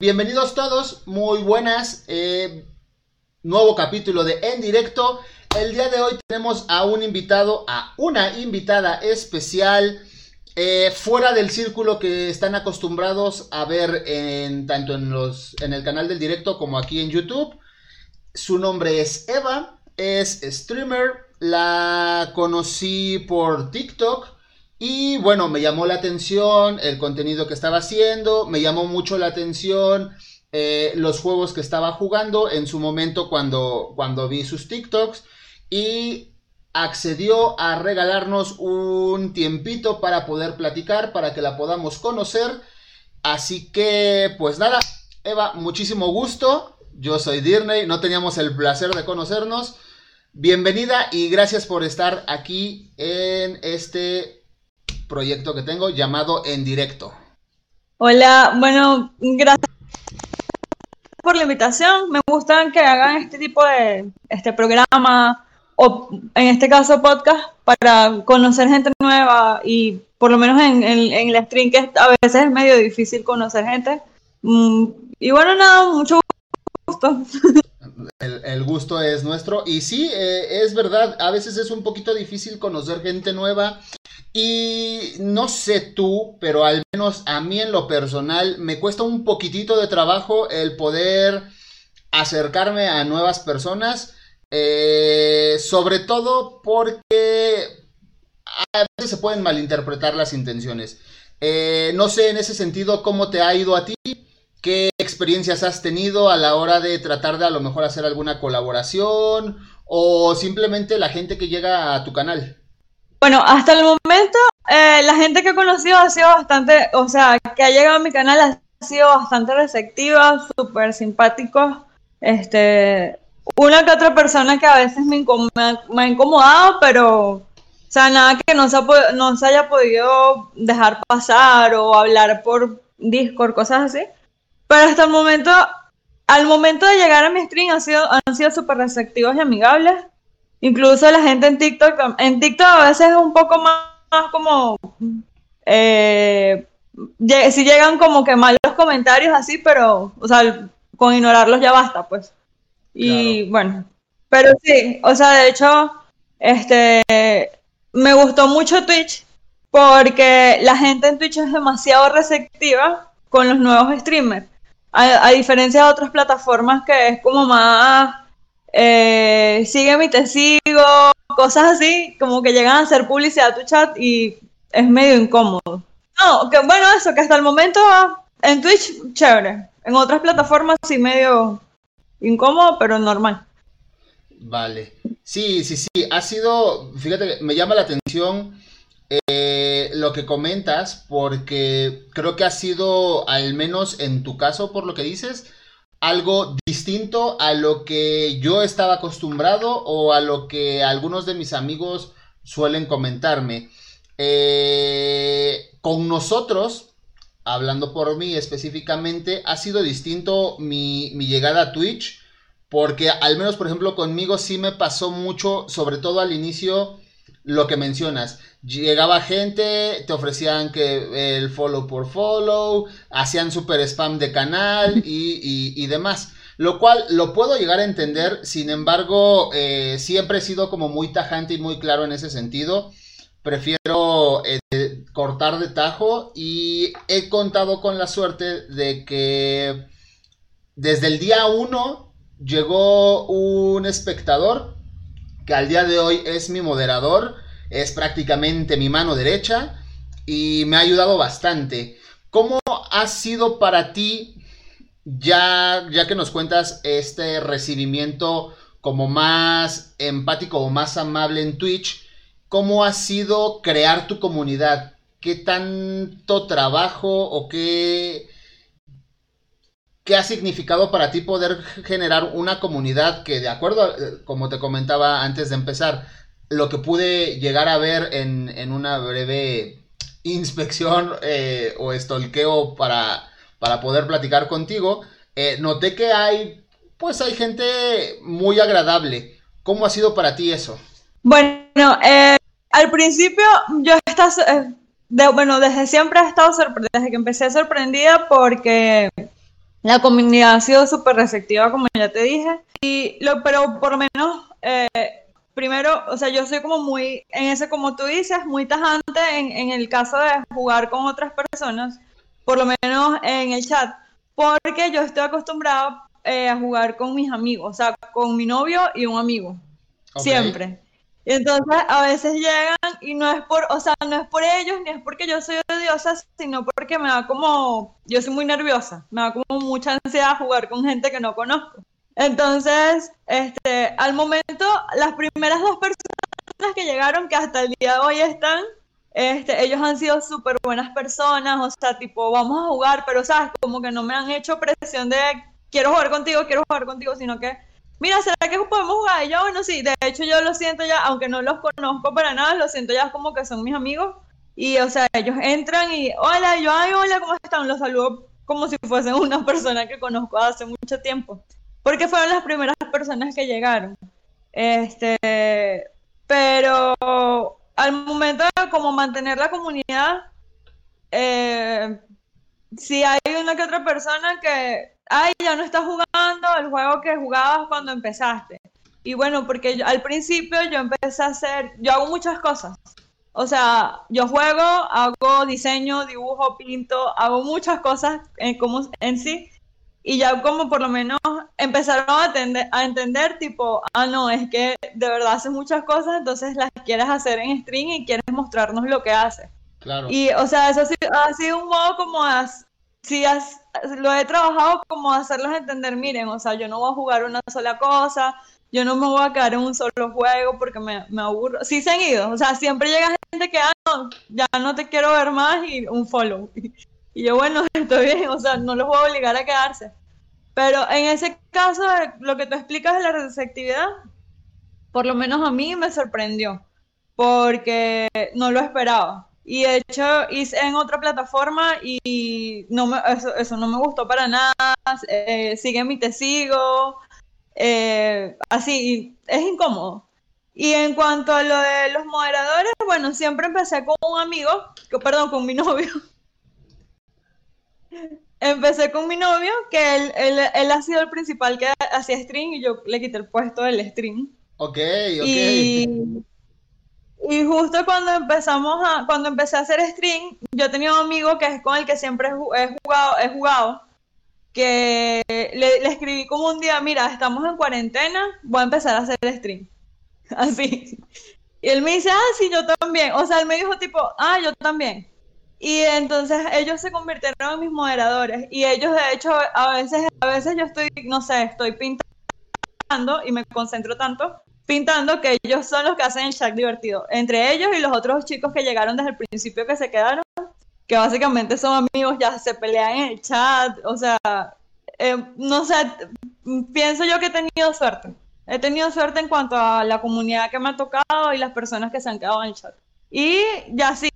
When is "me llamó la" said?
25.48-25.94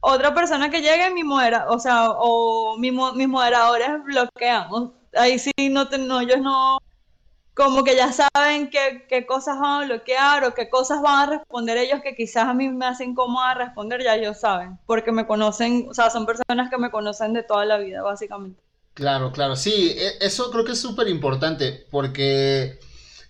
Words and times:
otra 0.00 0.32
persona 0.32 0.70
que 0.70 0.80
llegue, 0.80 1.10
mi 1.10 1.22
modera, 1.22 1.66
o 1.68 1.78
sea, 1.78 2.12
o 2.12 2.78
mis 2.78 2.92
moderadores 3.28 4.02
bloquean. 4.04 4.68
Ahí 5.14 5.38
sí, 5.38 5.52
no, 5.70 5.84
no 5.84 6.20
ellos 6.20 6.40
no, 6.40 6.78
como 7.54 7.84
que 7.84 7.94
ya 7.94 8.12
saben 8.12 8.70
qué, 8.70 9.04
qué, 9.08 9.26
cosas 9.26 9.58
van 9.58 9.82
a 9.82 9.86
bloquear 9.86 10.44
o 10.44 10.54
qué 10.54 10.70
cosas 10.70 11.02
van 11.02 11.28
a 11.28 11.32
responder 11.38 11.76
ellos 11.76 12.00
que 12.02 12.14
quizás 12.14 12.44
a 12.44 12.54
mí 12.54 12.68
me 12.68 12.86
hacen 12.86 13.14
cómoda 13.14 13.54
responder, 13.54 14.02
ya 14.02 14.14
ellos 14.14 14.40
saben, 14.40 14.78
porque 14.86 15.12
me 15.12 15.26
conocen, 15.26 15.86
o 15.90 15.94
sea, 15.94 16.10
son 16.10 16.24
personas 16.24 16.70
que 16.70 16.78
me 16.78 16.90
conocen 16.90 17.32
de 17.32 17.42
toda 17.42 17.64
la 17.64 17.78
vida, 17.78 18.02
básicamente. 18.02 18.62
Claro, 18.94 19.32
claro, 19.32 19.56
sí, 19.56 19.94
e, 19.96 20.24
eso 20.24 20.50
creo 20.50 20.64
que 20.64 20.72
es 20.72 20.80
súper 20.80 21.08
importante, 21.08 21.86
porque 21.90 22.78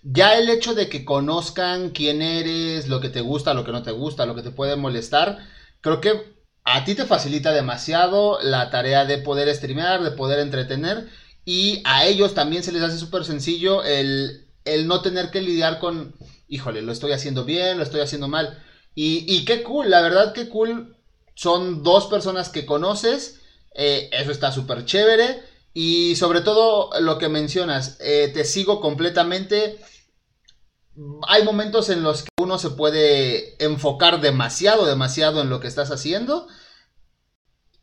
ya 0.03 0.37
el 0.37 0.49
hecho 0.49 0.73
de 0.73 0.89
que 0.89 1.05
conozcan 1.05 1.89
quién 1.89 2.21
eres, 2.21 2.87
lo 2.87 3.01
que 3.01 3.09
te 3.09 3.21
gusta, 3.21 3.53
lo 3.53 3.65
que 3.65 3.71
no 3.71 3.83
te 3.83 3.91
gusta, 3.91 4.25
lo 4.25 4.35
que 4.35 4.41
te 4.41 4.51
puede 4.51 4.75
molestar, 4.75 5.39
creo 5.81 5.99
que 5.99 6.33
a 6.65 6.85
ti 6.85 6.95
te 6.95 7.05
facilita 7.05 7.51
demasiado 7.51 8.39
la 8.41 8.69
tarea 8.69 9.05
de 9.05 9.17
poder 9.17 9.53
streamear, 9.53 10.01
de 10.01 10.11
poder 10.11 10.39
entretener 10.39 11.09
y 11.45 11.81
a 11.85 12.05
ellos 12.05 12.33
también 12.33 12.63
se 12.63 12.71
les 12.71 12.81
hace 12.81 12.97
súper 12.97 13.25
sencillo 13.25 13.83
el, 13.83 14.47
no 14.85 15.01
tener 15.01 15.29
que 15.29 15.41
lidiar 15.41 15.79
con, 15.79 16.15
híjole, 16.47 16.81
lo 16.81 16.91
estoy 16.91 17.11
haciendo 17.11 17.43
bien, 17.43 17.77
lo 17.77 17.83
estoy 17.83 18.01
haciendo 18.01 18.27
mal. 18.27 18.63
Y, 18.95 19.25
y 19.27 19.45
qué 19.45 19.63
cool, 19.63 19.89
la 19.89 20.01
verdad 20.01 20.33
qué 20.33 20.47
cool. 20.47 20.95
Son 21.35 21.83
dos 21.83 22.07
personas 22.07 22.49
que 22.49 22.65
conoces, 22.65 23.41
eh, 23.73 24.09
eso 24.13 24.31
está 24.31 24.51
súper 24.51 24.85
chévere. 24.85 25.41
Y 25.73 26.15
sobre 26.15 26.41
todo 26.41 26.91
lo 27.01 27.17
que 27.17 27.29
mencionas, 27.29 27.97
eh, 27.99 28.31
te 28.33 28.45
sigo 28.45 28.79
completamente. 28.79 29.79
Hay 31.27 31.43
momentos 31.43 31.89
en 31.89 32.03
los 32.03 32.21
que 32.21 32.29
uno 32.39 32.59
se 32.59 32.69
puede 32.69 33.63
enfocar 33.63 34.21
demasiado, 34.21 34.85
demasiado 34.85 35.41
en 35.41 35.49
lo 35.49 35.59
que 35.59 35.67
estás 35.67 35.89
haciendo. 35.89 36.47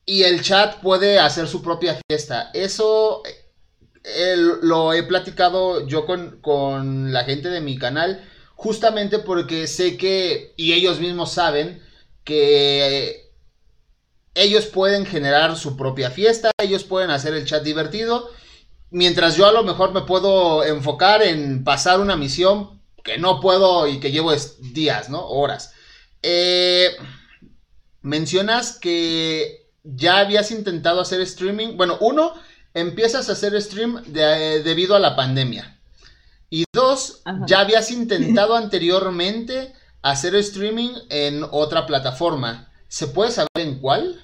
Y 0.06 0.22
el 0.22 0.42
chat 0.42 0.80
puede 0.80 1.18
hacer 1.18 1.48
su 1.48 1.62
propia 1.62 2.00
fiesta. 2.08 2.50
Eso 2.54 3.22
lo 4.04 4.92
he 4.92 5.02
platicado 5.02 5.86
yo 5.86 6.06
con, 6.06 7.12
la 7.12 7.24
gente 7.24 7.48
de 7.48 7.60
mi 7.60 7.78
canal, 7.78 8.24
justamente 8.54 9.18
porque 9.18 9.66
sé 9.66 9.96
que, 9.96 10.54
y 10.56 10.72
ellos 10.72 11.00
mismos 11.00 11.32
saben, 11.32 11.82
que 12.24 13.30
ellos 14.34 14.66
pueden 14.66 15.06
generar 15.06 15.56
su 15.56 15.76
propia 15.76 16.10
fiesta, 16.10 16.50
ellos 16.58 16.84
pueden 16.84 17.10
hacer 17.10 17.34
el 17.34 17.44
chat 17.44 17.62
divertido, 17.62 18.30
mientras 18.90 19.36
yo 19.36 19.46
a 19.46 19.52
lo 19.52 19.64
mejor 19.64 19.92
me 19.92 20.02
puedo 20.02 20.64
enfocar 20.64 21.22
en 21.22 21.64
pasar 21.64 22.00
una 22.00 22.16
misión 22.16 22.80
que 23.02 23.18
no 23.18 23.40
puedo 23.40 23.86
y 23.86 24.00
que 24.00 24.12
llevo 24.12 24.32
días, 24.72 25.08
¿no? 25.08 25.26
Horas. 25.26 25.72
Eh, 26.22 26.90
mencionas 28.02 28.78
que 28.78 29.70
ya 29.82 30.18
habías 30.18 30.50
intentado 30.50 31.00
hacer 31.00 31.20
streaming. 31.22 31.76
Bueno, 31.76 31.96
uno, 32.00 32.34
empiezas 32.74 33.28
a 33.28 33.32
hacer 33.32 33.60
stream 33.60 34.02
de- 34.06 34.62
debido 34.62 34.94
a 34.96 35.00
la 35.00 35.16
pandemia. 35.16 35.76
Y 36.48 36.64
dos, 36.72 37.22
Ajá. 37.24 37.44
ya 37.46 37.60
habías 37.60 37.90
intentado 37.90 38.56
anteriormente 38.56 39.72
hacer 40.02 40.34
streaming 40.36 40.90
en 41.10 41.44
otra 41.50 41.86
plataforma. 41.86 42.70
¿Se 42.88 43.06
puede 43.06 43.30
saber 43.30 43.48
en 43.56 43.78
cuál? 43.80 44.20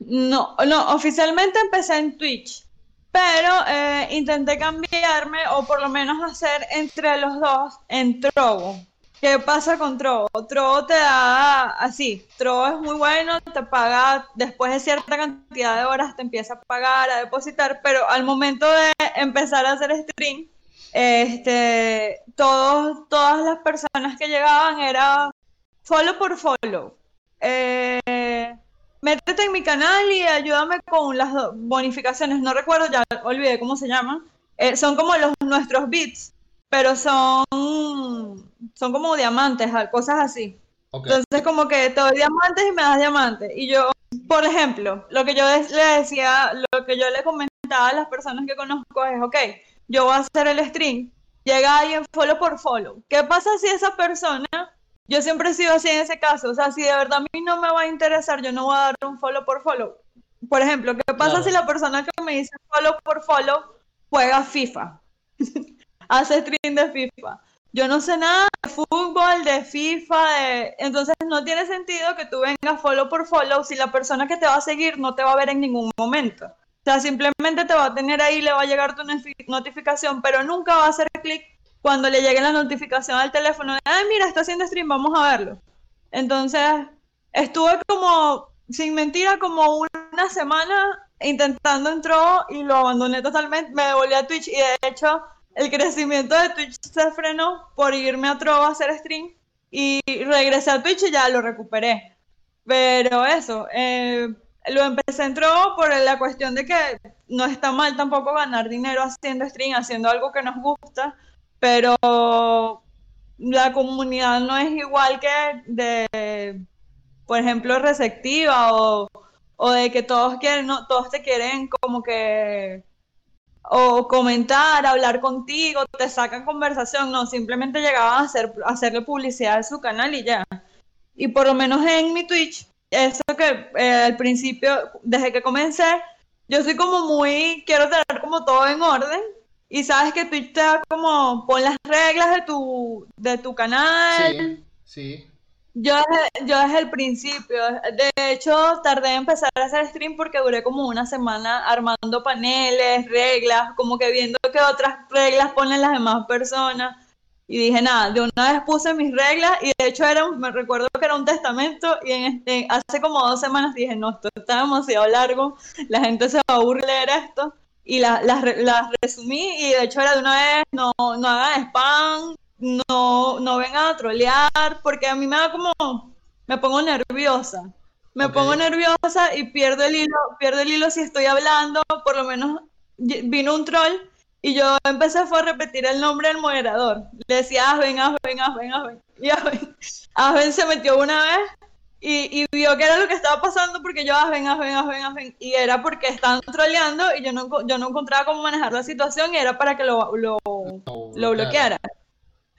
No, 0.00 0.56
no, 0.66 0.94
oficialmente 0.94 1.58
empecé 1.58 1.98
en 1.98 2.18
Twitch, 2.18 2.64
pero 3.10 3.52
eh, 3.66 4.08
intenté 4.12 4.58
cambiarme 4.58 5.38
o 5.52 5.66
por 5.66 5.80
lo 5.80 5.88
menos 5.88 6.22
hacer 6.22 6.66
entre 6.70 7.20
los 7.20 7.40
dos 7.40 7.74
en 7.88 8.20
Trovo. 8.20 8.80
¿Qué 9.20 9.40
pasa 9.40 9.76
con 9.78 9.98
Trovo? 9.98 10.28
Trovo 10.48 10.86
te 10.86 10.94
da 10.94 11.70
así, 11.70 12.24
Trovo 12.36 12.68
es 12.68 12.78
muy 12.78 12.94
bueno, 12.94 13.40
te 13.40 13.64
paga 13.64 14.28
después 14.36 14.72
de 14.72 14.78
cierta 14.78 15.16
cantidad 15.16 15.76
de 15.76 15.86
horas, 15.86 16.14
te 16.14 16.22
empieza 16.22 16.54
a 16.54 16.60
pagar, 16.60 17.10
a 17.10 17.18
depositar, 17.18 17.80
pero 17.82 18.08
al 18.08 18.22
momento 18.22 18.70
de 18.70 18.92
empezar 19.16 19.66
a 19.66 19.72
hacer 19.72 19.92
stream, 20.04 20.46
este, 20.92 22.22
todos, 22.36 23.08
todas 23.08 23.44
las 23.44 23.58
personas 23.58 24.16
que 24.18 24.28
llegaban 24.28 24.80
era 24.80 25.30
follow 25.82 26.16
por 26.16 26.36
follow. 26.36 26.94
Eh, 27.40 28.56
métete 29.00 29.44
en 29.44 29.52
mi 29.52 29.62
canal 29.62 30.12
y 30.12 30.22
ayúdame 30.22 30.80
con 30.88 31.18
las 31.18 31.32
bonificaciones. 31.54 32.40
No 32.40 32.54
recuerdo, 32.54 32.86
ya 32.90 33.02
olvidé 33.24 33.58
cómo 33.58 33.76
se 33.76 33.88
llaman. 33.88 34.22
Eh, 34.56 34.76
son 34.76 34.96
como 34.96 35.16
los 35.16 35.32
nuestros 35.40 35.88
bits, 35.88 36.32
pero 36.68 36.96
son, 36.96 37.44
son 38.74 38.92
como 38.92 39.16
diamantes, 39.16 39.72
al- 39.74 39.90
cosas 39.90 40.16
así. 40.20 40.58
Ok. 40.90 41.06
Entonces, 41.06 41.42
como 41.42 41.68
que 41.68 41.90
te 41.90 42.00
doy 42.00 42.14
diamantes 42.16 42.64
y 42.68 42.72
me 42.72 42.82
das 42.82 42.98
diamantes. 42.98 43.52
Y 43.54 43.68
yo, 43.68 43.90
por 44.26 44.44
ejemplo, 44.44 45.06
lo 45.10 45.24
que 45.24 45.34
yo 45.34 45.44
le 45.46 45.84
decía, 45.98 46.52
lo 46.72 46.86
que 46.86 46.98
yo 46.98 47.08
le 47.10 47.22
comentaba 47.22 47.88
a 47.88 47.92
las 47.94 48.08
personas 48.08 48.44
que 48.46 48.56
conozco 48.56 49.04
es, 49.04 49.20
ok, 49.22 49.36
yo 49.88 50.04
voy 50.04 50.14
a 50.14 50.18
hacer 50.18 50.46
el 50.48 50.64
stream, 50.68 51.10
llega 51.44 51.78
alguien 51.78 52.04
follow 52.12 52.38
por 52.38 52.58
follow. 52.58 53.02
¿Qué 53.08 53.22
pasa 53.24 53.50
si 53.60 53.66
esa 53.68 53.96
persona, 53.96 54.46
yo 55.06 55.20
siempre 55.22 55.50
he 55.50 55.54
sido 55.54 55.74
así 55.74 55.88
en 55.88 56.00
ese 56.02 56.18
caso, 56.18 56.50
o 56.50 56.54
sea, 56.54 56.72
si 56.72 56.82
de 56.82 56.92
verdad 56.94 57.18
a 57.18 57.20
mí 57.20 57.42
no 57.44 57.60
me 57.60 57.70
va 57.70 57.82
a 57.82 57.86
interesar, 57.86 58.40
yo 58.42 58.52
no 58.52 58.64
voy 58.66 58.76
a 58.76 58.80
dar 58.80 58.96
un 59.06 59.18
follow 59.18 59.44
por 59.44 59.62
follow. 59.62 59.96
Por 60.48 60.62
ejemplo, 60.62 60.94
¿qué 60.94 61.14
pasa 61.14 61.30
Claro. 61.32 61.44
si 61.44 61.50
la 61.50 61.66
persona 61.66 62.04
que 62.04 62.22
me 62.22 62.32
dice 62.32 62.56
follow 62.68 62.94
por 63.04 63.22
follow 63.22 63.58
juega 64.10 64.42
FIFA? 64.42 65.00
Hace 66.08 66.40
stream 66.40 66.74
de 66.74 66.90
FIFA. 66.90 67.40
Yo 67.72 67.86
no 67.86 68.00
sé 68.00 68.16
nada 68.16 68.48
de 68.62 68.70
fútbol, 68.70 69.44
de 69.44 69.62
FIFA, 69.62 70.30
de... 70.40 70.74
entonces 70.78 71.14
no 71.26 71.44
tiene 71.44 71.66
sentido 71.66 72.16
que 72.16 72.24
tú 72.24 72.40
vengas 72.40 72.80
follow 72.80 73.08
por 73.10 73.26
follow 73.26 73.62
si 73.62 73.76
la 73.76 73.92
persona 73.92 74.26
que 74.26 74.38
te 74.38 74.46
va 74.46 74.54
a 74.54 74.60
seguir 74.62 74.98
no 74.98 75.14
te 75.14 75.22
va 75.22 75.32
a 75.32 75.36
ver 75.36 75.50
en 75.50 75.60
ningún 75.60 75.90
momento. 75.98 76.46
O 76.46 76.84
sea, 76.84 77.00
simplemente 77.00 77.66
te 77.66 77.74
va 77.74 77.86
a 77.86 77.94
tener 77.94 78.22
ahí, 78.22 78.40
le 78.40 78.52
va 78.52 78.62
a 78.62 78.66
llegar 78.66 78.96
tu 78.96 79.02
notificación, 79.46 80.22
pero 80.22 80.42
nunca 80.42 80.76
va 80.76 80.86
a 80.86 80.88
hacer 80.88 81.08
clic 81.22 81.42
cuando 81.82 82.08
le 82.08 82.22
llegue 82.22 82.40
la 82.40 82.52
notificación 82.52 83.18
al 83.18 83.30
teléfono 83.30 83.74
de, 83.74 83.80
ay, 83.84 84.04
mira, 84.08 84.26
está 84.26 84.40
haciendo 84.40 84.66
stream, 84.66 84.88
vamos 84.88 85.12
a 85.18 85.30
verlo. 85.30 85.60
Entonces, 86.10 86.86
estuve 87.32 87.78
como, 87.86 88.48
sin 88.70 88.94
mentira, 88.94 89.38
como 89.38 89.76
una 89.76 90.28
semana 90.30 91.06
intentando 91.20 91.90
entrar 91.90 92.46
y 92.48 92.62
lo 92.62 92.76
abandoné 92.76 93.20
totalmente, 93.20 93.72
me 93.72 93.84
devolví 93.84 94.14
a 94.14 94.26
Twitch 94.26 94.48
y 94.48 94.52
de 94.56 94.88
hecho 94.88 95.22
el 95.58 95.70
crecimiento 95.70 96.40
de 96.40 96.50
Twitch 96.50 96.76
se 96.80 97.10
frenó 97.10 97.68
por 97.74 97.92
irme 97.92 98.28
a 98.28 98.38
Trovo 98.38 98.62
a 98.62 98.68
hacer 98.68 98.96
stream 98.96 99.34
y 99.72 100.00
regresé 100.06 100.70
a 100.70 100.82
Twitch 100.82 101.02
y 101.02 101.10
ya 101.10 101.28
lo 101.28 101.42
recuperé. 101.42 102.16
Pero 102.64 103.26
eso, 103.26 103.66
eh, 103.72 104.28
lo 104.68 104.82
empecé 104.84 105.24
en 105.24 105.34
Trovo 105.34 105.74
por 105.74 105.88
la 105.88 106.16
cuestión 106.18 106.54
de 106.54 106.64
que 106.64 106.74
no 107.26 107.44
está 107.44 107.72
mal 107.72 107.96
tampoco 107.96 108.32
ganar 108.34 108.68
dinero 108.68 109.02
haciendo 109.02 109.48
stream, 109.48 109.74
haciendo 109.74 110.08
algo 110.08 110.30
que 110.30 110.42
nos 110.42 110.54
gusta, 110.62 111.16
pero 111.58 111.96
la 113.38 113.72
comunidad 113.72 114.40
no 114.40 114.56
es 114.56 114.70
igual 114.70 115.18
que 115.18 115.62
de, 115.66 116.60
por 117.26 117.38
ejemplo, 117.38 117.80
receptiva 117.80 118.74
o, 118.74 119.08
o 119.56 119.70
de 119.72 119.90
que 119.90 120.04
todos 120.04 120.36
quieren, 120.38 120.66
no, 120.66 120.86
todos 120.86 121.10
te 121.10 121.20
quieren 121.22 121.68
como 121.68 122.02
que 122.04 122.84
o 123.70 124.08
comentar, 124.08 124.84
hablar 124.86 125.20
contigo, 125.20 125.84
te 125.98 126.08
sacan 126.08 126.44
conversación, 126.44 127.12
no, 127.12 127.26
simplemente 127.26 127.80
llegaban 127.80 128.22
a, 128.22 128.26
hacer, 128.26 128.52
hacerle 128.64 129.02
publicidad 129.02 129.58
a 129.58 129.62
su 129.62 129.80
canal 129.80 130.14
y 130.14 130.24
ya. 130.24 130.46
Y 131.14 131.28
por 131.28 131.46
lo 131.46 131.54
menos 131.54 131.84
en 131.84 132.12
mi 132.14 132.26
Twitch, 132.26 132.66
eso 132.90 133.22
que 133.36 133.70
eh, 133.76 134.04
al 134.04 134.16
principio, 134.16 134.90
desde 135.02 135.32
que 135.32 135.42
comencé, 135.42 136.00
yo 136.48 136.62
soy 136.62 136.76
como 136.76 137.06
muy, 137.06 137.62
quiero 137.66 137.88
tener 137.88 138.20
como 138.20 138.44
todo 138.44 138.66
en 138.66 138.80
orden. 138.80 139.20
Y 139.70 139.84
sabes 139.84 140.14
que 140.14 140.24
Twitch 140.24 140.54
te 140.54 140.60
da 140.60 140.82
como, 140.88 141.44
pon 141.46 141.62
las 141.62 141.76
reglas 141.84 142.34
de 142.34 142.42
tu, 142.42 143.06
de 143.16 143.36
tu 143.36 143.54
canal, 143.54 144.34
Sí, 144.34 144.64
sí. 144.84 145.30
Yo 145.82 145.94
yo 146.46 146.58
desde 146.60 146.78
el 146.80 146.90
principio, 146.90 147.58
de 147.96 148.10
hecho, 148.32 148.80
tardé 148.82 149.10
en 149.10 149.14
empezar 149.18 149.50
a 149.54 149.64
hacer 149.64 149.86
stream 149.88 150.16
porque 150.16 150.38
duré 150.38 150.62
como 150.62 150.86
una 150.88 151.06
semana 151.06 151.66
armando 151.68 152.22
paneles, 152.22 153.06
reglas, 153.08 153.70
como 153.76 153.98
que 153.98 154.10
viendo 154.12 154.38
que 154.52 154.60
otras 154.60 154.96
reglas 155.10 155.52
ponen 155.52 155.80
las 155.80 155.92
demás 155.92 156.26
personas. 156.26 156.96
Y 157.50 157.58
dije, 157.58 157.80
nada, 157.80 158.10
de 158.10 158.20
una 158.20 158.52
vez 158.52 158.62
puse 158.66 158.92
mis 158.94 159.10
reglas 159.14 159.52
y 159.62 159.72
de 159.78 159.88
hecho 159.88 160.04
era 160.04 160.28
me 160.32 160.50
recuerdo 160.50 160.86
que 160.98 161.04
era 161.04 161.14
un 161.14 161.24
testamento 161.24 161.96
y 162.04 162.12
en 162.12 162.24
este, 162.24 162.66
hace 162.68 163.00
como 163.00 163.20
dos 163.26 163.40
semanas 163.40 163.74
dije, 163.74 163.96
no, 163.96 164.10
esto 164.10 164.28
está 164.34 164.58
demasiado 164.60 165.06
largo, 165.08 165.56
la 165.88 166.00
gente 166.00 166.28
se 166.28 166.36
va 166.38 166.42
a 166.48 166.54
aburrir 166.56 166.84
esto. 167.24 167.54
Y 167.84 168.00
la- 168.00 168.20
las 168.22 168.42
re- 168.42 168.62
las 168.62 168.90
resumí 169.00 169.56
y 169.60 169.70
de 169.70 169.84
hecho 169.84 170.00
era 170.02 170.12
de 170.14 170.20
una 170.20 170.34
vez, 170.34 170.64
no, 170.72 170.92
no 170.98 171.26
hagan 171.28 171.68
spam, 171.68 172.34
no, 172.58 173.40
no 173.40 173.56
vengan 173.58 173.86
a 173.86 173.96
trolear, 173.96 174.80
porque 174.82 175.06
a 175.06 175.14
mí 175.14 175.26
me 175.26 175.36
da 175.36 175.50
como, 175.50 175.72
me 176.46 176.58
pongo 176.58 176.82
nerviosa. 176.82 177.62
Me 178.14 178.28
pongo 178.30 178.56
nerviosa 178.56 179.34
y 179.36 179.44
pierdo 179.52 179.84
el 179.84 179.94
hilo, 179.94 180.16
pierdo 180.40 180.60
el 180.60 180.72
hilo 180.72 180.90
si 180.90 181.00
estoy 181.02 181.26
hablando, 181.26 181.82
por 182.04 182.16
lo 182.16 182.24
menos 182.24 182.62
vino 182.96 183.54
un 183.54 183.64
troll 183.64 183.92
y 184.42 184.54
yo 184.54 184.76
empecé 184.84 185.24
fue 185.26 185.38
a 185.38 185.42
repetir 185.42 185.86
el 185.86 186.00
nombre 186.00 186.28
del 186.28 186.38
moderador. 186.38 187.04
Le 187.28 187.36
decía, 187.36 187.70
Asben, 187.70 188.00
Asben, 188.00 188.40
Asben, 188.40 188.72
Asben. 188.72 189.02
Y 189.20 189.30
Asben, 189.30 189.76
Asben 190.14 190.52
se 190.52 190.64
metió 190.66 190.96
una 190.98 191.20
vez 191.22 191.38
y, 192.00 192.42
y 192.42 192.46
vio 192.52 192.76
que 192.76 192.84
era 192.84 192.98
lo 192.98 193.08
que 193.08 193.14
estaba 193.14 193.40
pasando 193.40 193.82
porque 193.82 194.04
yo, 194.04 194.16
Asben, 194.16 194.48
Asben, 194.48 194.74
Asben, 194.76 195.04
Asben. 195.04 195.36
Y 195.38 195.52
era 195.54 195.80
porque 195.82 196.08
estaban 196.08 196.40
troleando 196.40 197.04
y 197.16 197.22
yo 197.24 197.32
no, 197.32 197.46
enco- 197.48 197.64
yo 197.68 197.78
no 197.78 197.88
encontraba 197.88 198.24
cómo 198.24 198.42
manejar 198.42 198.72
la 198.72 198.82
situación 198.82 199.32
y 199.34 199.38
era 199.38 199.58
para 199.58 199.76
que 199.76 199.84
lo, 199.84 200.16
lo, 200.16 200.38
lo 200.44 201.30
bloqueara. 201.30 201.78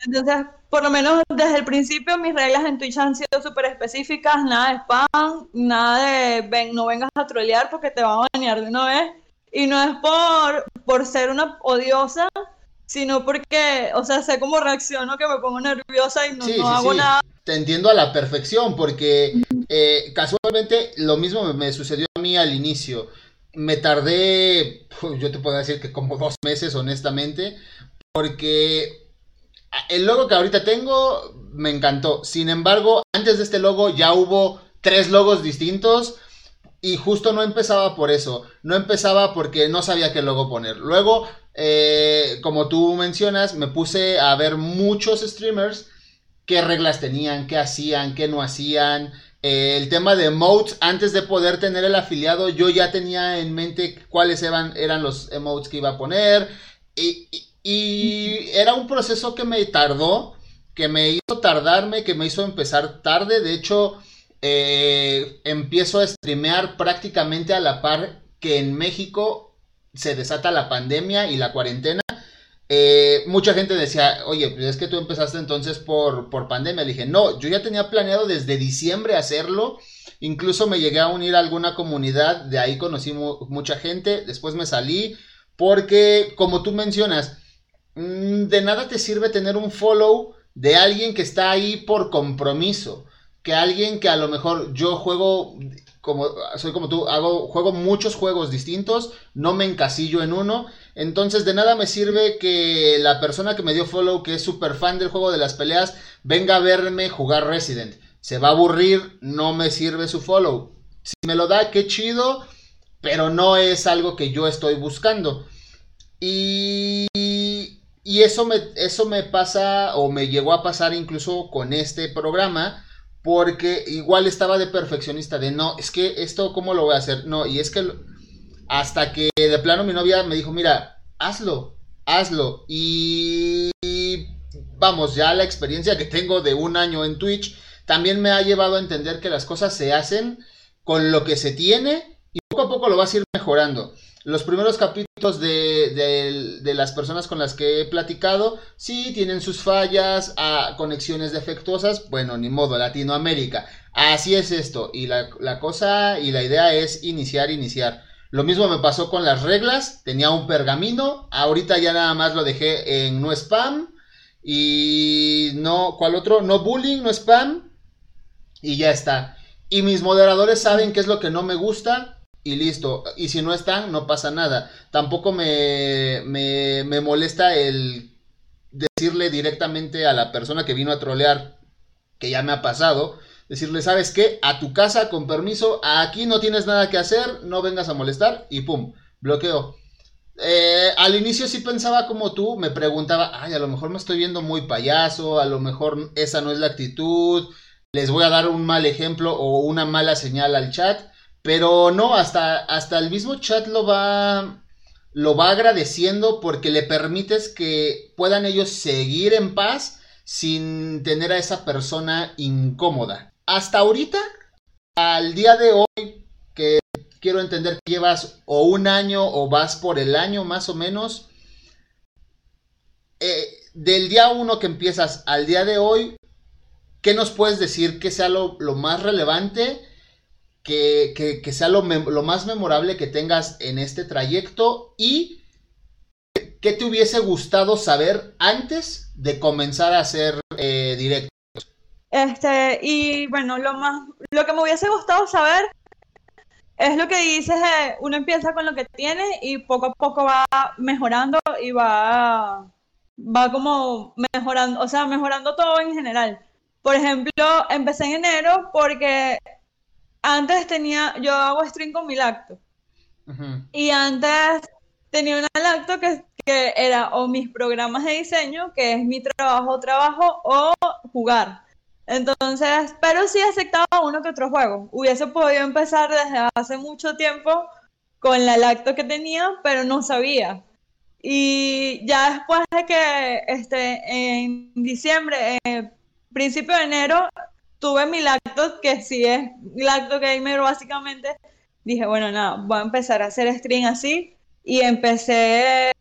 Entonces, 0.05 0.45
por 0.69 0.83
lo 0.83 0.89
menos 0.89 1.23
desde 1.29 1.57
el 1.57 1.65
principio 1.65 2.17
mis 2.17 2.33
reglas 2.33 2.63
en 2.65 2.77
Twitch 2.77 2.97
han 2.97 3.15
sido 3.15 3.41
súper 3.41 3.65
específicas, 3.65 4.43
nada 4.45 4.69
de 4.69 4.75
spam, 4.79 5.47
nada 5.53 6.05
de 6.05 6.41
ven, 6.41 6.73
no 6.73 6.85
vengas 6.85 7.09
a 7.15 7.27
trolear 7.27 7.69
porque 7.69 7.91
te 7.91 8.01
van 8.01 8.19
a 8.19 8.27
banear 8.33 8.61
de 8.61 8.67
una 8.67 8.85
vez. 8.85 9.11
Y 9.51 9.65
no 9.67 9.81
es 9.81 9.95
por, 10.01 10.63
por 10.85 11.05
ser 11.05 11.29
una 11.31 11.57
odiosa, 11.61 12.27
sino 12.85 13.25
porque, 13.25 13.89
o 13.95 14.03
sea, 14.03 14.21
sé 14.21 14.39
cómo 14.39 14.59
reacciono, 14.59 15.17
que 15.17 15.27
me 15.27 15.39
pongo 15.39 15.59
nerviosa 15.59 16.27
y 16.27 16.33
no, 16.35 16.45
Sí, 16.45 16.55
no 16.57 16.67
sí, 16.67 16.73
hago 16.73 16.91
sí. 16.91 16.97
nada. 16.97 17.21
Te 17.43 17.55
entiendo 17.55 17.89
a 17.89 17.93
la 17.95 18.13
perfección 18.13 18.75
porque 18.75 19.41
eh, 19.69 20.13
casualmente 20.13 20.91
lo 20.97 21.17
mismo 21.17 21.43
me, 21.43 21.53
me 21.53 21.73
sucedió 21.73 22.05
a 22.15 22.19
mí 22.19 22.37
al 22.37 22.53
inicio. 22.53 23.07
Me 23.53 23.77
tardé, 23.77 24.87
yo 25.17 25.31
te 25.31 25.39
puedo 25.39 25.57
decir 25.57 25.81
que 25.81 25.91
como 25.91 26.17
dos 26.17 26.35
meses, 26.45 26.75
honestamente, 26.75 27.57
porque 28.11 29.08
el 29.89 30.05
logo 30.05 30.27
que 30.27 30.35
ahorita 30.35 30.63
tengo 30.63 31.33
me 31.51 31.69
encantó. 31.69 32.23
Sin 32.23 32.49
embargo, 32.49 33.03
antes 33.13 33.37
de 33.37 33.43
este 33.43 33.59
logo 33.59 33.89
ya 33.89 34.13
hubo 34.13 34.61
tres 34.81 35.09
logos 35.09 35.43
distintos 35.43 36.15
y 36.81 36.97
justo 36.97 37.33
no 37.33 37.43
empezaba 37.43 37.95
por 37.95 38.11
eso. 38.11 38.43
No 38.63 38.75
empezaba 38.75 39.33
porque 39.33 39.67
no 39.69 39.81
sabía 39.81 40.13
qué 40.13 40.21
logo 40.21 40.49
poner. 40.49 40.77
Luego, 40.77 41.27
eh, 41.53 42.39
como 42.41 42.69
tú 42.69 42.95
mencionas, 42.95 43.55
me 43.55 43.67
puse 43.67 44.19
a 44.19 44.35
ver 44.35 44.57
muchos 44.57 45.21
streamers 45.21 45.87
qué 46.45 46.61
reglas 46.61 46.99
tenían, 46.99 47.45
qué 47.47 47.57
hacían, 47.57 48.15
qué 48.15 48.27
no 48.27 48.41
hacían. 48.41 49.13
Eh, 49.43 49.77
el 49.77 49.87
tema 49.89 50.15
de 50.15 50.25
emotes, 50.25 50.77
antes 50.81 51.13
de 51.13 51.21
poder 51.21 51.59
tener 51.59 51.83
el 51.83 51.95
afiliado, 51.95 52.49
yo 52.49 52.69
ya 52.69 52.91
tenía 52.91 53.39
en 53.39 53.53
mente 53.53 54.03
cuáles 54.09 54.41
eran, 54.41 54.73
los 55.03 55.31
emotes 55.31 55.69
que 55.69 55.77
iba 55.77 55.89
a 55.89 55.97
poner. 55.97 56.49
Y- 56.95 57.27
y 57.63 58.49
era 58.53 58.73
un 58.73 58.87
proceso 58.87 59.35
que 59.35 59.43
me 59.43 59.63
tardó, 59.65 60.35
que 60.73 60.87
me 60.87 61.09
hizo 61.09 61.39
tardarme, 61.41 62.03
que 62.03 62.15
me 62.15 62.25
hizo 62.25 62.43
empezar 62.43 63.01
tarde. 63.01 63.41
De 63.41 63.53
hecho, 63.53 63.97
eh, 64.41 65.41
empiezo 65.43 65.99
a 65.99 66.07
streamear 66.07 66.77
prácticamente 66.77 67.53
a 67.53 67.59
la 67.59 67.81
par 67.81 68.23
que 68.39 68.59
en 68.59 68.73
México 68.73 69.57
se 69.93 70.15
desata 70.15 70.51
la 70.51 70.69
pandemia 70.69 71.29
y 71.29 71.37
la 71.37 71.51
cuarentena. 71.51 72.01
Eh, 72.69 73.23
mucha 73.27 73.53
gente 73.53 73.73
decía, 73.75 74.19
oye, 74.27 74.51
pues 74.51 74.65
es 74.65 74.77
que 74.77 74.87
tú 74.87 74.97
empezaste 74.97 75.37
entonces 75.37 75.79
por, 75.79 76.29
por 76.29 76.47
pandemia. 76.47 76.83
Le 76.83 76.93
dije, 76.93 77.05
no, 77.05 77.39
yo 77.39 77.49
ya 77.49 77.63
tenía 77.63 77.89
planeado 77.89 78.27
desde 78.27 78.57
diciembre 78.57 79.15
hacerlo 79.15 79.79
incluso 80.19 80.67
me 80.67 80.79
llegué 80.79 80.99
a 80.99 81.07
unir 81.07 81.35
a 81.35 81.39
alguna 81.39 81.75
comunidad, 81.75 82.41
de 82.45 82.59
ahí 82.59 82.77
conocí 82.77 83.13
mucha 83.13 83.77
gente, 83.77 84.25
después 84.25 84.55
me 84.55 84.65
salí, 84.65 85.15
porque 85.55 86.33
como 86.35 86.61
tú 86.63 86.71
mencionas, 86.71 87.37
de 87.95 88.61
nada 88.61 88.87
te 88.87 88.99
sirve 88.99 89.29
tener 89.29 89.57
un 89.57 89.71
follow 89.71 90.33
de 90.55 90.75
alguien 90.75 91.13
que 91.13 91.21
está 91.21 91.51
ahí 91.51 91.77
por 91.77 92.09
compromiso, 92.09 93.05
que 93.43 93.53
alguien 93.53 93.99
que 93.99 94.09
a 94.09 94.15
lo 94.15 94.27
mejor 94.27 94.73
yo 94.73 94.95
juego 94.97 95.55
como 96.01 96.27
soy 96.57 96.71
como 96.71 96.87
tú, 96.87 97.07
hago 97.07 97.47
juego 97.47 97.71
muchos 97.71 98.15
juegos 98.15 98.49
distintos, 98.49 99.11
no 99.33 99.53
me 99.53 99.65
encasillo 99.65 100.23
en 100.23 100.33
uno, 100.33 100.67
entonces 100.95 101.45
de 101.45 101.53
nada 101.53 101.75
me 101.75 101.87
sirve 101.87 102.37
que 102.39 102.97
la 102.99 103.19
persona 103.19 103.55
que 103.55 103.63
me 103.63 103.73
dio 103.73 103.85
follow, 103.85 104.23
que 104.23 104.35
es 104.35 104.41
súper 104.41 104.75
fan 104.75 104.97
del 104.97 105.09
juego 105.09 105.31
de 105.31 105.37
las 105.37 105.53
peleas, 105.55 105.95
venga 106.23 106.55
a 106.55 106.59
verme 106.59 107.09
jugar 107.09 107.47
Resident. 107.47 107.95
Se 108.21 108.37
va 108.37 108.49
a 108.49 108.51
aburrir, 108.51 109.17
no 109.21 109.53
me 109.53 109.71
sirve 109.71 110.07
su 110.07 110.21
follow. 110.21 110.73
Si 111.03 111.15
me 111.25 111.35
lo 111.35 111.47
da, 111.47 111.71
qué 111.71 111.87
chido, 111.87 112.45
pero 113.01 113.29
no 113.29 113.57
es 113.57 113.87
algo 113.87 114.15
que 114.15 114.31
yo 114.31 114.47
estoy 114.47 114.75
buscando. 114.75 115.45
Y, 116.19 117.07
y 118.09 118.23
eso, 118.23 118.43
me, 118.43 118.55
eso 118.75 119.05
me 119.05 119.21
pasa 119.21 119.95
o 119.95 120.11
me 120.11 120.29
llegó 120.29 120.51
a 120.51 120.63
pasar 120.63 120.95
incluso 120.95 121.51
con 121.51 121.73
este 121.73 122.09
programa 122.09 122.83
porque 123.21 123.83
igual 123.85 124.25
estaba 124.25 124.57
de 124.57 124.65
perfeccionista, 124.65 125.37
de 125.37 125.51
no, 125.51 125.77
es 125.77 125.91
que 125.91 126.23
esto, 126.23 126.51
¿cómo 126.51 126.73
lo 126.73 126.85
voy 126.85 126.95
a 126.95 126.97
hacer? 126.97 127.25
No, 127.25 127.45
y 127.45 127.59
es 127.59 127.69
que 127.69 127.87
hasta 128.67 129.13
que 129.13 129.29
de 129.37 129.59
plano 129.59 129.83
mi 129.83 129.93
novia 129.93 130.23
me 130.23 130.35
dijo, 130.35 130.51
mira, 130.51 131.03
hazlo, 131.19 131.77
hazlo. 132.07 132.65
Y 132.67 133.69
vamos, 134.79 135.13
ya 135.13 135.35
la 135.35 135.43
experiencia 135.43 135.95
que 135.95 136.05
tengo 136.05 136.41
de 136.41 136.55
un 136.55 136.77
año 136.77 137.05
en 137.05 137.19
Twitch 137.19 137.59
también 137.85 138.23
me 138.23 138.31
ha 138.31 138.41
llevado 138.41 138.77
a 138.77 138.79
entender 138.79 139.19
que 139.19 139.29
las 139.29 139.45
cosas 139.45 139.75
se 139.75 139.93
hacen 139.93 140.39
con 140.83 141.11
lo 141.11 141.23
que 141.23 141.37
se 141.37 141.51
tiene 141.51 142.17
y 142.33 142.39
poco 142.47 142.63
a 142.63 142.69
poco 142.69 142.89
lo 142.89 142.97
vas 142.97 143.13
a 143.13 143.17
ir 143.17 143.23
mejorando. 143.35 143.93
Los 144.25 144.43
primeros 144.43 144.77
capítulos 144.77 145.39
de, 145.39 146.59
las 146.75 146.91
personas 146.91 147.27
con 147.27 147.39
las 147.39 147.53
que 147.53 147.81
he 147.81 147.85
platicado, 147.85 148.59
sí, 148.75 149.13
tienen 149.13 149.39
sus 149.39 149.61
fallas, 149.61 150.33
a 150.35 150.75
conexiones 150.77 151.31
defectuosas, 151.31 152.09
bueno, 152.09 152.37
ni 152.37 152.49
modo, 152.49 152.77
Latinoamérica. 152.77 153.65
Así 153.93 154.35
es 154.35 154.51
esto, 154.51 154.91
y 154.93 155.07
la, 155.07 155.29
la 155.39 155.59
cosa 155.59 156.19
y 156.19 156.31
la 156.31 156.43
idea 156.43 156.73
es 156.73 157.03
iniciar, 157.03 157.49
iniciar. 157.49 158.03
Lo 158.29 158.43
mismo 158.43 158.67
me 158.67 158.79
pasó 158.79 159.09
con 159.09 159.23
las 159.23 159.41
reglas, 159.43 160.03
tenía 160.03 160.29
un 160.31 160.47
pergamino, 160.47 161.29
ahorita 161.31 161.77
ya 161.77 161.93
nada 161.93 162.13
más 162.13 162.35
lo 162.35 162.43
dejé 162.43 163.07
en 163.07 163.21
no 163.21 163.31
spam, 163.31 163.93
y 164.43 165.51
no, 165.55 165.95
¿cuál 165.97 166.15
otro? 166.15 166.41
No 166.41 166.59
bullying, 166.59 167.01
no 167.01 167.09
spam, 167.09 167.71
y 168.61 168.75
ya 168.75 168.91
está. 168.91 169.37
Y 169.69 169.81
mis 169.81 170.01
moderadores 170.01 170.61
saben 170.61 170.91
qué 170.91 170.99
es 170.99 171.07
lo 171.07 171.19
que 171.19 171.29
no 171.29 171.41
me 171.41 171.55
gusta, 171.55 172.18
y 172.49 172.55
listo. 172.55 173.03
Y 173.15 173.29
si 173.29 173.41
no 173.41 173.53
están, 173.53 173.91
no 173.91 174.07
pasa 174.07 174.31
nada. 174.31 174.71
Tampoco 174.91 175.31
me, 175.31 176.21
me, 176.25 176.83
me 176.85 177.01
molesta 177.01 177.55
el 177.55 178.11
decirle 178.71 179.29
directamente 179.29 180.05
a 180.05 180.13
la 180.13 180.31
persona 180.31 180.65
que 180.65 180.73
vino 180.73 180.91
a 180.91 180.99
trolear, 180.99 181.59
que 182.17 182.29
ya 182.29 182.43
me 182.43 182.51
ha 182.51 182.61
pasado, 182.61 183.19
decirle, 183.47 183.81
¿sabes 183.81 184.11
qué? 184.11 184.39
A 184.41 184.59
tu 184.59 184.73
casa, 184.73 185.09
con 185.09 185.27
permiso, 185.27 185.81
aquí 185.83 186.25
no 186.25 186.39
tienes 186.39 186.65
nada 186.67 186.89
que 186.89 186.97
hacer, 186.97 187.43
no 187.43 187.61
vengas 187.61 187.89
a 187.89 187.93
molestar 187.93 188.47
y 188.49 188.61
pum, 188.61 188.93
bloqueo. 189.21 189.75
Eh, 190.41 190.89
al 190.97 191.15
inicio 191.15 191.47
sí 191.47 191.59
pensaba 191.59 192.07
como 192.07 192.33
tú, 192.33 192.57
me 192.57 192.71
preguntaba, 192.71 193.31
ay, 193.43 193.53
a 193.53 193.59
lo 193.59 193.67
mejor 193.67 193.89
me 193.89 193.97
estoy 193.97 194.17
viendo 194.17 194.41
muy 194.41 194.61
payaso, 194.61 195.39
a 195.39 195.45
lo 195.45 195.59
mejor 195.59 196.11
esa 196.15 196.41
no 196.41 196.51
es 196.51 196.59
la 196.59 196.67
actitud, 196.67 197.49
les 197.91 198.09
voy 198.11 198.23
a 198.23 198.29
dar 198.29 198.47
un 198.47 198.65
mal 198.65 198.85
ejemplo 198.85 199.33
o 199.33 199.59
una 199.59 199.85
mala 199.85 200.15
señal 200.15 200.55
al 200.55 200.71
chat. 200.71 201.11
Pero 201.41 201.91
no, 201.91 202.15
hasta, 202.15 202.57
hasta 202.57 202.99
el 202.99 203.09
mismo 203.09 203.35
chat 203.35 203.67
lo 203.67 203.85
va, 203.85 204.63
lo 205.13 205.35
va 205.35 205.51
agradeciendo 205.51 206.39
porque 206.39 206.69
le 206.69 206.83
permites 206.83 207.49
que 207.49 208.13
puedan 208.17 208.45
ellos 208.45 208.69
seguir 208.69 209.33
en 209.33 209.55
paz 209.55 209.99
sin 210.23 211.01
tener 211.03 211.31
a 211.31 211.37
esa 211.37 211.65
persona 211.65 212.33
incómoda. 212.37 213.33
Hasta 213.45 213.79
ahorita, 213.79 214.19
al 214.95 215.33
día 215.33 215.55
de 215.55 215.71
hoy, 215.71 216.27
que 216.53 216.79
quiero 217.19 217.39
entender 217.39 217.79
que 217.83 217.93
llevas 217.93 218.41
o 218.45 218.63
un 218.63 218.87
año 218.87 219.25
o 219.25 219.49
vas 219.49 219.77
por 219.77 219.97
el 219.97 220.15
año 220.15 220.43
más 220.43 220.69
o 220.69 220.75
menos, 220.75 221.29
eh, 223.19 223.47
del 223.73 224.09
día 224.09 224.29
uno 224.29 224.59
que 224.59 224.67
empiezas 224.67 225.23
al 225.25 225.45
día 225.45 225.65
de 225.65 225.77
hoy, 225.77 226.15
¿qué 227.01 227.13
nos 227.13 227.31
puedes 227.31 227.59
decir 227.59 227.99
que 227.99 228.11
sea 228.11 228.29
lo, 228.29 228.55
lo 228.59 228.75
más 228.75 229.03
relevante? 229.03 229.81
Que, 230.69 231.51
sea 231.51 231.67
lo, 231.67 231.81
más 231.81 232.45
memorable 232.45 232.97
que 232.97 233.07
tengas 233.07 233.57
en 233.59 233.79
este 233.79 234.05
trayecto 234.05 234.93
y 234.97 235.41
qué 236.61 236.73
te 236.73 236.85
hubiese 236.85 237.19
gustado 237.19 237.77
saber 237.77 238.35
antes 238.37 239.11
de 239.15 239.39
comenzar 239.39 239.93
a 239.93 239.99
hacer 239.99 240.39
eh, 240.57 240.95
directos. 240.97 241.29
Este, 242.11 242.79
y 242.81 243.27
bueno, 243.27 243.57
lo 243.57 243.73
más, 243.73 244.07
lo 244.31 244.45
que 244.45 244.53
me 244.53 244.61
hubiese 244.61 244.89
gustado 244.89 245.25
saber 245.27 245.65
es 246.77 246.95
lo 246.97 247.07
que 247.07 247.17
dices, 247.17 247.55
uno 247.99 248.17
empieza 248.17 248.53
con 248.53 248.65
lo 248.65 248.73
que 248.73 248.85
tiene 248.85 249.39
y 249.41 249.57
poco 249.59 249.87
a 249.87 249.93
poco 249.93 250.23
va 250.23 250.45
mejorando 250.77 251.39
y 251.61 251.71
va, 251.71 252.65
va 253.17 253.51
como 253.51 254.13
mejorando, 254.33 254.79
o 254.79 254.87
sea, 254.87 255.05
mejorando 255.05 255.55
todo 255.55 255.79
en 255.81 255.93
general. 255.93 256.39
Por 256.81 256.95
ejemplo, 256.95 257.65
empecé 257.69 258.05
en 258.05 258.23
enero 258.25 258.69
porque 258.71 259.37
antes 260.21 260.67
tenía, 260.67 261.15
yo 261.21 261.33
hago 261.33 261.65
stream 261.65 261.91
con 261.91 262.07
mi 262.07 262.15
lacto. 262.15 262.57
Y 263.71 263.91
antes 263.91 264.67
tenía 265.11 265.37
una 265.37 265.47
lacto 265.61 265.99
que, 265.99 266.23
que 266.43 266.73
era 266.75 267.09
o 267.09 267.27
mis 267.27 267.49
programas 267.49 268.03
de 268.03 268.13
diseño, 268.13 268.73
que 268.73 268.93
es 268.93 269.05
mi 269.05 269.21
trabajo, 269.21 269.79
trabajo, 269.79 270.41
o 270.43 270.73
jugar. 271.13 271.61
Entonces, 272.07 272.95
pero 272.99 273.27
sí 273.27 273.39
aceptaba 273.39 273.85
uno 274.03 274.23
que 274.23 274.29
otro 274.29 274.49
juego. 274.49 274.89
Hubiese 274.91 275.27
podido 275.27 275.63
empezar 275.63 276.09
desde 276.09 276.49
hace 276.55 276.77
mucho 276.77 277.15
tiempo 277.15 277.67
con 278.17 278.45
la 278.47 278.57
lacto 278.57 278.95
que 278.95 279.03
tenía, 279.03 279.51
pero 279.63 279.83
no 279.83 280.01
sabía. 280.01 280.63
Y 281.21 282.01
ya 282.07 282.31
después 282.31 282.61
de 282.71 282.85
que 282.85 283.43
este, 283.47 284.01
en 284.05 284.73
diciembre, 284.73 285.59
eh, 285.63 285.91
principio 286.33 286.75
de 286.75 286.83
enero, 286.83 287.29
tuve 287.79 288.05
mi 288.05 288.21
lacto, 288.21 288.79
que 288.81 289.01
sí 289.01 289.25
es 289.25 289.49
lacto 289.75 290.19
gamer 290.19 290.59
básicamente, 290.59 291.37
dije, 291.83 292.05
bueno, 292.05 292.31
nada, 292.31 292.57
voy 292.65 292.77
a 292.79 292.81
empezar 292.81 293.21
a 293.21 293.27
hacer 293.27 293.53
stream 293.57 293.85
así. 293.85 294.35
Y 294.63 294.81
empecé, 294.81 295.91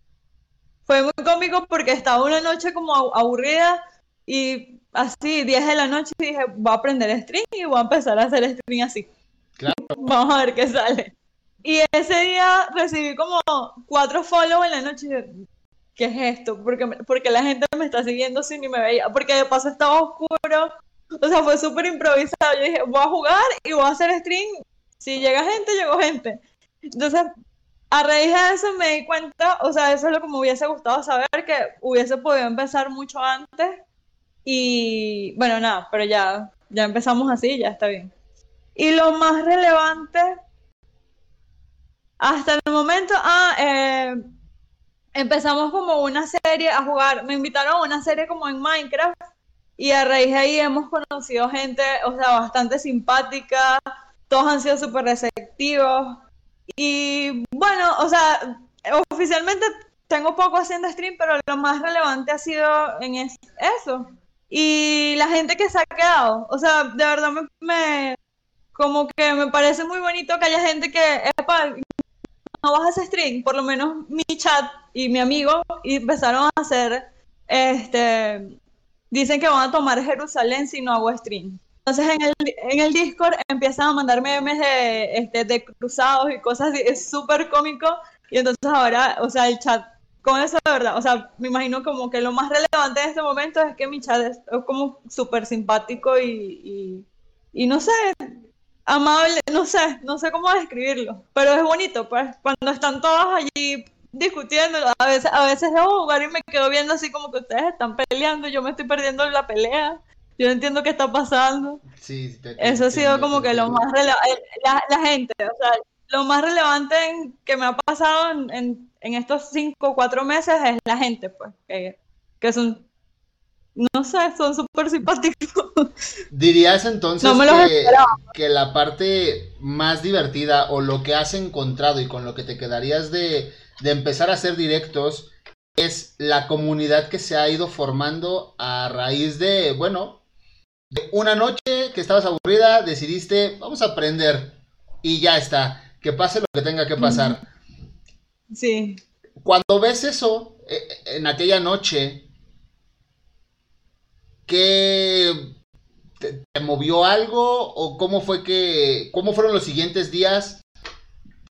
fue 0.85 1.03
muy 1.03 1.25
cómico 1.25 1.67
porque 1.69 1.93
estaba 1.93 2.25
una 2.25 2.41
noche 2.41 2.75
como 2.75 2.95
aburrida 3.15 3.83
y 4.27 4.81
así, 4.93 5.45
10 5.45 5.67
de 5.67 5.75
la 5.77 5.87
noche, 5.87 6.13
dije, 6.19 6.45
voy 6.57 6.73
a 6.73 6.77
aprender 6.77 7.23
stream 7.23 7.45
y 7.53 7.65
voy 7.65 7.79
a 7.79 7.83
empezar 7.83 8.19
a 8.19 8.25
hacer 8.25 8.59
stream 8.59 8.87
así. 8.87 9.09
Claro. 9.57 9.75
Vamos 9.99 10.35
a 10.35 10.45
ver 10.45 10.55
qué 10.55 10.67
sale. 10.67 11.15
Y 11.63 11.81
ese 11.93 12.21
día 12.21 12.69
recibí 12.75 13.17
como 13.17 13.41
cuatro 13.87 14.23
follows 14.23 14.65
en 14.67 14.71
la 14.71 14.81
noche. 14.83 15.09
¿Qué 15.95 16.05
es 16.05 16.39
esto? 16.39 16.63
Porque, 16.63 16.87
porque 17.07 17.31
la 17.31 17.43
gente 17.43 17.67
me 17.77 17.85
está 17.85 18.05
siguiendo 18.05 18.43
sin 18.43 18.61
ni 18.61 18.69
me 18.69 18.81
veía. 18.81 19.09
Porque 19.13 19.35
de 19.35 19.45
paso 19.45 19.69
estaba 19.69 20.01
oscuro 20.01 20.73
o 21.23 21.29
sea, 21.29 21.43
fue 21.43 21.59
súper 21.59 21.87
improvisado. 21.87 22.55
Yo 22.57 22.63
dije, 22.63 22.83
voy 22.87 23.01
a 23.01 23.09
jugar 23.09 23.45
y 23.65 23.73
voy 23.73 23.85
a 23.85 23.89
hacer 23.89 24.11
stream. 24.21 24.49
Si 24.99 25.21
llega 25.21 25.45
gente, 25.45 25.75
llegó 25.75 25.99
gente. 25.99 26.41
Entonces, 26.83 27.23
a 27.91 28.03
raíz 28.03 28.33
de 28.33 28.55
eso 28.55 28.67
me 28.79 28.89
di 28.97 29.07
cuenta, 29.07 29.59
o 29.63 29.73
sea, 29.73 29.93
eso 29.93 30.09
es 30.09 30.13
lo 30.13 30.21
que 30.21 30.29
me 30.29 30.39
hubiese 30.39 30.67
gustado 30.67 31.03
saber, 31.03 31.29
que 31.47 31.57
hubiese 31.81 32.19
podido 32.19 32.47
empezar 32.47 32.91
mucho 32.91 33.19
antes. 33.19 33.81
Y 34.45 35.35
bueno, 35.37 35.61
nada, 35.61 35.89
pero 35.91 36.05
ya, 36.05 36.51
ya 36.71 36.85
empezamos 36.85 37.31
así, 37.31 37.59
ya 37.59 37.69
está 37.69 37.87
bien. 37.87 38.13
Y 38.75 38.93
lo 38.93 39.13
más 39.13 39.45
relevante, 39.45 40.21
hasta 42.19 42.55
el 42.55 42.73
momento, 42.73 43.15
ah, 43.17 43.57
eh, 43.59 44.23
empezamos 45.15 45.71
como 45.71 46.03
una 46.03 46.27
serie 46.27 46.71
a 46.71 46.85
jugar, 46.85 47.25
me 47.25 47.35
invitaron 47.35 47.75
a 47.75 47.83
una 47.83 48.03
serie 48.03 48.27
como 48.27 48.49
en 48.49 48.61
Minecraft 48.61 49.21
y 49.79 49.93
a 49.93 50.05
raíz 50.05 50.33
de 50.33 50.37
ahí 50.37 50.59
hemos 50.59 50.91
conocido 50.91 51.49
gente, 51.49 51.83
o 52.05 52.17
sea, 52.19 52.41
bastante 52.41 52.81
simpática, 52.81 53.79
todos 54.27 54.53
han 54.53 54.61
sido 54.61 54.77
súper 54.77 55.05
receptivos. 55.05 56.19
Y 56.75 57.45
bueno, 57.53 57.93
o 58.01 58.09
sea, 58.09 58.61
oficialmente 59.09 59.65
tengo 60.09 60.35
poco 60.35 60.57
haciendo 60.57 60.91
stream, 60.91 61.15
pero 61.17 61.35
lo 61.47 61.57
más 61.57 61.81
relevante 61.81 62.33
ha 62.33 62.39
sido 62.39 62.69
en 63.01 63.15
eso. 63.15 64.09
Y 64.51 65.15
la 65.17 65.29
gente 65.29 65.57
que 65.57 65.71
se 65.71 65.79
ha 65.79 65.87
quedado, 65.87 66.49
o 66.51 66.59
sea, 66.59 66.85
de 66.85 67.05
verdad 67.05 67.31
me, 67.61 68.17
como 68.73 69.07
que 69.07 69.33
me 69.33 69.47
parece 69.47 69.85
muy 69.85 70.01
bonito 70.01 70.41
que 70.41 70.47
haya 70.47 70.61
gente 70.61 70.91
que, 70.91 71.31
epa, 71.39 71.69
no 72.65 72.73
vas 72.73 72.81
a 72.81 72.89
hacer 72.89 73.07
stream, 73.07 73.45
por 73.45 73.55
lo 73.55 73.63
menos 73.63 74.09
mi 74.09 74.25
chat 74.25 74.65
y 74.93 75.09
mi 75.09 75.21
amigo 75.21 75.63
empezaron 75.85 76.47
a 76.47 76.61
hacer 76.61 77.13
este 77.47 78.59
Dicen 79.11 79.41
que 79.41 79.49
van 79.49 79.69
a 79.69 79.73
tomar 79.73 80.03
Jerusalén 80.03 80.69
si 80.69 80.81
no 80.81 80.93
hago 80.93 81.17
stream. 81.17 81.59
entonces 81.87 82.15
en 82.15 82.23
el, 82.23 82.35
en 82.71 82.81
el 82.81 82.93
Discord 82.93 83.35
empiezan 83.49 83.89
a 83.89 83.93
mandar 83.95 84.21
memes 84.21 84.59
de, 84.59 85.17
este, 85.17 85.45
de 85.45 85.65
cruzados 85.65 86.31
y 86.31 86.41
cosas 86.41 86.73
así, 86.73 86.83
es 86.85 87.11
súper 87.11 87.49
cómico. 87.49 87.87
Y 88.31 88.39
entonces 88.39 88.71
ahora, 88.71 89.19
o 89.21 89.31
sea, 89.31 89.49
el 89.49 89.59
chat 89.59 89.85
con 90.29 90.41
eso 90.43 90.59
de 90.63 90.73
verdad, 90.73 90.97
o 90.99 91.03
sea, 91.03 91.31
me 91.39 91.49
imagino 91.49 91.83
como 91.83 92.11
que 92.11 92.21
lo 92.21 92.33
más 92.33 92.51
relevante 92.51 93.03
en 93.03 93.09
este 93.09 93.23
momento 93.23 93.63
es 93.63 93.77
que 93.77 93.87
mi 93.87 94.01
chat 94.01 94.21
es, 94.21 94.41
como 94.67 95.01
súper 95.09 95.47
simpático 95.47 96.19
y, 96.19 97.05
y, 97.53 97.67
no 97.67 97.81
sé, 97.81 97.93
amable, 98.85 99.41
no 99.51 99.65
sé, 99.65 100.01
no 100.03 100.19
sé 100.19 100.31
cómo 100.31 100.53
describirlo, 100.53 101.23
pero 101.33 101.55
es 101.55 101.63
bonito, 101.63 102.09
pues, 102.11 102.37
cuando 102.43 102.71
están 102.71 103.01
todos 103.01 103.35
allí 103.35 103.87
discutiendo, 104.13 104.79
a 104.99 105.07
veces, 105.07 105.31
a 105.33 105.47
veces 105.47 105.73
debo 105.73 106.03
jugar 106.03 106.23
y 106.23 106.29
me 106.29 106.41
quedo 106.51 106.71
viendo 106.71 106.95
así 106.95 107.11
como 107.11 107.31
que 107.31 107.39
ustedes 107.39 107.65
están 107.73 107.97
peleando, 107.97 108.49
yo 108.49 108.63
me 108.63 108.71
estoy 108.71 108.87
perdiendo 108.87 109.29
la 109.31 109.47
pelea, 109.47 110.01
yo 110.39 110.47
no 110.47 110.53
entiendo 110.53 110.83
qué 110.83 110.91
está 110.91 111.13
pasando. 111.13 111.81
Sí, 112.01 112.39
Eso 112.59 112.87
ha 112.87 112.91
sido 112.91 113.21
como 113.21 113.43
que 113.43 113.55
lo 113.55 113.71
más 113.71 113.91
relevante, 113.93 114.43
la, 114.65 114.83
la, 114.89 115.07
gente, 115.07 115.35
o 115.39 115.57
sea, 115.57 115.73
lo 116.09 116.25
más 116.25 116.43
relevante 116.43 116.97
que 117.45 117.57
me 117.57 117.67
ha 117.67 117.77
pasado 117.77 118.31
en, 118.31 118.89
en, 119.01 119.15
estos 119.15 119.51
cinco 119.51 119.91
o 119.91 119.95
cuatro 119.95 120.25
meses 120.25 120.55
es 120.65 120.79
la 120.85 120.97
gente, 120.97 121.29
pues, 121.29 121.51
que, 121.67 121.99
que 122.39 122.53
son, 122.53 122.87
no 123.75 124.05
sé, 124.05 124.19
son 124.37 124.55
súper 124.55 124.91
simpáticos. 124.91 125.73
¿Dirías 126.31 126.85
entonces 126.85 127.31
que, 127.31 127.87
que, 128.33 128.49
la 128.49 128.73
parte 128.73 129.53
más 129.61 130.03
divertida 130.03 130.71
o 130.71 130.81
lo 130.81 131.03
que 131.03 131.15
has 131.15 131.35
encontrado 131.35 132.01
y 132.01 132.07
con 132.07 132.25
lo 132.25 132.35
que 132.35 132.45
te 132.45 132.59
quedarías 132.59 133.11
de, 133.11 133.53
de 133.81 133.91
empezar 133.91 134.31
a 134.31 134.35
hacer 134.35 134.57
directos 134.57 135.31
es 135.77 136.15
la 136.19 136.49
comunidad 136.49 137.09
que 137.09 137.19
se 137.19 137.37
ha 137.37 137.49
ido 137.49 137.69
formando 137.69 138.55
a 138.59 138.89
raíz 138.93 139.39
de, 139.39 139.73
bueno, 139.73 140.23
de 140.91 141.09
una 141.13 141.35
noche 141.35 141.93
que 141.95 142.01
estabas 142.01 142.25
aburrida, 142.25 142.83
decidiste, 142.83 143.57
vamos 143.59 143.83
a 143.83 143.87
aprender 143.87 144.55
y 145.03 145.21
ya 145.21 145.37
está 145.37 145.89
que 146.01 146.13
pase 146.13 146.41
lo 146.41 146.47
que 146.53 146.63
tenga 146.63 146.87
que 146.87 146.97
pasar. 146.97 147.41
Sí. 148.55 148.97
Cuando 149.43 149.81
ves 149.81 150.05
eso 150.05 150.57
eh, 150.69 150.89
en 151.07 151.27
aquella 151.27 151.61
noche, 151.61 152.29
¿qué 154.47 155.55
te, 156.19 156.45
movió 156.61 157.05
algo 157.05 157.75
o 157.75 157.97
cómo 157.99 158.21
fue 158.21 158.43
que, 158.43 159.11
cómo 159.13 159.33
fueron 159.33 159.53
los 159.53 159.65
siguientes 159.65 160.11
días? 160.11 160.61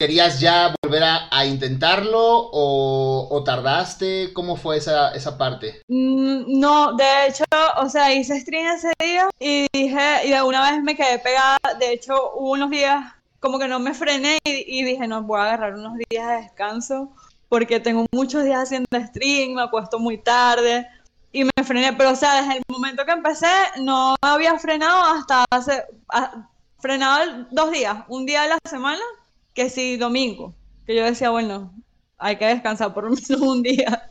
¿Querías 0.01 0.39
ya 0.39 0.73
volver 0.81 1.03
a, 1.03 1.45
intentarlo 1.45 2.49
o, 2.51 3.43
tardaste? 3.45 4.33
¿Cómo 4.33 4.55
fue 4.55 4.77
esa, 4.77 5.13
esa 5.13 5.37
parte? 5.37 5.83
Mm, 5.89 6.59
no, 6.59 6.93
de 6.93 7.27
hecho, 7.27 7.43
o 7.77 7.87
sea, 7.87 8.11
hice 8.11 8.39
stream 8.39 8.65
ese 8.65 8.91
día 8.99 9.29
y 9.39 9.67
dije, 9.71 10.25
y 10.25 10.31
de 10.31 10.41
una 10.41 10.71
vez 10.71 10.81
me 10.81 10.95
quedé 10.95 11.19
pegada. 11.19 11.59
De 11.79 11.93
hecho, 11.93 12.31
hubo 12.33 12.53
unos 12.53 12.71
días 12.71 13.13
como 13.39 13.59
que 13.59 13.67
no 13.67 13.77
me 13.77 13.93
frené 13.93 14.39
y, 14.43 14.83
dije, 14.83 15.07
no, 15.07 15.21
voy 15.21 15.39
a 15.39 15.43
agarrar 15.43 15.75
unos 15.75 15.93
días 16.09 16.27
de 16.29 16.33
descanso 16.37 17.13
porque 17.47 17.79
tengo 17.79 18.07
muchos 18.11 18.43
días 18.43 18.63
haciendo 18.63 18.87
stream, 19.05 19.53
me 19.53 19.61
acuesto 19.61 19.99
muy 19.99 20.17
tarde 20.17 20.87
y 21.31 21.43
me 21.43 21.63
frené, 21.63 21.93
pero 21.93 22.09
o 22.09 22.15
sea, 22.15 22.41
desde 22.41 22.57
el 22.57 22.63
momento 22.69 23.05
que 23.05 23.11
empecé 23.11 23.53
no 23.77 24.15
había 24.19 24.57
frenado 24.57 25.13
hasta 25.13 25.45
hace, 25.51 25.83
frenado 26.79 27.45
dos 27.51 27.71
días, 27.71 27.97
un 28.07 28.25
día 28.25 28.41
de 28.41 28.49
la 28.49 28.57
semana, 28.67 28.99
que 29.53 29.69
sí, 29.69 29.97
domingo, 29.97 30.53
que 30.85 30.95
yo 30.95 31.03
decía, 31.03 31.29
bueno, 31.29 31.73
hay 32.17 32.37
que 32.37 32.45
descansar 32.45 32.93
por 32.93 33.05
lo 33.05 33.09
menos 33.11 33.29
un 33.41 33.63
día. 33.63 34.09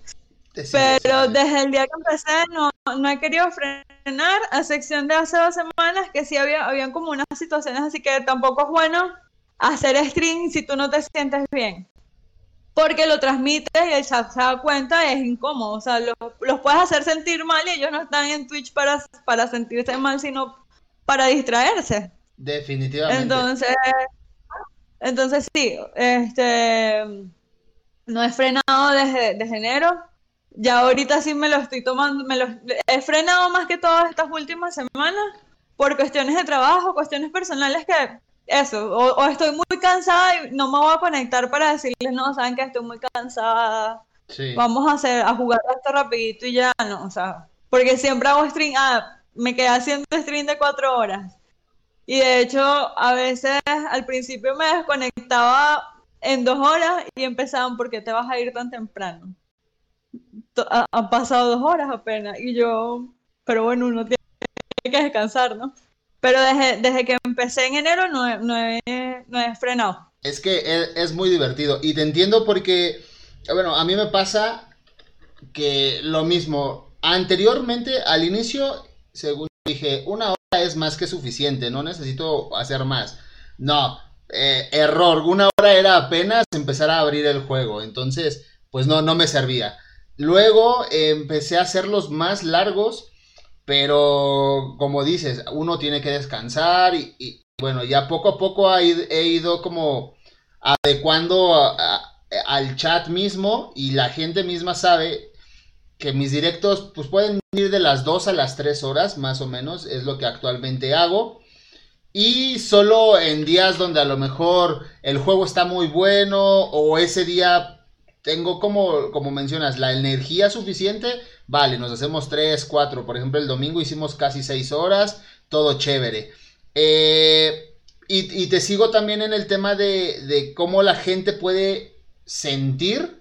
Pero 0.53 1.29
desde 1.29 1.63
el 1.63 1.71
día 1.71 1.85
que 1.85 1.93
empecé 1.97 2.45
no, 2.51 2.71
no 2.99 3.09
he 3.09 3.21
querido 3.21 3.49
frenar, 3.53 4.41
a 4.51 4.59
excepción 4.59 5.07
de 5.07 5.15
hace 5.15 5.37
dos 5.39 5.55
semanas, 5.55 6.11
que 6.13 6.25
sí 6.25 6.37
había, 6.37 6.67
habían 6.67 6.91
como 6.91 7.13
unas 7.13 7.27
situaciones 7.37 7.83
así 7.83 8.03
que 8.03 8.21
tampoco 8.23 8.63
es 8.63 8.69
bueno 8.69 9.13
hacer 9.59 9.97
stream 10.07 10.51
si 10.51 10.63
tú 10.63 10.77
no 10.77 10.91
te 10.91 11.01
sientes 11.03 11.45
bien. 11.53 11.87
Porque 12.75 13.07
lo 13.07 13.21
transmites 13.21 13.85
y 13.89 13.93
el 13.93 14.05
chat 14.05 14.31
se 14.31 14.41
da 14.41 14.61
cuenta, 14.61 15.13
es 15.13 15.19
incómodo. 15.19 15.73
O 15.73 15.81
sea, 15.81 16.01
los, 16.01 16.61
puedes 16.61 16.81
hacer 16.81 17.05
sentir 17.05 17.45
mal 17.45 17.63
y 17.67 17.79
ellos 17.79 17.91
no 17.91 18.03
están 18.03 18.27
en 18.27 18.47
Twitch 18.47 18.73
para, 18.73 19.05
para 19.25 19.47
sentirse 19.49 19.97
mal, 19.99 20.19
sino 20.19 20.57
para 21.05 21.27
distraerse. 21.27 22.11
Definitivamente. 22.37 23.23
Entonces, 23.23 23.75
entonces 25.01 25.49
sí, 25.55 25.79
este 25.95 27.05
no 28.07 28.23
he 28.23 28.31
frenado 28.31 28.91
desde, 28.93 29.35
desde 29.35 29.57
enero 29.57 30.11
ya 30.53 30.81
ahorita 30.81 31.23
sí 31.23 31.35
me 31.35 31.49
lo 31.49 31.57
estoy 31.57 31.83
tomando, 31.83 32.25
me 32.25 32.37
lo 32.37 32.47
he 32.87 33.01
frenado 33.03 33.51
más 33.51 33.67
que 33.67 33.79
todas 33.79 34.11
estas 34.11 34.29
últimas 34.31 34.75
semanas 34.75 35.25
por 35.77 35.97
cuestiones 35.97 36.37
de 36.37 36.45
trabajo, 36.45 36.95
cuestiones 36.95 37.31
personales 37.31 37.87
que 37.87 38.19
eso, 38.47 38.91
o, 38.91 39.27
estoy 39.27 39.53
muy 39.53 39.79
cansada 39.81 40.45
y 40.45 40.51
no 40.51 40.71
me 40.71 40.79
voy 40.79 40.93
a 40.93 40.99
conectar 40.99 41.49
para 41.51 41.73
decirles, 41.73 42.13
no, 42.13 42.35
saben 42.35 42.57
que 42.57 42.63
estoy 42.63 42.83
muy 42.83 42.99
cansada, 42.99 44.03
vamos 44.57 44.91
a 44.91 44.95
hacer, 44.95 45.23
a 45.23 45.35
jugar 45.37 45.61
esto 45.75 45.93
rapidito 45.93 46.47
y 46.47 46.55
ya, 46.55 46.73
no, 46.87 47.05
o 47.05 47.11
sea, 47.11 47.47
porque 47.71 47.97
siempre 47.97 48.29
hago 48.29 48.49
stream, 48.51 48.75
ah, 48.77 49.19
me 49.35 49.55
quedé 49.55 49.69
haciendo 49.69 50.05
stream 50.13 50.47
de 50.47 50.59
cuatro 50.59 50.97
horas. 50.99 51.40
Y 52.07 52.19
de 52.19 52.41
hecho, 52.41 52.61
a 52.61 53.15
veces 53.15 53.61
al 53.67 54.05
principio 54.05 54.55
me 54.57 54.67
desconectaba 54.77 56.05
en 56.21 56.45
dos 56.45 56.59
horas 56.59 57.05
y 57.15 57.25
empezaban, 57.25 57.77
¿por 57.77 57.91
qué 57.91 58.01
te 58.01 58.13
vas 58.13 58.29
a 58.29 58.39
ir 58.39 58.53
tan 58.53 58.71
temprano? 58.71 59.35
han 60.91 61.11
pasado 61.11 61.57
dos 61.57 61.63
horas 61.63 61.89
apenas 61.91 62.39
y 62.39 62.55
yo, 62.55 63.09
pero 63.45 63.65
bueno, 63.65 63.87
uno 63.87 64.05
tiene 64.05 64.17
que 64.85 65.03
descansar, 65.03 65.57
¿no? 65.57 65.75
Pero 66.21 66.41
desde, 66.41 66.83
desde 66.83 67.05
que 67.05 67.17
empecé 67.25 67.67
en 67.67 67.77
enero 67.77 68.09
no 68.09 68.29
he, 68.29 68.39
no 68.39 68.57
he, 68.57 69.25
no 69.29 69.41
he 69.41 69.55
frenado. 69.57 70.13
Es 70.23 70.41
que 70.41 70.91
es, 70.95 71.13
muy 71.13 71.31
divertido 71.31 71.79
y 71.83 71.95
te 71.95 72.03
entiendo 72.03 72.45
porque, 72.45 73.03
bueno, 73.53 73.75
a 73.75 73.85
mí 73.85 73.97
me 73.97 74.07
pasa 74.07 74.69
que 75.55 76.01
lo 76.03 76.25
mismo, 76.25 76.93
anteriormente 77.01 78.03
al 78.03 78.25
inicio, 78.25 78.85
según 79.15 79.49
dije, 79.65 80.03
una 80.07 80.27
hora 80.27 80.40
es 80.59 80.75
más 80.75 80.97
que 80.97 81.07
suficiente, 81.07 81.71
no 81.71 81.83
necesito 81.83 82.57
hacer 82.57 82.85
más. 82.85 83.19
No, 83.57 84.01
eh, 84.29 84.69
error, 84.73 85.19
una 85.19 85.49
hora 85.57 85.75
era 85.75 85.97
apenas 85.97 86.45
empezar 86.53 86.91
a 86.91 87.01
abrir 87.01 87.25
el 87.27 87.43
juego, 87.43 87.83
entonces, 87.83 88.47
pues 88.71 88.87
no, 88.87 89.01
no 89.01 89.15
me 89.15 89.29
servía. 89.29 89.79
Luego 90.17 90.85
empecé 90.91 91.57
a 91.57 91.63
hacerlos 91.63 92.11
más 92.11 92.43
largos, 92.43 93.13
pero 93.65 94.75
como 94.79 95.05
dices, 95.05 95.45
uno 95.53 95.79
tiene 95.79 96.01
que 96.01 96.11
descansar 96.11 96.95
y, 96.95 97.45
bueno, 97.59 97.85
ya 97.85 98.09
poco 98.09 98.31
a 98.31 98.39
poco 98.39 98.77
he 98.77 99.23
ido 99.23 99.63
como 99.63 100.15
adecuando 100.61 101.77
al 102.47 102.77
chat 102.77 103.09
mismo 103.09 103.73
y 103.77 103.93
la 103.93 104.09
gente 104.09 104.43
misma 104.43 104.75
sabe 104.75 105.30
que 106.01 106.13
mis 106.13 106.33
directos 106.33 106.91
pues 106.95 107.07
pueden 107.07 107.39
ir 107.53 107.71
de 107.71 107.79
las 107.79 108.05
2 108.05 108.29
a 108.29 108.33
las 108.33 108.57
3 108.57 108.83
horas 108.83 109.19
más 109.19 109.41
o 109.41 109.47
menos, 109.47 109.87
es 109.87 110.03
lo 110.05 110.19
que 110.19 110.27
actualmente 110.27 110.95
hago. 110.95 111.41
Y 112.13 112.59
solo 112.59 113.19
en 113.21 113.45
días 113.45 113.79
donde 113.79 114.01
a 114.01 114.05
lo 114.05 114.17
mejor 114.17 114.85
el 115.03 115.19
juego 115.19 115.45
está 115.45 115.65
muy 115.65 115.87
bueno 115.87 116.41
o 116.41 116.99
ese 116.99 117.25
día 117.25 117.87
tengo 118.23 118.59
como, 118.59 119.13
como 119.13 119.31
mencionas, 119.31 119.79
la 119.79 119.93
energía 119.93 120.51
suficiente, 120.51 121.09
vale, 121.47 121.79
nos 121.79 121.93
hacemos 121.93 122.29
3, 122.29 122.65
4, 122.65 123.07
por 123.07 123.17
ejemplo 123.17 123.41
el 123.41 123.47
domingo 123.47 123.81
hicimos 123.81 124.17
casi 124.17 124.43
6 124.43 124.73
horas, 124.73 125.23
todo 125.49 125.79
chévere. 125.79 126.33
Eh, 126.75 127.67
y, 128.09 128.49
te 128.49 128.61
sigo 128.61 128.91
también 128.91 129.23
en 129.23 129.33
el 129.33 129.47
tema 129.47 129.77
de, 129.77 130.23
de 130.27 130.53
cómo 130.53 130.83
la 130.83 130.97
gente 130.97 131.33
puede 131.33 131.97
sentir 132.25 133.20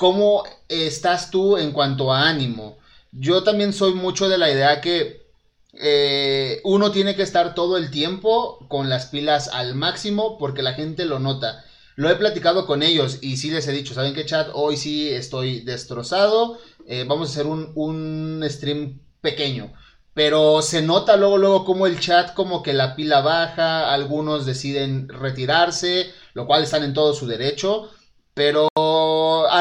cómo 0.00 0.44
estás 0.70 1.30
tú 1.30 1.58
en 1.58 1.72
cuanto 1.72 2.10
a 2.10 2.26
ánimo. 2.26 2.78
Yo 3.12 3.42
también 3.42 3.74
soy 3.74 3.92
mucho 3.92 4.30
de 4.30 4.38
la 4.38 4.50
idea 4.50 4.80
que 4.80 5.26
eh, 5.74 6.62
uno 6.64 6.90
tiene 6.90 7.14
que 7.14 7.22
estar 7.22 7.54
todo 7.54 7.76
el 7.76 7.90
tiempo 7.90 8.66
con 8.68 8.88
las 8.88 9.04
pilas 9.06 9.48
al 9.48 9.74
máximo 9.74 10.38
porque 10.38 10.62
la 10.62 10.72
gente 10.72 11.04
lo 11.04 11.18
nota. 11.18 11.66
Lo 11.96 12.08
he 12.08 12.16
platicado 12.16 12.66
con 12.66 12.82
ellos 12.82 13.18
y 13.20 13.36
sí 13.36 13.50
les 13.50 13.68
he 13.68 13.72
dicho, 13.72 13.92
¿saben 13.92 14.14
qué 14.14 14.24
chat? 14.24 14.48
Hoy 14.54 14.78
sí 14.78 15.10
estoy 15.10 15.60
destrozado. 15.60 16.56
Eh, 16.86 17.04
vamos 17.06 17.28
a 17.28 17.32
hacer 17.32 17.46
un, 17.46 18.42
stream 18.48 19.00
pequeño. 19.20 19.70
Pero 20.14 20.62
se 20.62 20.80
nota 20.80 21.18
luego, 21.18 21.36
luego 21.36 21.66
como 21.66 21.86
el 21.86 22.00
chat 22.00 22.32
como 22.32 22.62
que 22.62 22.72
la 22.72 22.96
pila 22.96 23.20
baja, 23.20 23.92
algunos 23.92 24.46
deciden 24.46 25.10
retirarse, 25.10 26.10
lo 26.32 26.46
cual 26.46 26.62
están 26.62 26.84
en 26.84 26.94
todo 26.94 27.12
su 27.12 27.26
derecho. 27.26 27.90
Pero 28.32 28.70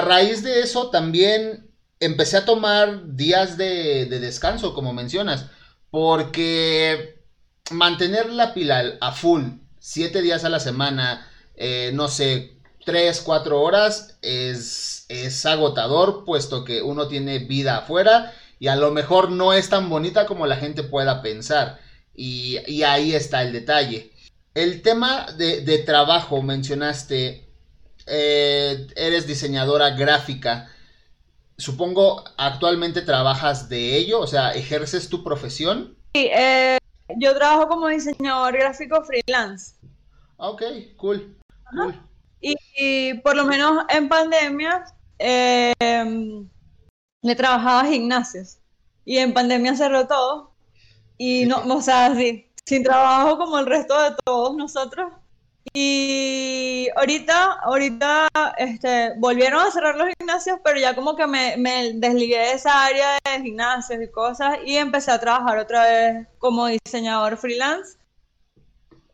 raíz 0.02 0.44
de 0.44 0.62
eso 0.62 0.90
también 0.90 1.70
empecé 2.00 2.38
a 2.38 2.46
tomar 2.46 3.16
días 3.16 3.58
de, 3.58 4.06
de 4.06 4.20
descanso, 4.20 4.74
como 4.74 4.94
mencionas. 4.94 5.46
Porque 5.92 7.20
mantener 7.72 8.30
la 8.32 8.54
pila 8.54 8.98
a 9.02 9.12
full, 9.12 9.44
siete 9.80 10.22
días 10.22 10.44
a 10.44 10.50
la 10.50 10.60
semana, 10.60 11.28
eh, 11.56 11.92
no 11.94 12.08
sé, 12.08 12.60
3, 12.86 13.22
4 13.22 13.62
horas 13.62 14.18
es, 14.22 15.06
es 15.10 15.46
agotador, 15.46 16.26
puesto 16.26 16.64
que 16.64 16.82
uno 16.82 17.08
tiene 17.08 17.40
vida 17.40 17.78
afuera 17.78 18.34
y 18.60 18.68
a 18.68 18.76
lo 18.76 18.92
mejor 18.92 19.32
no 19.32 19.54
es 19.54 19.70
tan 19.70 19.90
bonita 19.90 20.26
como 20.26 20.48
la 20.48 20.58
gente 20.58 20.84
pueda 20.84 21.22
pensar. 21.22 21.80
Y, 22.16 22.58
ahí 22.84 23.16
está 23.16 23.44
el 23.44 23.54
detalle. 23.54 24.12
El 24.54 24.82
tema 24.82 25.28
de, 25.38 25.78
trabajo, 25.86 26.42
mencionaste, 26.42 27.49
eh, 28.10 28.88
eres 28.96 29.28
diseñadora 29.28 29.92
gráfica. 29.92 30.70
Supongo 31.58 32.24
actualmente 32.38 33.02
trabajas 33.02 33.70
de 33.70 33.98
ello, 33.98 34.20
o 34.20 34.28
sea, 34.28 34.52
ejerces 34.54 35.10
tu 35.10 35.24
profesión. 35.24 35.98
Sí, 36.14 36.30
eh, 36.34 36.78
yo 37.18 37.36
trabajo 37.36 37.68
como 37.68 37.88
diseñador 37.88 38.58
gráfico 38.58 39.04
freelance. 39.04 39.76
Ok, 40.38 40.64
cool. 40.98 41.38
Y, 42.42 43.14
por 43.16 43.36
lo 43.36 43.46
menos 43.46 43.84
en 43.90 44.08
pandemia 44.08 44.86
eh, 45.20 45.74
le 47.22 47.36
trabajaba 47.36 47.82
a 47.82 47.86
gimnasios. 47.86 48.60
Y 49.06 49.18
en 49.18 49.34
pandemia 49.34 49.76
cerró 49.76 50.08
todo. 50.08 50.54
Y 51.18 51.46
no, 51.46 51.58
o 51.76 51.82
sea, 51.82 52.16
sí, 52.16 52.50
sin 52.66 52.84
trabajo 52.84 53.38
como 53.38 53.60
el 53.60 53.66
resto 53.66 54.02
de 54.02 54.16
todos 54.24 54.56
nosotros. 54.56 55.12
Y 55.74 56.88
ahorita, 56.96 57.60
ahorita, 57.62 58.28
este, 58.58 59.14
volvieron 59.18 59.62
a 59.62 59.72
cerrar 59.72 59.96
los 59.96 60.08
gimnasios, 60.18 60.60
pero 60.64 60.80
ya 60.80 60.96
como 60.96 61.16
que 61.16 61.28
me, 61.28 61.58
me 61.58 61.94
desligué 61.94 62.38
de 62.38 62.52
esa 62.54 62.86
área 62.86 63.18
de 63.24 63.44
gimnasios 63.44 64.02
y 64.02 64.10
cosas 64.10 64.58
y 64.66 64.78
empecé 64.78 65.12
a 65.12 65.20
trabajar 65.20 65.58
otra 65.60 65.84
vez 65.84 66.28
como 66.40 66.68
diseñador 66.68 67.38
freelance 67.38 67.98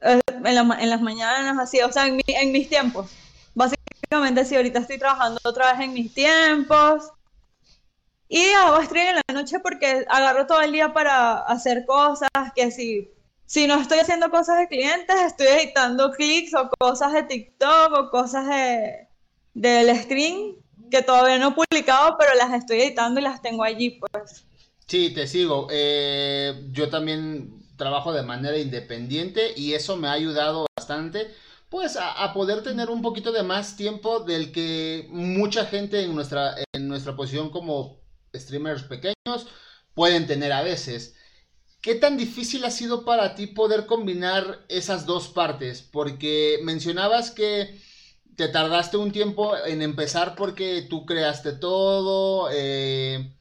eh, 0.02 0.22
en, 0.28 0.58
en 0.58 0.90
las 0.90 1.02
mañanas, 1.02 1.58
así, 1.60 1.82
o 1.82 1.92
sea, 1.92 2.08
en, 2.08 2.22
en 2.26 2.52
mis 2.52 2.70
tiempos. 2.70 3.12
Básicamente, 3.54 4.46
sí, 4.46 4.56
ahorita 4.56 4.80
estoy 4.80 4.98
trabajando 4.98 5.40
otra 5.44 5.74
vez 5.74 5.82
en 5.82 5.94
mis 5.94 6.14
tiempos 6.14 7.12
y 8.28 8.50
hago 8.52 8.82
stream 8.84 9.16
en 9.16 9.22
la 9.28 9.34
noche 9.42 9.60
porque 9.60 10.06
agarro 10.10 10.48
todo 10.48 10.62
el 10.62 10.72
día 10.72 10.94
para 10.94 11.40
hacer 11.40 11.86
cosas, 11.86 12.30
que 12.56 12.72
si, 12.72 13.12
si 13.46 13.68
no 13.68 13.80
estoy 13.80 14.00
haciendo 14.00 14.30
cosas 14.30 14.60
de 14.60 14.68
clientes, 14.68 15.16
estoy 15.26 15.48
editando 15.48 16.12
clics 16.12 16.54
o 16.54 16.70
cosas 16.80 17.14
de 17.14 17.24
TikTok 17.24 17.94
o 17.94 18.10
cosas 18.10 18.48
de, 18.48 19.08
del 19.54 19.96
stream 19.98 20.56
que 20.90 21.02
todavía 21.02 21.40
no 21.40 21.50
he 21.50 21.52
publicado, 21.52 22.16
pero 22.18 22.34
las 22.36 22.54
estoy 22.54 22.82
editando 22.82 23.20
y 23.20 23.24
las 23.24 23.42
tengo 23.42 23.64
allí, 23.64 24.00
pues. 24.00 24.46
Sí, 24.88 25.12
te 25.14 25.28
sigo. 25.28 25.68
Eh, 25.72 26.68
yo 26.72 26.90
también 26.90 27.66
trabajo 27.76 28.14
de 28.14 28.24
manera 28.24 28.58
independiente 28.58 29.54
y 29.56 29.74
eso 29.74 29.98
me 29.98 30.08
ha 30.08 30.14
ayudado 30.14 30.66
bastante 30.78 31.28
pues 31.70 31.98
a, 32.00 32.32
poder 32.34 32.64
tener 32.64 32.90
un 32.90 33.02
poquito 33.02 33.32
de 33.34 33.44
más 33.44 33.76
tiempo 33.76 34.22
del 34.22 34.52
que 34.54 35.08
mucha 35.10 35.66
gente 35.66 36.04
en 36.04 36.16
nuestra, 36.16 36.56
en 36.74 36.88
nuestra 36.88 37.16
posición 37.18 37.50
como 37.50 38.00
streamers 38.34 38.84
pequeños 38.84 39.48
pueden 39.94 40.26
tener 40.26 40.54
a 40.54 40.62
veces. 40.62 41.16
¿Qué 41.86 41.94
tan 41.94 42.18
difícil 42.18 42.66
ha 42.66 42.72
sido 42.72 43.06
para 43.06 43.36
ti 43.36 43.46
poder 43.46 43.86
combinar 43.86 44.66
esas 44.70 45.06
dos 45.06 45.28
partes? 45.28 45.84
Porque 45.84 46.58
mencionabas 46.64 47.30
que 47.30 47.80
te 48.36 48.48
tardaste 48.48 48.98
un 48.98 49.12
tiempo 49.12 49.56
en 49.56 49.84
empezar 49.84 50.34
porque 50.34 50.82
tú 50.90 51.06
creaste 51.06 51.52
todo. 51.52 52.50
Eh, 52.52 53.36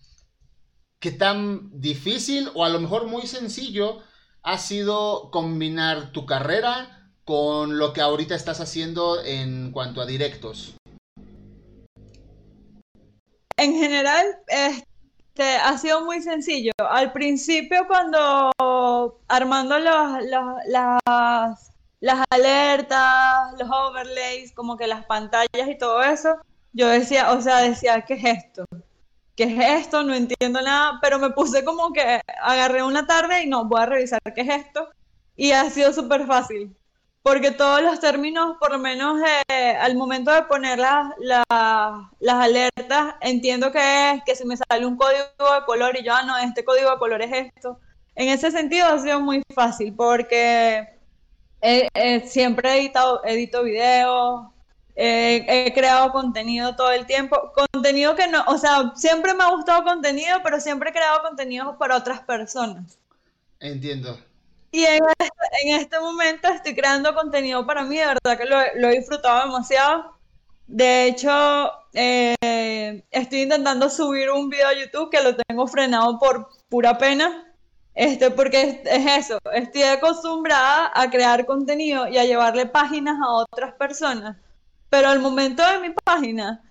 ¿Qué 0.98 1.10
tan 1.10 1.80
difícil 1.80 2.50
o 2.52 2.66
a 2.66 2.68
lo 2.68 2.80
mejor 2.80 3.06
muy 3.06 3.26
sencillo 3.26 4.02
ha 4.42 4.58
sido 4.58 5.30
combinar 5.30 6.12
tu 6.12 6.26
carrera 6.26 7.14
con 7.24 7.78
lo 7.78 7.94
que 7.94 8.02
ahorita 8.02 8.34
estás 8.34 8.60
haciendo 8.60 9.24
en 9.24 9.72
cuanto 9.72 10.02
a 10.02 10.06
directos? 10.06 10.74
En 13.56 13.72
general, 13.72 14.26
este, 15.34 15.56
ha 15.56 15.76
sido 15.78 16.04
muy 16.04 16.22
sencillo. 16.22 16.72
Al 16.78 17.12
principio, 17.12 17.86
cuando 17.88 18.52
armando 19.26 19.78
los, 19.80 20.22
las, 20.68 21.72
las 22.00 22.24
alertas, 22.30 23.52
los 23.58 23.68
overlays, 23.68 24.52
como 24.52 24.76
que 24.76 24.86
las 24.86 25.04
pantallas 25.06 25.68
y 25.68 25.76
todo 25.76 26.02
eso, 26.02 26.36
yo 26.72 26.88
decía, 26.88 27.32
o 27.32 27.40
sea, 27.40 27.58
decía, 27.58 28.02
¿qué 28.02 28.14
es 28.14 28.24
esto? 28.24 28.64
¿Qué 29.34 29.44
es 29.44 29.82
esto? 29.82 30.04
No 30.04 30.14
entiendo 30.14 30.62
nada, 30.62 30.98
pero 31.02 31.18
me 31.18 31.30
puse 31.30 31.64
como 31.64 31.92
que 31.92 32.20
agarré 32.40 32.84
una 32.84 33.06
tarde 33.06 33.42
y 33.42 33.48
no, 33.48 33.64
voy 33.64 33.80
a 33.82 33.86
revisar 33.86 34.20
qué 34.34 34.42
es 34.42 34.48
esto. 34.48 34.88
Y 35.36 35.50
ha 35.50 35.68
sido 35.68 35.92
súper 35.92 36.26
fácil 36.26 36.76
porque 37.24 37.52
todos 37.52 37.80
los 37.80 38.00
términos, 38.00 38.58
por 38.60 38.70
lo 38.70 38.78
menos 38.78 39.18
eh, 39.48 39.74
al 39.80 39.96
momento 39.96 40.30
de 40.30 40.42
poner 40.42 40.78
las 40.78 41.08
alertas, 42.28 43.14
entiendo 43.22 43.72
que 43.72 44.10
es 44.10 44.22
que 44.24 44.36
si 44.36 44.44
me 44.44 44.58
sale 44.58 44.84
un 44.84 44.98
código 44.98 45.24
de 45.38 45.64
color 45.64 45.96
y 45.98 46.04
yo, 46.04 46.12
ah, 46.14 46.22
no, 46.22 46.36
este 46.36 46.66
código 46.66 46.90
de 46.90 46.98
color 46.98 47.22
es 47.22 47.50
esto. 47.54 47.80
En 48.14 48.28
ese 48.28 48.50
sentido 48.50 48.88
ha 48.88 48.98
sido 48.98 49.20
muy 49.20 49.42
fácil 49.54 49.94
porque 49.94 50.86
siempre 52.26 52.68
he 52.74 52.80
editado, 52.80 53.24
edito 53.24 53.62
videos, 53.62 54.48
he 54.94 55.72
creado 55.74 56.12
contenido 56.12 56.76
todo 56.76 56.92
el 56.92 57.06
tiempo. 57.06 57.54
Contenido 57.72 58.14
que 58.16 58.28
no, 58.28 58.44
o 58.48 58.58
sea, 58.58 58.92
siempre 58.96 59.32
me 59.32 59.44
ha 59.44 59.48
gustado 59.48 59.82
contenido, 59.82 60.40
pero 60.44 60.60
siempre 60.60 60.90
he 60.90 60.92
creado 60.92 61.22
contenido 61.22 61.78
para 61.78 61.96
otras 61.96 62.20
personas. 62.20 62.98
Entiendo. 63.60 64.18
Y 64.74 64.84
en 64.86 65.04
este, 65.68 66.00
momento 66.00 66.48
estoy 66.48 66.74
creando 66.74 67.14
contenido 67.14 67.64
para 67.64 67.84
mí, 67.84 67.96
de 67.96 68.06
verdad 68.06 68.36
que 68.36 68.44
lo, 68.44 68.88
he 68.88 68.96
disfrutado 68.98 69.46
demasiado. 69.46 70.16
De 70.66 71.06
hecho, 71.06 71.30
eh, 71.92 73.04
estoy 73.12 73.42
intentando 73.42 73.88
subir 73.88 74.32
un 74.32 74.50
video 74.50 74.66
a 74.66 74.74
YouTube 74.74 75.10
que 75.10 75.22
lo 75.22 75.36
tengo 75.36 75.68
frenado 75.68 76.18
por 76.18 76.48
pura 76.68 76.98
pena, 76.98 77.54
este, 77.94 78.32
porque 78.32 78.82
es, 78.84 79.06
eso, 79.24 79.38
estoy 79.52 79.84
acostumbrada 79.84 80.90
a 80.92 81.08
crear 81.08 81.46
contenido 81.46 82.08
y 82.08 82.18
a 82.18 82.24
llevarle 82.24 82.66
páginas 82.66 83.16
a 83.24 83.30
otras 83.30 83.74
personas, 83.74 84.38
pero 84.90 85.08
al 85.08 85.20
momento 85.20 85.64
de 85.64 85.88
mi 85.88 85.94
página 86.02 86.64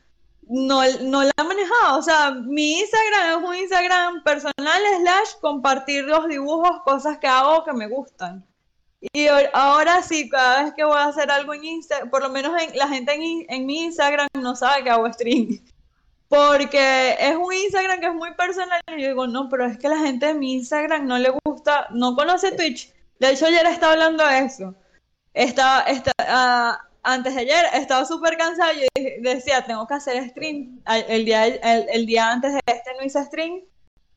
no, 0.50 0.82
no 1.02 1.24
la 1.24 1.44
manejado. 1.44 2.00
O 2.00 2.02
sea, 2.02 2.32
mi 2.32 2.80
Instagram 2.80 3.30
es 3.30 3.50
un 3.50 3.56
Instagram 3.56 4.24
personal 4.24 4.82
slash 5.02 5.40
compartir 5.42 6.04
los 6.06 6.28
dibujos, 6.28 6.82
cosas 6.84 7.18
que 7.18 7.28
hago 7.28 7.64
que 7.64 7.74
me 7.74 7.88
gustan. 7.88 8.46
Y 9.12 9.28
ahora 9.54 10.02
sí, 10.02 10.30
cada 10.30 10.64
vez 10.64 10.74
que 10.76 10.86
voy 10.86 10.98
a 10.98 11.06
hacer 11.06 11.30
algo 11.30 11.54
en 11.54 11.66
Instagram, 11.66 12.10
por 12.10 12.22
lo 12.22 12.30
menos 12.30 12.54
la 12.74 12.88
gente 12.88 13.14
en, 13.14 13.46
en, 13.50 13.66
mi 13.66 13.84
Instagram 13.84 14.28
no 14.40 14.56
sabe 14.56 14.84
que 14.84 14.90
hago 14.90 15.12
stream. 15.12 15.60
Porque 16.30 17.16
es 17.20 17.36
un 17.36 17.54
Instagram 17.54 18.00
que 18.00 18.08
es 18.08 18.16
muy 18.16 18.34
personal. 18.36 18.82
Y 18.96 19.02
yo 19.02 19.10
digo, 19.10 19.28
no, 19.28 19.50
pero 19.50 19.66
es 19.66 19.78
que 19.78 19.90
la 19.90 20.00
gente 20.00 20.28
de 20.28 20.34
mi 20.34 20.54
Instagram 20.54 21.06
no 21.06 21.18
le 21.18 21.34
gusta, 21.44 21.88
no 21.92 22.16
conoce 22.16 22.54
Twitch. 22.54 22.94
De 23.20 23.32
hecho, 23.32 23.46
ayer 23.46 23.66
estaba 23.66 23.94
hablando 23.94 24.26
de 24.26 24.40
eso. 24.40 24.74
Está, 25.34 25.82
está, 25.82 26.12
uh, 26.20 26.93
antes 27.04 27.36
de 27.36 27.42
ayer 27.42 27.66
estaba 27.74 28.06
súper 28.06 28.38
cansada 28.38 28.72
y 28.74 29.22
decía, 29.22 29.66
tengo 29.66 29.86
que 29.86 29.94
hacer 29.94 30.30
stream. 30.30 30.82
El 30.88 31.26
día, 31.26 31.46
el, 31.46 32.06
día 32.06 32.32
antes 32.32 32.54
de 32.54 32.62
este 32.66 32.92
no 32.98 33.06
hice 33.06 33.24
stream 33.26 33.62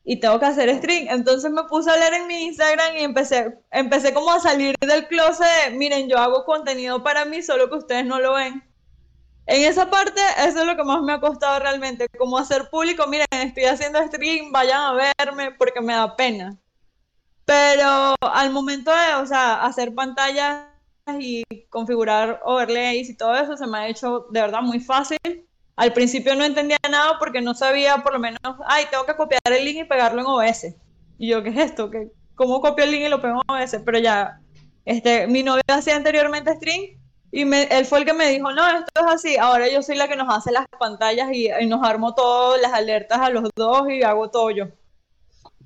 y 0.05 0.21
tengo 0.21 0.39
que 0.39 0.47
hacer 0.47 0.75
stream. 0.79 1.09
Entonces 1.11 1.51
me 1.51 1.65
puse 1.65 1.91
a 1.91 1.97
leer 1.97 2.15
en 2.15 2.27
mi 2.29 2.45
Instagram 2.45 2.97
y 2.97 3.03
empecé, 3.03 3.59
empecé 3.73 4.15
como 4.15 4.31
a 4.31 4.41
salir 4.41 4.77
del 4.81 5.09
closet 5.09 5.73
miren, 5.73 6.09
yo 6.09 6.17
hago 6.19 6.45
contenido 6.45 7.03
para 7.03 7.25
mí, 7.25 7.43
solo 7.43 7.69
que 7.69 7.77
ustedes 7.77 8.07
no 8.07 8.21
lo 8.21 8.35
ven. 8.35 8.63
En 9.47 9.63
esa 9.63 9.91
parte, 9.91 10.21
eso 10.39 10.61
es 10.61 10.67
lo 10.67 10.77
que 10.77 10.85
más 10.85 11.03
me 11.03 11.13
ha 11.13 11.21
costado 11.21 11.59
realmente, 11.61 12.09
como 12.19 12.37
hacer 12.39 12.69
público, 12.69 13.07
miren, 13.07 13.27
estoy 13.31 13.65
haciendo 13.65 14.05
stream, 14.07 14.51
vayan 14.51 14.81
a 14.81 15.13
verme 15.19 15.53
porque 15.53 15.81
me 15.81 15.93
da 15.93 16.17
pena. 16.17 16.57
Pero 17.45 18.17
al 18.21 18.51
momento 18.51 18.91
de, 18.91 19.15
o 19.23 19.27
sea, 19.27 19.63
hacer 19.65 19.95
pantallas 19.95 20.67
y 21.19 21.45
configurar 21.71 22.41
overlays 22.45 23.09
y 23.09 23.17
todo 23.17 23.37
eso 23.37 23.57
se 23.57 23.67
me 23.67 23.79
ha 23.79 23.89
hecho 23.89 24.27
de 24.31 24.41
verdad 24.41 24.63
muy 24.63 24.81
fácil. 24.81 25.19
Al 25.77 25.93
principio 25.93 26.35
no 26.35 26.45
entendía 26.45 26.79
nada 26.91 27.19
porque 27.19 27.41
no 27.41 27.55
sabía 27.55 27.99
por 27.99 28.15
lo 28.15 28.19
menos, 28.19 28.41
ay, 28.67 28.85
tengo 28.91 29.05
que 29.05 29.15
copiar 29.15 29.41
el 29.45 29.65
link 29.65 29.79
y 29.79 29.85
pegarlo 29.85 30.21
en 30.21 30.27
OBS. 30.27 30.75
Y 31.19 31.29
yo, 31.29 31.43
¿qué 31.43 31.51
es 31.51 31.59
esto? 31.59 31.91
¿Qué, 31.91 32.11
¿Cómo 32.35 32.61
copio 32.61 32.85
el 32.85 32.91
link 32.91 33.03
y 33.03 33.09
lo 33.09 33.21
pego 33.21 33.43
en 33.49 33.55
OBS? 33.57 33.83
Pero 33.85 33.99
ya, 33.99 34.41
este, 34.85 35.27
mi 35.27 35.43
novia 35.43 35.63
hacía 35.69 35.97
anteriormente 35.97 36.55
stream 36.55 36.99
y 37.31 37.45
me, 37.45 37.65
él 37.65 37.85
fue 37.85 37.99
el 37.99 38.05
que 38.05 38.15
me 38.15 38.29
dijo, 38.31 38.51
no, 38.53 38.67
esto 38.69 38.91
es 38.95 39.15
así, 39.15 39.37
ahora 39.37 39.69
yo 39.69 39.83
soy 39.83 39.97
la 39.97 40.09
que 40.09 40.17
nos 40.17 40.35
hace 40.35 40.51
las 40.53 40.67
pantallas 40.79 41.29
y, 41.33 41.51
y 41.53 41.67
nos 41.67 41.87
armo 41.87 42.15
todas 42.15 42.61
las 42.61 42.73
alertas 42.73 43.19
a 43.19 43.31
los 43.31 43.51
dos 43.55 43.89
y 43.91 44.03
hago 44.03 44.31
todo 44.31 44.51
yo. 44.51 44.67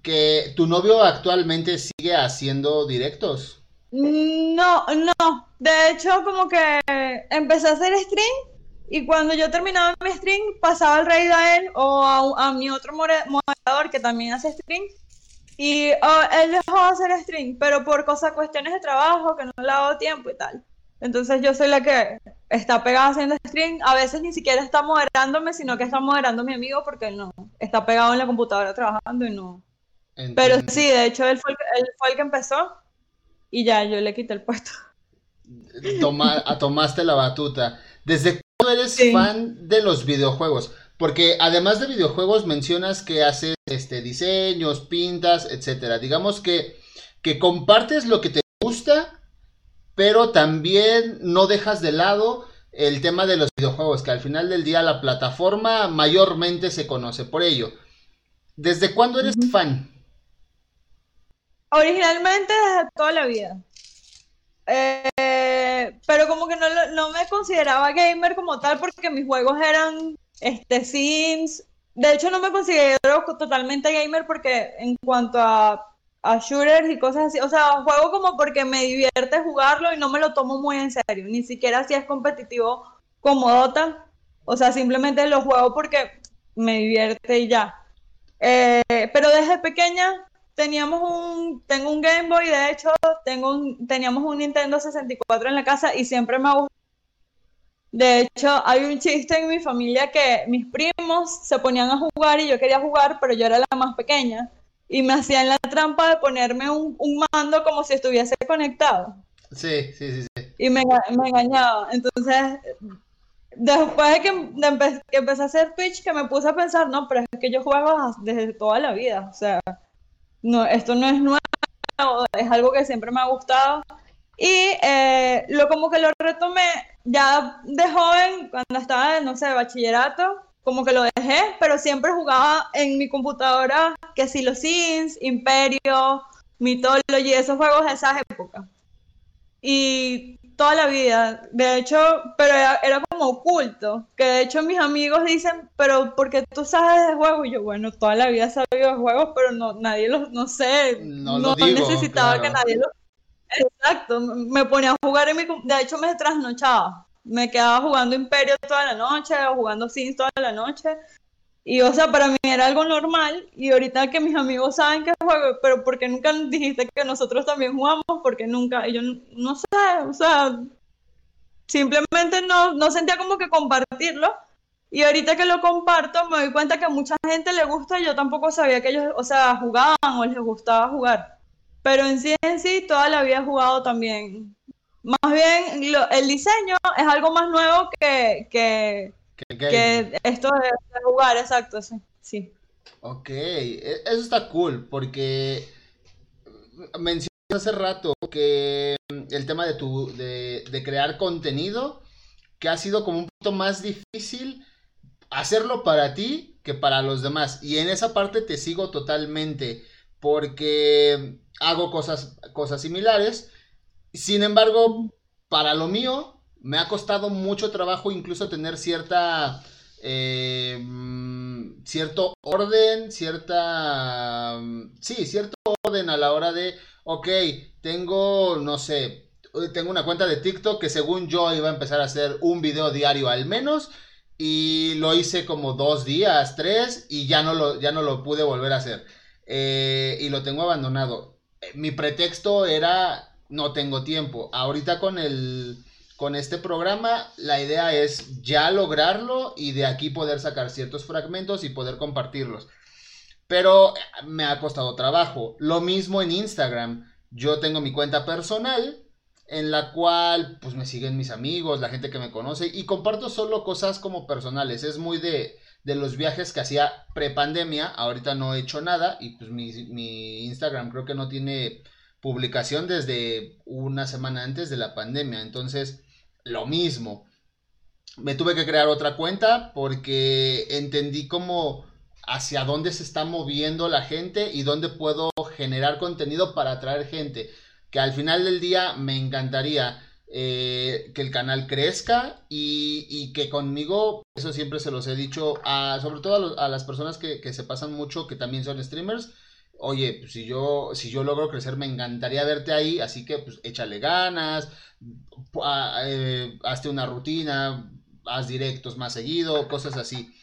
¿Que 0.03 0.53
tu 0.57 0.67
novio 0.67 1.03
actualmente 1.03 1.79
sigue 1.79 2.17
haciendo 2.17 2.87
directos? 2.87 3.60
No, 3.93 4.87
no. 4.87 5.49
De 5.59 5.91
hecho, 5.91 6.23
como 6.25 6.49
que 6.49 6.81
empecé 7.31 7.69
a 7.69 7.73
hacer 7.73 7.97
stream 7.99 8.51
y 8.89 9.07
cuando 9.07 9.35
yo 9.35 9.51
terminaba 9.51 9.95
mi 10.03 10.11
stream 10.11 10.41
pasaba 10.61 11.01
el 11.01 11.07
rey 11.07 11.29
a 11.29 11.57
él 11.57 11.71
o 11.75 12.35
a, 12.37 12.53
mi 12.53 12.71
otro 12.71 12.93
moderador 12.93 13.91
que 13.91 14.01
también 14.01 14.33
hace 14.33 14.53
stream 14.53 14.83
y 15.57 15.93
oh, 16.03 16.23
él 16.43 16.53
dejó 16.53 16.77
de 16.77 16.91
hacer 16.91 17.21
stream, 17.21 17.57
pero 17.59 17.85
por 17.85 18.05
cosas, 18.05 18.33
cuestiones 18.33 18.73
de 18.73 18.81
trabajo 18.81 19.37
que 19.37 19.45
no 19.45 19.53
le 19.59 19.71
ha 19.71 19.75
dado 19.75 19.99
tiempo 19.99 20.31
y 20.31 20.37
tal. 20.37 20.65
Entonces 21.01 21.43
yo 21.43 21.53
soy 21.55 21.69
la 21.69 21.83
que 21.83 22.19
está 22.49 22.83
pegada 22.83 23.09
haciendo 23.09 23.37
stream. 23.47 23.79
A 23.85 23.95
veces 23.95 24.23
ni 24.23 24.33
siquiera 24.33 24.63
está 24.63 24.83
moderándome, 24.83 25.53
sino 25.53 25.77
que 25.77 25.85
está 25.85 26.01
moderando 26.01 26.45
mi 26.45 26.55
amigo 26.55 26.83
porque 26.85 27.09
él 27.09 27.17
no 27.17 27.33
está 27.59 27.85
pegado 27.85 28.13
en 28.13 28.19
la 28.19 28.27
computadora 28.27 28.75
trabajando 28.75 29.27
y 29.27 29.35
no. 29.35 29.63
Pero 30.35 30.57
sí, 30.67 30.87
de 30.89 31.05
hecho 31.07 31.27
él 31.27 31.39
fue, 31.39 31.53
él 31.53 31.87
fue 31.99 32.11
el 32.11 32.17
que 32.17 32.23
empezó 32.23 32.77
y 33.51 33.65
ya 33.65 33.85
yo 33.85 34.01
le 34.01 34.15
quité 34.15 34.35
el 34.35 34.43
puesto. 34.43 34.71
Toma, 36.01 36.45
tomaste 36.59 37.05
la 37.05 37.15
batuta. 37.15 37.81
¿Desde 38.05 38.41
cuándo 38.57 38.81
eres 38.81 38.99
fan 39.13 39.69
de 39.69 39.83
los 39.83 40.05
videojuegos? 40.05 40.73
Porque 40.97 41.37
además 41.41 41.81
de 41.81 41.87
videojuegos 41.87 42.47
mencionas 42.47 43.03
que 43.03 43.25
haces 43.25 43.55
este, 43.67 44.03
diseños, 44.03 44.81
pintas, 44.81 45.51
etcétera. 45.51 45.99
Digamos 45.99 46.41
que, 46.41 46.79
que 47.23 47.39
compartes 47.39 48.07
lo 48.07 48.21
que 48.21 48.31
te 48.31 48.41
gusta, 48.63 49.21
pero 49.95 50.31
también 50.31 51.19
no 51.23 51.47
dejas 51.47 51.81
de 51.81 51.93
lado 51.93 52.47
el 52.73 53.01
tema 53.01 53.27
de 53.27 53.37
los 53.37 53.49
videojuegos, 53.57 54.03
que 54.03 54.11
al 54.11 54.21
final 54.21 54.49
del 54.49 54.65
día 54.65 54.83
la 54.83 55.01
plataforma 55.01 55.89
mayormente 55.89 56.71
se 56.71 56.87
conoce 56.87 57.25
por 57.25 57.43
ello. 57.43 57.73
¿Desde 58.57 58.95
cuándo 58.95 59.21
eres 59.21 59.35
fan? 59.51 59.91
Originalmente 61.71 62.53
desde 62.53 62.91
toda 62.95 63.13
la 63.13 63.27
vida. 63.27 63.57
Eh, 64.67 65.99
pero 66.07 66.29
como 66.29 66.47
que 66.47 66.57
no, 66.57 66.67
no 66.93 67.11
me 67.11 67.27
consideraba 67.29 67.91
gamer 67.93 68.35
como 68.35 68.61
tal 68.61 68.79
porque 68.79 69.11
mis 69.11 69.27
juegos 69.27 69.59
eran 69.61 70.17
este, 70.41 70.85
Sims. 70.85 71.65
De 71.95 72.15
hecho, 72.15 72.31
no 72.31 72.41
me 72.41 72.53
considero 72.53 73.25
totalmente 73.39 73.93
gamer 73.93 74.27
porque 74.27 74.75
en 74.79 74.97
cuanto 75.05 75.39
a, 75.41 75.95
a 76.23 76.39
shooters 76.39 76.89
y 76.89 76.99
cosas 76.99 77.27
así, 77.27 77.41
o 77.41 77.49
sea, 77.49 77.83
juego 77.83 78.11
como 78.11 78.37
porque 78.37 78.65
me 78.65 78.85
divierte 78.85 79.43
jugarlo 79.43 79.93
y 79.93 79.99
no 79.99 80.09
me 80.09 80.21
lo 80.21 80.33
tomo 80.35 80.61
muy 80.61 80.77
en 80.77 80.91
serio. 80.91 81.25
Ni 81.29 81.43
siquiera 81.43 81.87
si 81.87 81.95
es 81.95 82.05
competitivo 82.05 82.85
como 83.21 83.51
Dota. 83.51 84.07
O 84.45 84.57
sea, 84.57 84.73
simplemente 84.73 85.27
lo 85.27 85.43
juego 85.43 85.75
porque 85.75 86.21
me 86.55 86.79
divierte 86.79 87.39
y 87.39 87.49
ya. 87.49 87.75
Eh, 88.41 88.83
pero 89.13 89.29
desde 89.31 89.59
pequeña 89.59 90.30
teníamos 90.61 91.01
un, 91.11 91.63
tengo 91.67 91.91
un 91.91 92.03
Game 92.03 92.29
Boy, 92.29 92.47
de 92.47 92.71
hecho, 92.71 92.91
tengo 93.25 93.51
un, 93.51 93.87
teníamos 93.87 94.23
un 94.23 94.37
Nintendo 94.37 94.79
64 94.79 95.49
en 95.49 95.55
la 95.55 95.65
casa 95.65 95.95
y 95.95 96.05
siempre 96.05 96.39
me 96.39 96.51
ha 96.51 96.53
gustado. 96.53 96.69
De 97.93 98.21
hecho, 98.21 98.63
hay 98.67 98.85
un 98.85 98.99
chiste 98.99 99.39
en 99.39 99.49
mi 99.49 99.59
familia 99.59 100.11
que 100.13 100.45
mis 100.49 100.67
primos 100.67 101.47
se 101.47 101.59
ponían 101.59 101.91
a 101.91 101.99
jugar 101.99 102.41
y 102.41 102.47
yo 102.47 102.59
quería 102.59 102.79
jugar, 102.79 103.17
pero 103.21 103.33
yo 103.33 103.47
era 103.47 103.59
la 103.59 103.77
más 103.77 103.97
pequeña. 103.97 104.51
Y 104.87 105.03
me 105.03 105.15
hacían 105.15 105.49
la 105.49 105.57
trampa 105.59 106.11
de 106.11 106.17
ponerme 106.19 106.69
un, 106.69 106.97
mando 107.33 107.65
como 107.65 107.83
si 107.83 107.95
estuviese 107.95 108.35
conectado. 108.47 109.17
Sí, 109.51 109.93
sí, 109.95 110.13
sí. 110.13 110.27
sí. 110.37 110.45
Y 110.59 110.69
me, 110.69 110.85
me 110.85 111.29
engañaba. 111.29 111.89
Entonces, 111.91 112.59
después 113.57 114.13
de 114.13 114.21
que, 114.21 114.31
que, 115.11 115.17
empecé 115.17 115.43
a 115.43 115.47
hacer 115.47 115.75
Twitch, 115.75 116.05
que 116.05 116.13
me 116.13 116.27
puse 116.27 116.49
a 116.49 116.55
pensar, 116.55 116.89
no, 116.91 117.09
pero 117.09 117.23
es 117.23 117.41
que 117.41 117.51
yo 117.51 117.63
juego 117.63 118.15
desde 118.23 118.53
toda 118.53 118.79
la 118.79 118.93
vida. 118.93 119.29
O 119.31 119.35
sea, 119.35 119.61
no, 120.43 120.65
esto 120.65 120.95
no 120.95 121.07
es 121.07 121.21
nuevo, 121.21 122.27
es 122.39 122.51
algo 122.51 122.73
que 122.73 122.85
siempre 122.85 123.11
me 123.11 123.21
ha 123.21 123.27
gustado. 123.27 123.83
Y 124.37 124.73
eh, 124.83 125.45
lo 125.49 125.69
como 125.69 125.91
que 125.91 125.99
lo 125.99 126.11
retomé 126.19 126.63
ya 127.05 127.61
de 127.65 127.91
joven, 127.91 128.49
cuando 128.49 128.79
estaba, 128.79 129.21
no 129.21 129.37
sé, 129.37 129.47
de 129.47 129.55
bachillerato, 129.55 130.37
como 130.63 130.85
que 130.85 130.93
lo 130.93 131.03
dejé, 131.03 131.57
pero 131.59 131.77
siempre 131.79 132.13
jugaba 132.13 132.71
en 132.73 132.97
mi 132.97 133.09
computadora, 133.09 133.95
que 134.15 134.29
si 134.29 134.43
los 134.43 134.59
Sims, 134.59 135.19
Imperio, 135.21 136.23
Mythology, 136.59 137.35
esos 137.35 137.57
juegos 137.57 137.85
de 137.85 137.93
esas 137.93 138.23
épocas. 138.31 138.65
Y 139.61 140.40
toda 140.61 140.75
la 140.75 140.89
vida. 140.89 141.49
De 141.53 141.79
hecho, 141.79 141.97
pero 142.37 142.53
era, 142.83 143.03
como 143.09 143.31
oculto. 143.31 144.07
Que 144.15 144.25
de 144.25 144.43
hecho 144.43 144.63
mis 144.63 144.79
amigos 144.79 145.25
dicen, 145.25 145.71
pero 145.75 146.15
porque 146.15 146.45
tú 146.55 146.67
sabes 146.67 147.07
de 147.07 147.15
juegos? 147.15 147.47
Y 147.47 147.53
yo, 147.53 147.63
bueno, 147.63 147.91
toda 147.91 148.15
la 148.15 148.29
vida 148.29 148.45
he 148.45 148.51
sabido 148.51 148.91
de 148.91 148.97
juegos, 148.97 149.31
pero 149.35 149.53
no, 149.53 149.73
nadie 149.81 150.11
los, 150.11 150.31
no 150.33 150.47
sé, 150.47 150.99
no, 151.03 151.39
necesitaba 151.57 152.43
que 152.43 152.51
nadie 152.51 152.77
los... 152.77 152.89
Exacto, 153.49 154.21
me 154.21 154.67
ponía 154.67 154.93
a 154.93 154.97
jugar 155.03 155.31
en 155.31 155.39
mi... 155.39 155.47
De 155.65 155.81
hecho, 155.81 155.97
me 155.97 156.15
trasnochaba. 156.15 157.07
Me 157.25 157.51
quedaba 157.51 157.81
jugando 157.81 158.15
Imperio 158.15 158.55
toda 158.69 158.85
la 158.85 158.95
noche, 158.95 159.35
o 159.47 159.55
jugando 159.55 159.89
Sims 159.89 160.17
toda 160.17 160.31
la 160.37 160.53
noche. 160.53 160.91
Y 161.71 161.83
o 161.83 161.93
sea, 161.93 162.11
para 162.11 162.27
mí 162.27 162.37
era 162.43 162.67
algo 162.67 162.85
normal 162.85 163.49
y 163.55 163.71
ahorita 163.71 164.11
que 164.11 164.19
mis 164.19 164.35
amigos 164.35 164.75
saben 164.75 165.05
que 165.05 165.13
juego, 165.23 165.57
pero 165.63 165.85
¿por 165.85 166.01
qué 166.01 166.09
nunca 166.09 166.33
dijiste 166.33 166.89
que 166.93 167.05
nosotros 167.05 167.47
también 167.47 167.77
jugamos? 167.77 168.05
Porque 168.25 168.49
nunca, 168.49 168.89
y 168.89 168.95
yo 168.95 169.03
no 169.37 169.55
sé, 169.55 169.67
o 170.05 170.13
sea, 170.13 170.59
simplemente 171.69 172.43
no, 172.43 172.73
no 172.75 172.91
sentía 172.91 173.17
como 173.17 173.39
que 173.39 173.49
compartirlo. 173.49 174.35
Y 174.91 175.05
ahorita 175.05 175.37
que 175.37 175.45
lo 175.45 175.61
comparto 175.61 176.29
me 176.29 176.39
doy 176.39 176.53
cuenta 176.53 176.77
que 176.77 176.87
a 176.87 176.89
mucha 176.89 177.15
gente 177.25 177.53
le 177.53 177.65
gusta 177.67 178.01
y 178.01 178.05
yo 178.05 178.17
tampoco 178.17 178.51
sabía 178.51 178.83
que 178.83 178.89
ellos, 178.89 179.13
o 179.17 179.23
sea, 179.23 179.55
jugaban 179.59 179.97
o 180.19 180.25
les 180.25 180.41
gustaba 180.41 180.89
jugar. 180.89 181.39
Pero 181.85 182.05
en 182.05 182.19
sí 182.21 182.35
en 182.43 182.59
sí 182.59 182.85
toda 182.89 183.09
la 183.09 183.23
vida 183.23 183.39
he 183.39 183.45
jugado 183.45 183.85
también. 183.85 184.57
Más 185.05 185.33
bien 185.33 185.85
el 186.11 186.27
diseño 186.27 186.77
es 186.97 187.07
algo 187.07 187.31
más 187.31 187.49
nuevo 187.49 187.91
que, 188.01 188.49
que 188.51 189.15
que, 189.47 190.19
esto 190.23 190.49
de, 190.49 190.71
jugar, 191.05 191.37
exacto, 191.37 191.81
sí. 191.83 191.97
sí. 192.21 192.53
Ok, 193.01 193.31
e, 193.31 194.03
eso 194.05 194.21
está 194.21 194.49
cool, 194.49 194.89
porque 194.89 195.69
mencionaste 196.99 197.31
hace 197.55 197.73
rato 197.73 198.15
que 198.31 198.97
el 199.09 199.47
tema 199.47 199.67
de 199.67 199.75
tu 199.75 200.15
de, 200.17 200.65
de 200.71 200.83
crear 200.83 201.19
contenido, 201.19 202.03
que 202.59 202.69
ha 202.69 202.77
sido 202.77 203.05
como 203.05 203.19
un 203.19 203.27
poquito 203.27 203.53
más 203.53 203.83
difícil 203.83 204.65
hacerlo 205.31 205.83
para 205.83 206.15
ti 206.15 206.59
que 206.63 206.75
para 206.75 207.03
los 207.03 207.23
demás. 207.23 207.63
Y 207.63 207.79
en 207.79 207.89
esa 207.89 208.13
parte 208.13 208.43
te 208.43 208.57
sigo 208.57 208.91
totalmente, 208.91 209.85
porque 210.21 211.39
hago 211.61 211.91
cosas, 211.91 212.37
cosas 212.53 212.83
similares. 212.83 213.51
Sin 214.13 214.43
embargo, 214.43 215.11
para 215.49 215.75
lo 215.75 215.89
mío, 215.89 216.40
me 216.61 216.79
ha 216.79 216.89
costado 216.89 217.31
mucho 217.31 217.71
trabajo 217.71 218.11
incluso 218.11 218.49
tener 218.49 218.77
cierta... 218.79 219.63
Eh, 220.03 220.79
mm, 220.81 221.85
cierto 221.85 222.35
orden, 222.41 223.13
cierta... 223.13 224.59
Mm, 224.61 224.95
sí, 225.01 225.27
cierto 225.27 225.57
orden 225.85 226.11
a 226.11 226.17
la 226.17 226.33
hora 226.33 226.53
de, 226.53 226.75
ok, 227.05 227.29
tengo, 227.81 228.57
no 228.57 228.79
sé, 228.79 229.31
tengo 229.73 229.91
una 229.91 230.05
cuenta 230.05 230.27
de 230.27 230.37
TikTok 230.37 230.81
que 230.81 230.89
según 230.89 231.29
yo 231.29 231.53
iba 231.55 231.69
a 231.69 231.73
empezar 231.73 232.01
a 232.01 232.05
hacer 232.05 232.39
un 232.41 232.61
video 232.61 232.91
diario 232.91 233.29
al 233.29 233.47
menos 233.47 233.91
y 234.39 234.95
lo 234.97 235.15
hice 235.15 235.45
como 235.45 235.75
dos 235.75 236.05
días, 236.05 236.57
tres 236.57 237.07
y 237.09 237.27
ya 237.27 237.43
no 237.43 237.55
lo, 237.55 237.81
ya 237.81 237.93
no 237.93 238.03
lo 238.03 238.23
pude 238.23 238.43
volver 238.43 238.73
a 238.73 238.77
hacer 238.77 239.05
eh, 239.47 240.19
y 240.21 240.29
lo 240.29 240.43
tengo 240.43 240.63
abandonado. 240.63 241.39
Mi 241.75 241.91
pretexto 241.91 242.65
era 242.67 243.37
no 243.49 243.73
tengo 243.73 244.05
tiempo. 244.05 244.49
Ahorita 244.53 244.99
con 245.01 245.19
el 245.19 245.85
con 246.21 246.37
este 246.37 246.59
programa 246.59 247.33
la 247.39 247.63
idea 247.63 247.95
es 247.95 248.43
ya 248.43 248.71
lograrlo 248.71 249.55
y 249.57 249.73
de 249.73 249.87
aquí 249.87 250.11
poder 250.11 250.39
sacar 250.39 250.69
ciertos 250.69 251.07
fragmentos 251.07 251.65
y 251.65 251.71
poder 251.71 251.97
compartirlos. 251.97 252.69
Pero 253.47 253.95
me 254.27 254.45
ha 254.45 254.61
costado 254.61 254.95
trabajo. 254.97 255.57
Lo 255.61 255.81
mismo 255.81 256.21
en 256.21 256.31
Instagram. 256.31 257.11
Yo 257.31 257.59
tengo 257.59 257.81
mi 257.81 257.91
cuenta 257.91 258.27
personal 258.27 258.99
en 259.47 259.71
la 259.71 259.93
cual 259.93 260.59
pues 260.61 260.75
me 260.75 260.85
siguen 260.85 261.17
mis 261.17 261.31
amigos, 261.31 261.81
la 261.81 261.89
gente 261.89 262.11
que 262.11 262.19
me 262.19 262.31
conoce 262.31 262.67
y 262.67 262.85
comparto 262.85 263.31
solo 263.31 263.65
cosas 263.65 263.99
como 263.99 264.27
personales. 264.27 264.85
Es 264.85 264.99
muy 264.99 265.17
de, 265.17 265.57
de 265.85 265.95
los 265.95 266.19
viajes 266.19 266.53
que 266.53 266.61
hacía 266.61 267.07
pre-pandemia. 267.15 267.87
Ahorita 267.87 268.35
no 268.35 268.55
he 268.55 268.59
hecho 268.59 268.83
nada 268.83 269.17
y 269.21 269.39
pues 269.39 269.51
mi, 269.51 269.73
mi 269.87 270.45
Instagram 270.45 270.91
creo 270.91 271.07
que 271.07 271.15
no 271.15 271.29
tiene 271.29 271.83
publicación 272.21 272.89
desde 272.89 273.57
una 273.65 274.07
semana 274.07 274.45
antes 274.45 274.69
de 274.69 274.77
la 274.77 274.95
pandemia. 274.95 275.41
Entonces 275.41 276.03
lo 276.45 276.67
mismo. 276.67 277.27
Me 278.17 278.35
tuve 278.35 278.55
que 278.55 278.67
crear 278.67 278.89
otra 278.89 279.17
cuenta 279.17 279.73
porque 279.75 280.67
entendí 280.71 281.29
cómo 281.29 281.87
hacia 282.27 282.65
dónde 282.65 282.93
se 282.93 283.03
está 283.03 283.25
moviendo 283.25 283.89
la 283.89 284.03
gente 284.03 284.53
y 284.53 284.63
dónde 284.63 284.89
puedo 284.89 285.31
generar 285.57 285.99
contenido 285.99 286.55
para 286.55 286.73
atraer 286.73 287.07
gente. 287.07 287.51
Que 287.91 288.01
al 288.01 288.13
final 288.13 288.45
del 288.45 288.61
día 288.61 288.95
me 288.95 289.17
encantaría 289.17 290.01
eh, 290.33 291.11
que 291.13 291.23
el 291.23 291.33
canal 291.33 291.67
crezca 291.67 292.47
y, 292.49 293.33
que 293.33 293.51
conmigo, 293.51 294.23
eso 294.37 294.53
siempre 294.53 294.79
se 294.79 294.93
los 294.93 295.09
he 295.09 295.17
dicho, 295.17 295.55
a, 295.65 295.99
sobre 296.01 296.21
todo 296.21 296.57
a, 296.59 296.69
las 296.69 296.85
personas 296.85 297.19
que, 297.19 297.41
que, 297.41 297.53
se 297.53 297.65
pasan 297.65 297.93
mucho, 297.93 298.29
que 298.29 298.37
también 298.37 298.63
son 298.63 298.83
streamers. 298.83 299.31
Oye, 299.83 300.19
pues, 300.21 300.33
si 300.33 300.45
yo, 300.45 300.91
si 300.95 301.11
yo 301.11 301.25
logro 301.25 301.49
crecer, 301.49 301.77
me 301.77 301.87
encantaría 301.87 302.45
verte 302.45 302.73
ahí, 302.73 303.01
así 303.01 303.25
que 303.25 303.39
pues 303.39 303.61
échale 303.63 303.99
ganas, 303.99 304.69
eh, 306.05 306.59
hazte 306.65 306.89
una 306.91 307.07
rutina, 307.07 307.91
haz 308.27 308.49
directos 308.49 308.99
más 308.99 309.15
seguido, 309.15 309.69
cosas 309.69 309.97
así. 309.97 310.35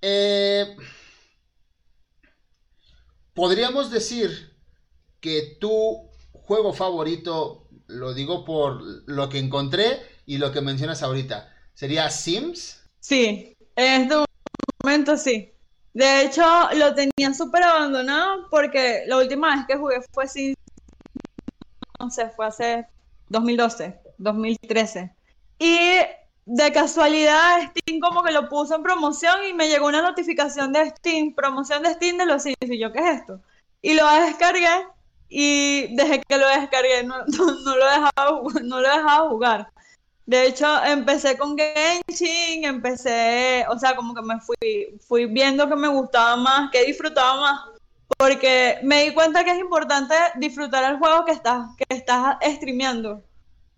Eh, 0.00 0.74
podríamos 3.34 3.90
decir 3.90 4.56
que 5.20 5.56
tu 5.60 6.08
juego 6.32 6.72
favorito, 6.72 7.68
lo 7.88 8.14
digo 8.14 8.44
por 8.44 8.82
lo 9.06 9.28
que 9.28 9.38
encontré 9.38 10.00
y 10.24 10.38
lo 10.38 10.50
que 10.50 10.62
mencionas 10.62 11.02
ahorita, 11.02 11.54
¿sería 11.74 12.08
Sims? 12.10 12.80
Sí, 13.00 13.54
en 13.76 14.02
este 14.02 14.24
momento 14.82 15.16
sí. 15.16 15.51
De 15.94 16.22
hecho, 16.22 16.42
lo 16.74 16.94
tenía 16.94 17.34
súper 17.34 17.62
abandonado 17.62 18.48
porque 18.50 19.04
la 19.06 19.18
última 19.18 19.54
vez 19.54 19.66
que 19.66 19.76
jugué 19.76 20.00
fue 20.12 20.26
Sims 20.26 20.56
no 22.02 22.10
sé, 22.10 22.28
fue 22.30 22.46
hace 22.46 22.86
2012, 23.28 23.96
2013. 24.18 25.14
Y 25.58 25.98
de 26.44 26.72
casualidad 26.72 27.70
Steam 27.70 28.00
como 28.00 28.24
que 28.24 28.32
lo 28.32 28.48
puso 28.48 28.74
en 28.74 28.82
promoción 28.82 29.44
y 29.48 29.52
me 29.52 29.68
llegó 29.68 29.86
una 29.86 30.02
notificación 30.02 30.72
de 30.72 30.90
Steam, 30.90 31.34
promoción 31.34 31.82
de 31.84 31.94
Steam 31.94 32.18
de 32.18 32.26
los 32.26 32.42
Sims. 32.42 32.56
Y 32.62 32.78
yo, 32.78 32.92
¿qué 32.92 32.98
es 32.98 33.20
esto? 33.20 33.40
Y 33.80 33.94
lo 33.94 34.06
descargué 34.08 34.86
y 35.28 35.94
desde 35.94 36.20
que 36.22 36.36
lo 36.38 36.48
descargué 36.48 37.04
no, 37.04 37.24
no, 37.64 37.76
lo, 37.76 37.84
dejaba, 37.86 38.42
no 38.62 38.80
lo 38.80 38.88
dejaba 38.88 39.28
jugar. 39.28 39.70
De 40.32 40.46
hecho, 40.46 40.82
empecé 40.82 41.36
con 41.36 41.58
Genshin, 41.58 42.64
empecé, 42.64 43.66
o 43.68 43.78
sea, 43.78 43.94
como 43.94 44.14
que 44.14 44.22
me 44.22 44.40
fui, 44.40 44.98
fui 45.06 45.26
viendo 45.26 45.68
que 45.68 45.76
me 45.76 45.88
gustaba 45.88 46.36
más, 46.36 46.70
que 46.70 46.86
disfrutaba 46.86 47.38
más, 47.38 47.60
porque 48.16 48.78
me 48.82 49.04
di 49.04 49.12
cuenta 49.12 49.44
que 49.44 49.50
es 49.50 49.58
importante 49.58 50.14
disfrutar 50.36 50.90
el 50.90 50.96
juego 50.96 51.26
que 51.26 51.32
estás, 51.32 51.66
que 51.76 51.84
estás 51.94 52.38
streameando. 52.42 53.22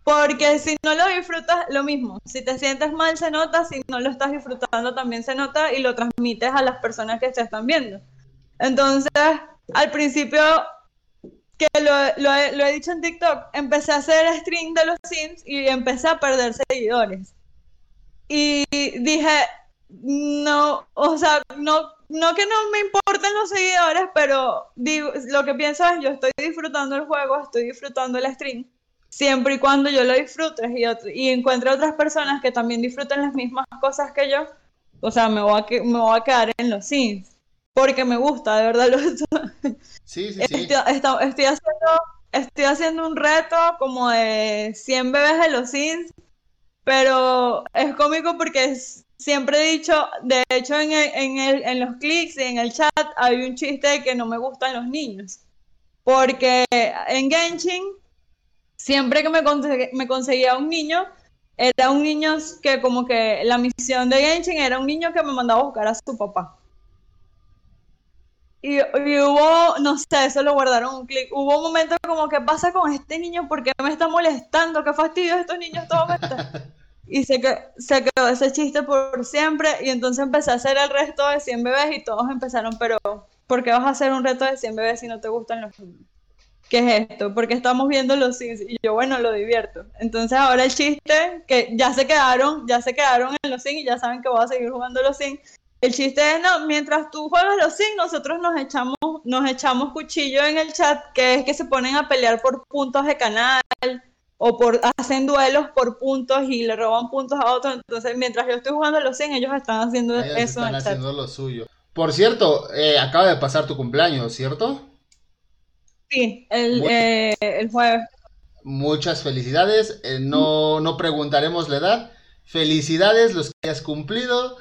Porque 0.04 0.60
si 0.60 0.76
no 0.84 0.94
lo 0.94 1.08
disfrutas, 1.08 1.66
lo 1.70 1.82
mismo. 1.82 2.20
Si 2.24 2.44
te 2.44 2.56
sientes 2.56 2.92
mal, 2.92 3.18
se 3.18 3.32
nota. 3.32 3.64
Si 3.64 3.82
no 3.88 3.98
lo 3.98 4.10
estás 4.10 4.30
disfrutando, 4.30 4.94
también 4.94 5.24
se 5.24 5.34
nota 5.34 5.72
y 5.72 5.82
lo 5.82 5.96
transmites 5.96 6.52
a 6.54 6.62
las 6.62 6.78
personas 6.78 7.18
que 7.18 7.30
te 7.30 7.40
están 7.40 7.66
viendo. 7.66 8.00
Entonces, 8.60 9.10
al 9.72 9.90
principio, 9.90 10.40
que 11.58 11.66
lo, 11.80 12.34
he, 12.34 12.72
dicho 12.72 12.92
en 12.92 13.00
TikTok, 13.00 13.44
empecé 13.52 13.92
a 13.92 13.96
hacer 13.96 14.26
stream 14.40 14.74
de 14.74 14.86
los 14.86 14.96
Sims 15.08 15.42
y 15.46 15.68
empecé 15.68 16.08
a 16.08 16.18
perder 16.18 16.54
seguidores. 16.68 17.34
Y 18.28 18.64
dije, 18.98 19.46
no, 19.88 20.86
o 20.94 21.18
sea, 21.18 21.42
no, 21.56 21.90
no 22.08 22.34
que 22.34 22.46
no 22.46 22.70
me 22.72 22.80
importen 22.80 23.34
los 23.34 23.48
seguidores, 23.50 24.04
pero 24.14 24.66
digo, 24.74 25.12
lo 25.28 25.44
que 25.44 25.54
pienso 25.54 25.84
es, 25.86 26.02
yo 26.02 26.10
estoy 26.10 26.32
disfrutando 26.36 26.96
el 26.96 27.06
juego, 27.06 27.42
estoy 27.42 27.64
disfrutando 27.64 28.18
el 28.18 28.32
stream 28.34 28.66
siempre 29.14 29.54
y 29.54 29.58
cuando 29.58 29.90
yo 29.90 30.02
lo 30.02 30.14
disfrute 30.14 30.66
y, 30.74 30.84
y 31.14 31.28
encuentre 31.28 31.70
otras 31.70 31.94
personas 31.94 32.42
que 32.42 32.50
también 32.50 32.82
disfruten 32.82 33.22
las 33.22 33.34
mismas 33.34 33.66
cosas 33.80 34.10
que 34.12 34.28
yo, 34.28 34.46
o 35.00 35.10
sea, 35.10 35.28
me 35.28 35.40
voy 35.40 35.60
a, 35.60 35.84
me 35.84 35.98
voy 35.98 36.18
a 36.18 36.24
quedar 36.24 36.52
en 36.56 36.70
los 36.70 36.86
Sims, 36.86 37.33
porque 37.74 38.04
me 38.04 38.16
gusta, 38.16 38.56
de 38.56 38.66
verdad. 38.66 38.88
Lo, 38.88 38.98
sí, 40.04 40.32
sí, 40.32 40.32
sí. 40.32 40.40
Estoy, 40.40 40.78
estoy, 41.20 41.44
haciendo, 41.44 42.00
estoy 42.32 42.64
haciendo 42.64 43.06
un 43.06 43.16
reto 43.16 43.56
como 43.78 44.08
de 44.08 44.72
100 44.74 45.12
bebés 45.12 45.40
de 45.40 45.50
los 45.50 45.70
Sims, 45.70 46.12
pero 46.84 47.64
es 47.74 47.94
cómico 47.96 48.38
porque 48.38 48.76
siempre 49.18 49.58
he 49.58 49.72
dicho, 49.72 50.06
de 50.22 50.44
hecho 50.48 50.78
en, 50.78 50.92
en, 50.92 51.38
el, 51.38 51.64
en 51.64 51.80
los 51.80 51.96
clics 51.96 52.36
y 52.36 52.42
en 52.42 52.58
el 52.58 52.72
chat 52.72 52.92
hay 53.16 53.42
un 53.42 53.56
chiste 53.56 53.88
de 53.88 54.02
que 54.02 54.14
no 54.14 54.26
me 54.26 54.38
gustan 54.38 54.74
los 54.74 54.86
niños, 54.86 55.40
porque 56.04 56.64
en 56.70 57.30
Genshin 57.30 57.82
siempre 58.76 59.22
que 59.22 59.30
me, 59.30 59.42
me 59.92 60.06
conseguía 60.06 60.56
un 60.56 60.68
niño, 60.68 61.06
era 61.56 61.90
un 61.90 62.02
niño 62.02 62.36
que 62.62 62.80
como 62.80 63.04
que 63.04 63.42
la 63.44 63.58
misión 63.58 64.10
de 64.10 64.16
Genshin 64.16 64.58
era 64.58 64.78
un 64.78 64.86
niño 64.86 65.12
que 65.12 65.22
me 65.22 65.32
mandaba 65.32 65.60
a 65.60 65.64
buscar 65.64 65.86
a 65.88 65.94
su 65.94 66.16
papá. 66.16 66.58
Y, 68.66 68.80
hubo, 68.80 69.78
no 69.80 69.98
sé, 69.98 70.24
eso 70.24 70.42
lo 70.42 70.54
guardaron 70.54 70.94
un 70.94 71.06
clic. 71.06 71.28
Hubo 71.32 71.58
un 71.58 71.64
momento 71.64 71.96
como, 72.00 72.30
¿qué 72.30 72.40
pasa 72.40 72.72
con 72.72 72.90
este 72.94 73.18
niño? 73.18 73.46
¿Por 73.46 73.62
qué 73.62 73.72
me 73.82 73.90
está 73.90 74.08
molestando? 74.08 74.82
¿Qué 74.82 74.94
fastidio 74.94 75.36
estos 75.36 75.58
niños 75.58 75.86
todos 75.86 76.06
Y 77.06 77.24
se, 77.24 77.42
que, 77.42 77.58
se 77.76 78.02
quedó 78.02 78.26
ese 78.26 78.50
chiste 78.52 78.82
por 78.82 79.22
siempre. 79.26 79.68
Y 79.82 79.90
entonces 79.90 80.24
empecé 80.24 80.50
a 80.50 80.54
hacer 80.54 80.78
el 80.78 80.88
resto 80.88 81.28
de 81.28 81.40
100 81.40 81.62
bebés 81.62 81.94
y 81.94 82.04
todos 82.04 82.30
empezaron, 82.30 82.78
pero 82.78 82.96
¿por 83.46 83.62
qué 83.62 83.70
vas 83.70 83.84
a 83.84 83.90
hacer 83.90 84.14
un 84.14 84.24
reto 84.24 84.46
de 84.46 84.56
100 84.56 84.76
bebés 84.76 85.00
si 85.00 85.08
no 85.08 85.20
te 85.20 85.28
gustan 85.28 85.60
los 85.60 85.78
niños? 85.78 86.00
¿qué 86.70 86.78
es 86.78 87.10
esto? 87.10 87.34
Porque 87.34 87.52
estamos 87.52 87.86
viendo 87.86 88.16
los 88.16 88.38
Sims 88.38 88.62
y 88.62 88.78
yo, 88.82 88.94
bueno, 88.94 89.18
lo 89.18 89.32
divierto. 89.32 89.84
Entonces 90.00 90.38
ahora 90.38 90.64
el 90.64 90.74
chiste, 90.74 91.44
que 91.46 91.68
ya 91.74 91.92
se 91.92 92.06
quedaron, 92.06 92.66
ya 92.66 92.80
se 92.80 92.94
quedaron 92.94 93.36
en 93.42 93.50
los 93.50 93.62
Sims 93.62 93.82
y 93.82 93.84
ya 93.84 93.98
saben 93.98 94.22
que 94.22 94.30
voy 94.30 94.42
a 94.42 94.48
seguir 94.48 94.70
jugando 94.70 95.02
los 95.02 95.18
Sims. 95.18 95.60
El 95.84 95.92
chiste 95.92 96.36
es, 96.36 96.40
no, 96.40 96.66
mientras 96.66 97.10
tú 97.10 97.28
juegas 97.28 97.56
los 97.62 97.74
Sims, 97.74 97.96
nosotros 97.98 98.38
nos 98.40 98.58
echamos, 98.58 98.96
nos 99.24 99.50
echamos 99.50 99.92
cuchillo 99.92 100.42
en 100.42 100.56
el 100.56 100.72
chat, 100.72 101.12
que 101.12 101.34
es 101.34 101.44
que 101.44 101.52
se 101.52 101.66
ponen 101.66 101.94
a 101.94 102.08
pelear 102.08 102.40
por 102.40 102.66
puntos 102.66 103.04
de 103.04 103.18
canal 103.18 103.60
o 104.38 104.56
por 104.56 104.80
hacen 104.96 105.26
duelos 105.26 105.66
por 105.74 105.98
puntos 105.98 106.44
y 106.48 106.62
le 106.62 106.74
roban 106.74 107.10
puntos 107.10 107.38
a 107.38 107.52
otros. 107.52 107.74
Entonces, 107.74 108.16
mientras 108.16 108.46
yo 108.46 108.54
estoy 108.54 108.72
jugando 108.72 108.98
los 109.00 109.18
Sims, 109.18 109.36
ellos 109.36 109.52
están 109.54 109.86
haciendo 109.86 110.18
eso. 110.18 110.34
Están 110.38 110.68
en 110.68 110.74
el 110.74 110.76
haciendo 110.76 111.12
lo 111.12 111.28
suyo. 111.28 111.66
Por 111.92 112.14
cierto, 112.14 112.72
eh, 112.72 112.98
acaba 112.98 113.28
de 113.28 113.36
pasar 113.36 113.66
tu 113.66 113.76
cumpleaños, 113.76 114.32
¿cierto? 114.32 114.80
Sí, 116.08 116.46
eh, 116.48 117.34
el, 117.40 117.70
jueves. 117.70 118.08
Muchas 118.62 119.22
felicidades. 119.22 120.00
Eh, 120.02 120.18
no, 120.18 120.80
no 120.80 120.96
preguntaremos 120.96 121.68
la 121.68 121.76
edad. 121.76 122.12
Felicidades 122.46 123.34
los 123.34 123.50
que 123.50 123.68
hayas 123.68 123.82
cumplido. 123.82 124.56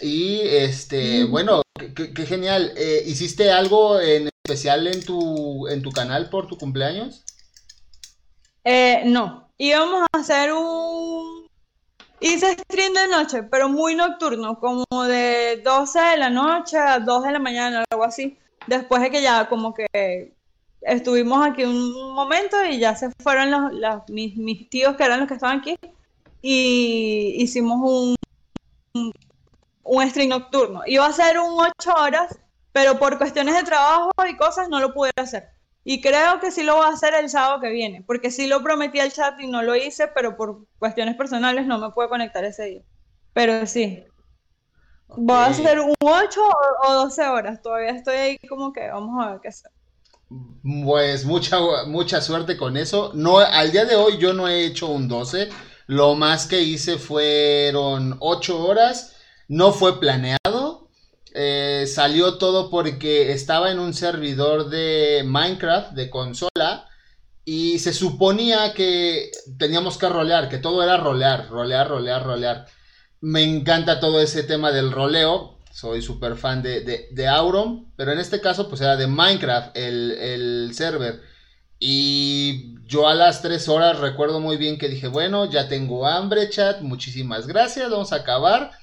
Y 0.00 0.40
este, 0.40 1.24
bueno, 1.24 1.62
qué, 1.94 2.26
genial. 2.26 2.72
Eh, 2.76 3.02
¿Hiciste 3.06 3.50
algo 3.50 4.00
en 4.00 4.28
especial 4.44 4.86
en 4.86 5.04
tu, 5.04 5.68
en 5.68 5.82
tu 5.82 5.90
canal 5.90 6.30
por 6.30 6.46
tu 6.46 6.56
cumpleaños? 6.56 7.24
no. 9.04 9.42
Íbamos 9.58 10.08
a 10.12 10.18
hacer 10.18 10.52
un. 10.52 11.46
Hice 12.18 12.52
stream 12.54 12.94
de 12.94 13.06
noche, 13.08 13.44
pero 13.44 13.68
muy 13.68 13.94
nocturno, 13.94 14.58
como 14.58 14.84
de 15.04 15.60
12 15.64 16.00
de 16.00 16.16
la 16.16 16.30
noche 16.30 16.78
a 16.78 16.98
2 16.98 17.24
de 17.24 17.32
la 17.32 17.38
mañana, 17.38 17.84
algo 17.90 18.02
así. 18.02 18.38
Después 18.66 19.02
de 19.02 19.10
que 19.12 19.22
ya 19.22 19.48
como 19.48 19.72
que 19.72 20.32
estuvimos 20.80 21.46
aquí 21.46 21.64
un 21.64 22.14
momento 22.14 22.56
y 22.64 22.78
ya 22.80 22.96
se 22.96 23.10
fueron 23.22 23.50
los, 23.80 24.02
mis, 24.08 24.68
tíos 24.68 24.96
que 24.96 25.04
eran 25.04 25.20
los 25.20 25.28
que 25.28 25.34
estaban 25.34 25.60
aquí 25.60 25.76
y 26.42 27.36
hicimos 27.38 27.78
un, 27.82 28.16
un, 28.94 29.12
stream 30.08 30.30
nocturno. 30.30 30.82
Iba 30.86 31.06
a 31.06 31.12
ser 31.12 31.38
un 31.38 31.58
8 31.58 31.94
horas, 31.94 32.38
pero 32.72 32.98
por 32.98 33.18
cuestiones 33.18 33.54
de 33.56 33.62
trabajo 33.64 34.10
y 34.28 34.36
cosas 34.36 34.68
no 34.68 34.80
lo 34.80 34.94
pude 34.94 35.10
hacer. 35.16 35.48
Y 35.84 36.00
creo 36.00 36.38
que 36.40 36.50
sí 36.52 36.62
lo 36.62 36.76
voy 36.76 36.86
a 36.86 36.90
hacer 36.90 37.14
el 37.14 37.28
sábado 37.28 37.60
que 37.60 37.70
viene, 37.70 38.04
porque 38.06 38.30
sí 38.30 38.46
lo 38.46 38.62
prometí 38.62 39.00
al 39.00 39.12
chat 39.12 39.38
y 39.40 39.48
no 39.48 39.62
lo 39.62 39.74
hice, 39.74 40.08
pero 40.08 40.36
por 40.36 40.64
cuestiones 40.78 41.16
personales 41.16 41.66
no 41.66 41.78
me 41.78 41.90
puedo 41.90 42.08
conectar 42.08 42.44
ese 42.44 42.64
día. 42.64 42.82
Pero 43.32 43.66
sí. 43.66 44.04
Voy 45.08 45.36
a 45.36 45.46
hacer 45.46 45.80
un 45.80 45.94
8 46.00 46.40
o, 46.40 46.88
o 46.88 46.94
12 46.94 47.22
horas. 47.28 47.60
Todavía 47.60 47.90
estoy 47.90 48.16
ahí 48.16 48.38
como 48.48 48.72
que 48.72 48.88
vamos 48.88 49.22
a 49.22 49.32
ver 49.32 49.40
qué 49.40 49.48
hacer. 49.48 49.70
Pues 50.84 51.24
mucha, 51.24 51.58
mucha 51.86 52.20
suerte 52.20 52.56
con 52.56 52.76
eso. 52.76 53.12
No, 53.14 53.38
al 53.38 53.72
día 53.72 53.84
de 53.84 53.96
hoy 53.96 54.18
yo 54.18 54.32
no 54.32 54.48
he 54.48 54.64
hecho 54.64 54.88
un 54.88 55.08
12. 55.08 55.48
Lo 55.86 56.14
más 56.14 56.46
que 56.46 56.62
hice 56.62 56.96
fueron 56.96 58.16
8 58.20 58.64
horas. 58.64 59.16
No 59.52 59.72
fue 59.72 60.00
planeado. 60.00 60.88
Eh, 61.34 61.84
salió 61.86 62.38
todo 62.38 62.70
porque 62.70 63.32
estaba 63.32 63.70
en 63.70 63.80
un 63.80 63.92
servidor 63.92 64.70
de 64.70 65.24
Minecraft 65.26 65.92
de 65.92 66.08
consola. 66.08 66.88
Y 67.44 67.78
se 67.78 67.92
suponía 67.92 68.72
que 68.72 69.30
teníamos 69.58 69.98
que 69.98 70.08
rolear, 70.08 70.48
que 70.48 70.56
todo 70.56 70.82
era 70.82 70.96
rolear, 70.96 71.50
rolear, 71.50 71.86
rolear, 71.86 72.24
rolear. 72.24 72.66
Me 73.20 73.42
encanta 73.42 74.00
todo 74.00 74.22
ese 74.22 74.42
tema 74.42 74.72
del 74.72 74.90
roleo 74.90 75.58
soy 75.70 76.00
súper 76.00 76.36
fan 76.36 76.62
de, 76.62 77.08
de, 77.10 77.28
Auron, 77.28 77.92
pero 77.96 78.12
en 78.12 78.18
este 78.18 78.40
caso 78.40 78.68
pues 78.68 78.80
era 78.82 78.96
de 78.96 79.06
Minecraft 79.06 79.76
el, 79.76 80.70
server. 80.74 81.20
Y 81.78 82.74
yo 82.86 83.06
a 83.08 83.14
las 83.14 83.42
3 83.42 83.68
horas 83.68 83.98
recuerdo 83.98 84.40
muy 84.40 84.56
bien 84.56 84.78
que 84.78 84.88
dije, 84.88 85.08
bueno, 85.08 85.50
ya 85.50 85.68
tengo 85.68 86.06
hambre, 86.06 86.48
chat, 86.48 86.80
muchísimas 86.80 87.46
gracias, 87.46 87.90
vamos 87.90 88.12
a 88.12 88.16
acabar. 88.16 88.81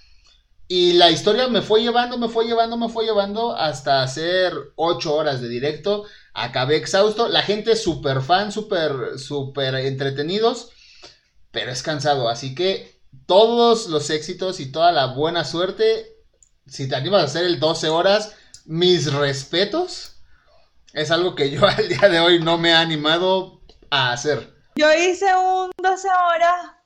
Y 0.70 0.93
la 0.93 1.09
historia 1.09 1.49
me 1.49 1.61
fue 1.61 1.82
llevando, 1.82 2.17
me 2.17 2.30
fue 2.30 2.45
llevando, 2.45 2.78
me 2.78 2.88
fue 2.88 3.03
llevando 3.03 3.53
hasta 3.53 4.01
hacer 4.03 4.53
8 4.76 5.13
horas 5.13 5.41
de 5.41 5.49
directo. 5.49 6.05
Acabé 6.34 6.78
exhausto. 6.78 7.28
La 7.28 7.41
gente 7.41 7.74
es 7.74 7.84
súper 7.84 8.22
fan, 8.22 8.53
súper, 8.53 9.20
súper 9.20 9.76
entretenidos. 9.76 10.70
Pero 11.51 11.72
es 11.72 11.84
cansado. 11.84 12.30
Así 12.30 12.55
que 12.55 13.01
todos 13.26 13.88
los 13.88 14.09
éxitos 14.11 14.61
y 14.61 14.72
toda 14.72 14.91
la 14.93 15.07
buena 15.07 15.43
suerte 15.43 16.15
si 16.70 16.88
te 16.88 16.95
animas 16.95 17.22
a 17.22 17.26
hacer 17.26 17.45
el 17.45 17.59
12 17.59 17.89
horas, 17.89 18.36
mis 18.65 19.11
respetos. 19.11 20.22
Es 20.93 21.11
algo 21.11 21.36
que 21.36 21.49
yo 21.49 21.65
al 21.67 21.89
día 21.89 22.09
de 22.09 22.20
hoy 22.20 22.39
no 22.39 22.57
me 22.57 22.70
he 22.70 22.74
animado 22.74 23.61
a 23.89 24.11
hacer. 24.11 24.55
Yo 24.76 24.93
hice 24.93 25.26
un 25.36 25.72
12 25.82 26.07
horas 26.07 26.78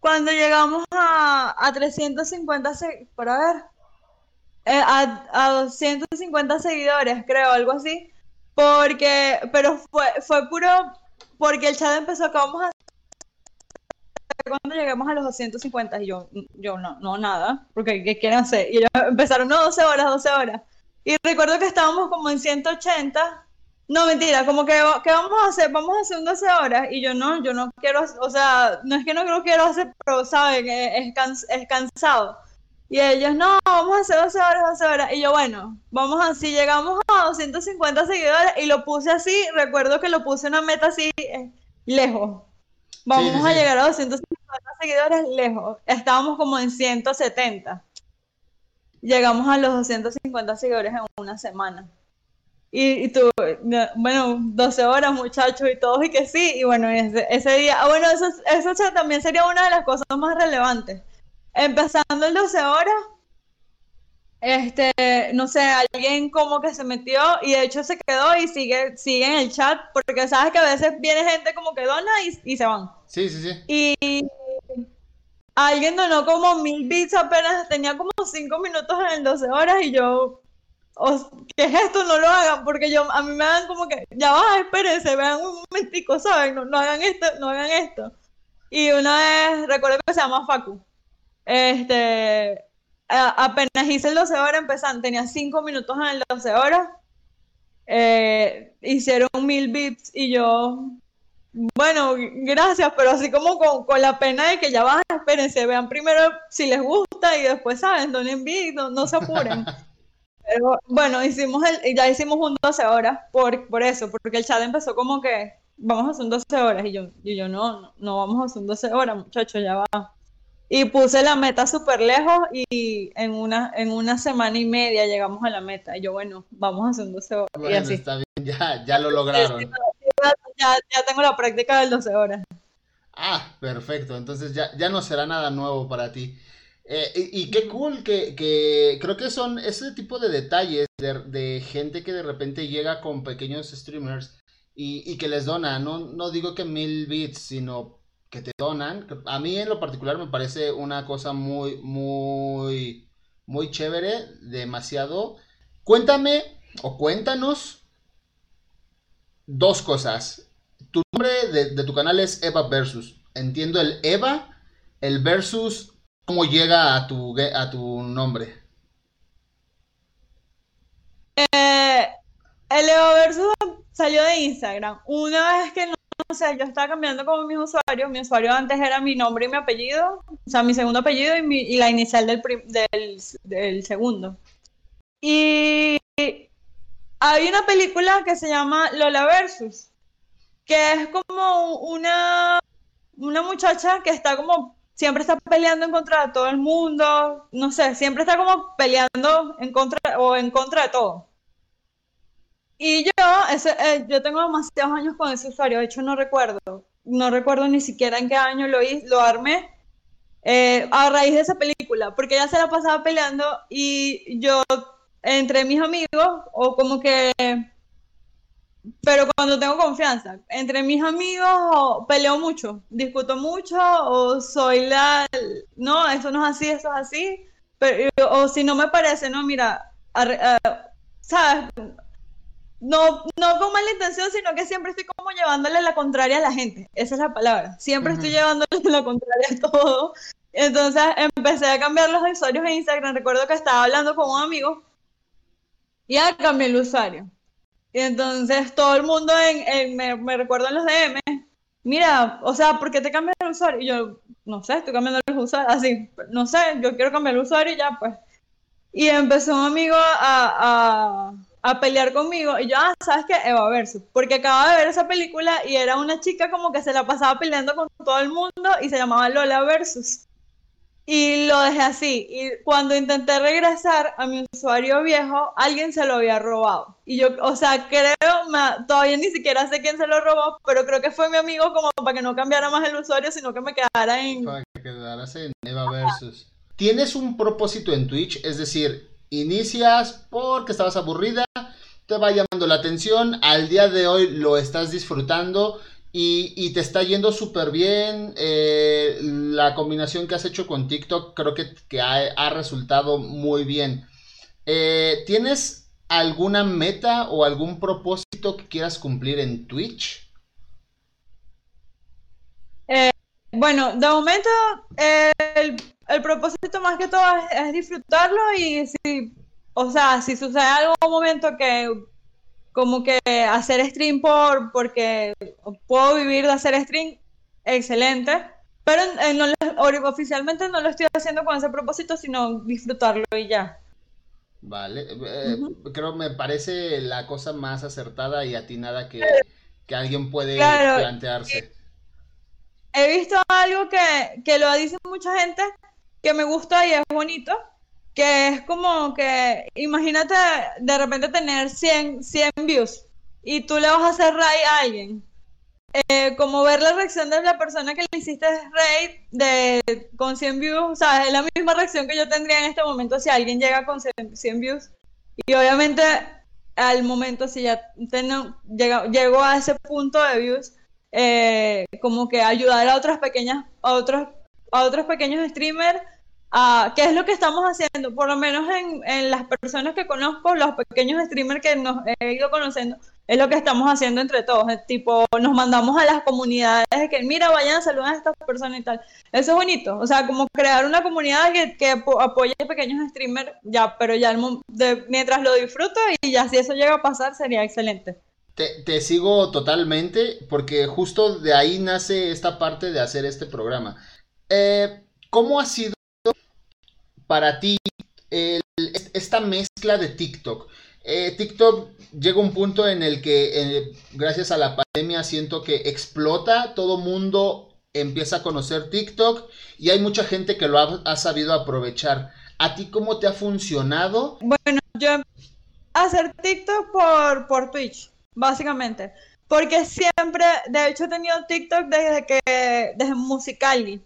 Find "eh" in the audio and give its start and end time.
4.64-4.80, 41.16-41.50, 97.86-98.74, 136.92-137.30, 171.34-172.08, 203.80-204.04, 210.42-210.86, 298.36-299.18, 304.66-305.22, 312.88-313.10, 335.10-335.58, 356.08-356.36, 371.10-371.86, 404.48-405.04, 411.04-411.32, 413.54-413.92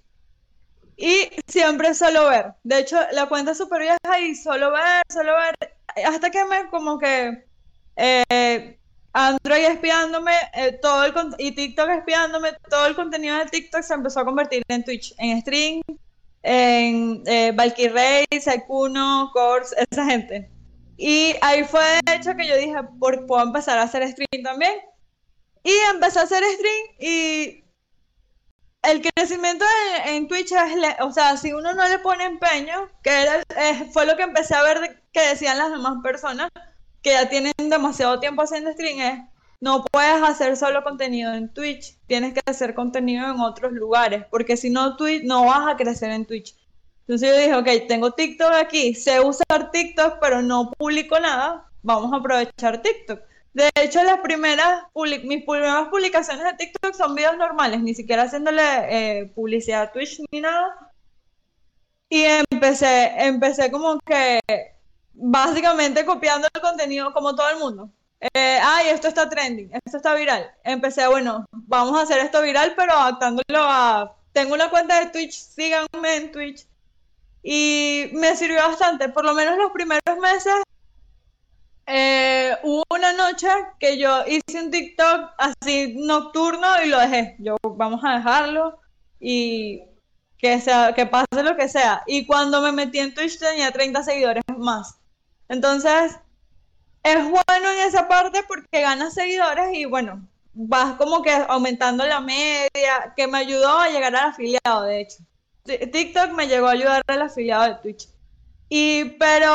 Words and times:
Y 0.97 1.29
siempre 1.47 1.95
solo 1.95 2.29
ver. 2.29 2.55
De 2.63 2.81
hecho, 2.81 2.99
la 3.13 3.27
cuenta 3.27 3.53
es 3.53 3.59
súper 3.59 3.83
vieja 3.83 4.21
y 4.21 4.35
solo 4.35 4.71
ver, 4.71 5.03
solo 5.13 5.33
ver. 5.35 5.75
Hasta 6.07 6.31
que 6.31 6.45
me 6.45 6.69
como 6.71 6.99
que 6.99 7.45
eh, 7.97 8.79
Android 9.13 9.65
espiándome, 9.65 10.33
eh, 10.55 10.79
todo 10.83 11.05
el 11.05 11.15
y 11.39 11.53
TikTok 11.53 11.89
espiándome, 11.91 12.53
todo 12.69 12.87
el 12.87 12.97
contenido 12.97 13.39
de 13.39 13.47
TikTok 13.47 13.83
se 13.83 13.95
empezó 13.95 14.21
a 14.21 14.25
convertir 14.25 14.63
en 14.69 14.85
Twitch, 14.85 15.15
en 15.19 15.41
stream, 15.41 15.83
en 16.43 17.23
eh, 17.27 17.53
Valkyrie, 17.53 18.27
Saikuno, 18.41 19.31
Course, 19.33 19.75
esa 19.91 20.05
gente. 20.05 20.51
Y 20.97 21.35
ahí 21.43 21.65
fue 21.65 21.83
de 22.05 22.15
hecho 22.15 22.35
que 22.37 22.47
yo 22.47 22.57
dije, 22.57 22.77
puedo 22.99 23.43
empezar 23.43 23.79
a 23.79 23.83
hacer 23.83 24.09
stream 24.09 24.43
también. 24.43 24.75
Y 25.63 25.73
empecé 25.93 26.19
a 26.19 26.23
hacer 26.23 26.43
stream 26.45 26.87
y 26.99 27.64
el 28.85 29.03
crecimiento 29.03 29.65
en, 30.07 30.29
Twitch 30.29 30.53
es, 30.53 30.97
o 31.01 31.13
sea, 31.13 31.37
si 31.37 31.53
uno 31.53 31.73
no 31.73 31.89
le 31.89 31.99
pone 31.99 32.25
empeño, 32.25 32.89
que 33.03 33.45
fue 33.93 34.07
lo 34.07 34.17
que 34.17 34.23
empecé 34.23 34.55
a 34.55 34.63
ver 34.63 35.03
que 35.13 35.29
decían 35.29 35.59
las 35.59 35.71
demás 35.71 35.99
personas 36.03 36.51
que 37.03 37.11
ya 37.11 37.29
tienen 37.29 37.53
demasiado 37.59 38.21
tiempo 38.21 38.43
haciendo 38.43 38.73
stream, 38.73 39.01
es, 39.01 39.21
no 39.61 39.85
puedes 39.85 40.23
hacer 40.23 40.57
solo 40.57 40.83
contenido 40.83 41.33
en 41.35 41.53
Twitch, 41.53 41.97
tienes 42.07 42.35
que 42.35 42.41
hacer 42.47 42.75
contenido 42.75 43.31
en 43.31 43.41
otros 43.41 43.73
lugares, 43.73 44.25
porque 44.31 44.57
si 44.57 44.71
no, 44.71 44.97
Twitch, 44.97 45.25
no 45.25 45.47
vas 45.47 45.73
a 45.73 45.77
crecer 45.77 46.11
en 46.11 46.27
Twitch. 46.27 46.55
Entonces 47.07 47.29
yo 47.29 47.37
dije, 47.37 47.55
ok, 47.55 47.89
tengo 47.89 48.13
TikTok 48.13 48.53
aquí, 48.55 48.95
sé 48.95 49.21
usar 49.21 49.71
TikTok, 49.71 50.19
pero 50.21 50.43
no 50.43 50.71
publico 50.71 51.19
nada, 51.21 51.71
vamos 51.83 52.13
a 52.13 52.17
aprovechar 52.17 52.81
TikTok. 52.83 53.21
De 53.55 53.71
hecho, 53.77 54.03
las 54.03 54.19
primeras 54.19 54.83
mis 54.95 55.45
primeras 55.45 55.89
publicaciones 55.89 56.45
de 56.45 56.55
TikTok 56.55 56.93
son 56.95 57.15
videos 57.15 57.37
normales, 57.37 57.81
ni 57.81 57.95
siquiera 57.95 58.25
haciéndole 58.25 58.63
eh, 58.63 59.27
publicidad 59.27 59.83
a 59.83 59.93
Twitch 59.93 60.21
ni 60.33 60.41
nada. 60.41 60.91
Y 62.09 62.25
empecé, 62.25 63.13
empecé 63.17 63.71
como 63.71 64.01
que 64.01 64.41
básicamente 65.13 66.05
copiando 66.05 66.49
el 66.53 66.61
contenido 66.61 67.13
como 67.13 67.37
todo 67.37 67.49
el 67.51 67.59
mundo. 67.59 67.91
Eh, 68.21 68.59
ay, 68.61 68.89
esto 68.89 69.07
está 69.07 69.29
trending, 69.29 69.71
esto 69.85 69.99
está 69.99 70.15
viral. 70.15 70.51
Empecé, 70.65 71.07
bueno, 71.07 71.47
vamos 71.53 71.97
a 71.97 72.03
hacer 72.03 72.19
esto 72.19 72.43
viral, 72.43 72.75
pero 72.77 72.93
adaptándolo 72.93 73.45
a... 73.61 74.17
Tengo 74.33 74.55
una 74.55 74.69
cuenta 74.69 74.99
de 74.99 75.11
Twitch, 75.11 75.33
síganme 75.33 76.17
en 76.17 76.33
Twitch. 76.33 76.67
Y 77.43 78.11
me 78.15 78.35
sirvió 78.35 78.59
bastante, 78.67 79.11
por 79.11 79.25
lo 79.25 79.35
menos 79.35 79.57
los 79.59 79.71
primeros 79.71 80.19
meses 80.21 80.55
eh, 81.87 82.57
hubo 82.63 82.83
una 82.91 83.13
noche 83.13 83.49
que 83.79 83.99
yo 83.99 84.25
hice 84.27 84.63
un 84.63 84.71
TikTok 84.71 85.31
así 85.39 85.95
nocturno 85.99 86.67
y 86.85 86.89
lo 86.89 86.99
dejé. 86.99 87.37
Yo, 87.39 87.57
vamos 87.63 88.01
a 88.05 88.15
dejarlo 88.17 88.79
y 89.21 89.83
que, 90.39 90.61
sea, 90.61 90.95
que 90.95 91.07
pase 91.07 91.43
lo 91.43 91.57
que 91.57 91.69
sea. 91.69 92.03
Y 92.07 92.27
cuando 92.27 92.63
me 92.63 92.73
metí 92.73 92.99
en 92.99 93.15
Twitch 93.15 93.39
tenía 93.39 93.71
30 93.71 94.03
seguidores 94.03 94.45
más. 94.57 94.97
Entonces, 95.49 96.19
es 97.03 97.23
bueno 97.23 97.71
en 97.73 97.87
esa 97.87 98.09
parte 98.09 98.43
porque 98.49 98.81
ganas 98.81 99.15
seguidores 99.15 99.75
y 99.75 99.85
bueno, 99.85 100.27
vas 100.55 100.97
como 100.97 101.23
que 101.23 101.33
aumentando 101.33 102.07
la 102.07 102.21
media, 102.21 103.13
que 103.15 103.27
me 103.27 103.39
ayudó 103.39 103.79
a 103.79 103.91
llegar 103.91 104.17
al 104.17 104.31
afiliado, 104.31 104.83
de 104.85 105.03
hecho. 105.03 105.19
TikTok 105.65 106.33
me 106.33 106.47
llegó 106.47 106.69
a 106.69 106.73
ayudar 106.73 107.03
al 107.07 107.23
afiliado 107.23 107.65
de 107.65 107.75
Twitch. 107.77 108.09
Y, 108.69 109.05
pero 109.19 109.55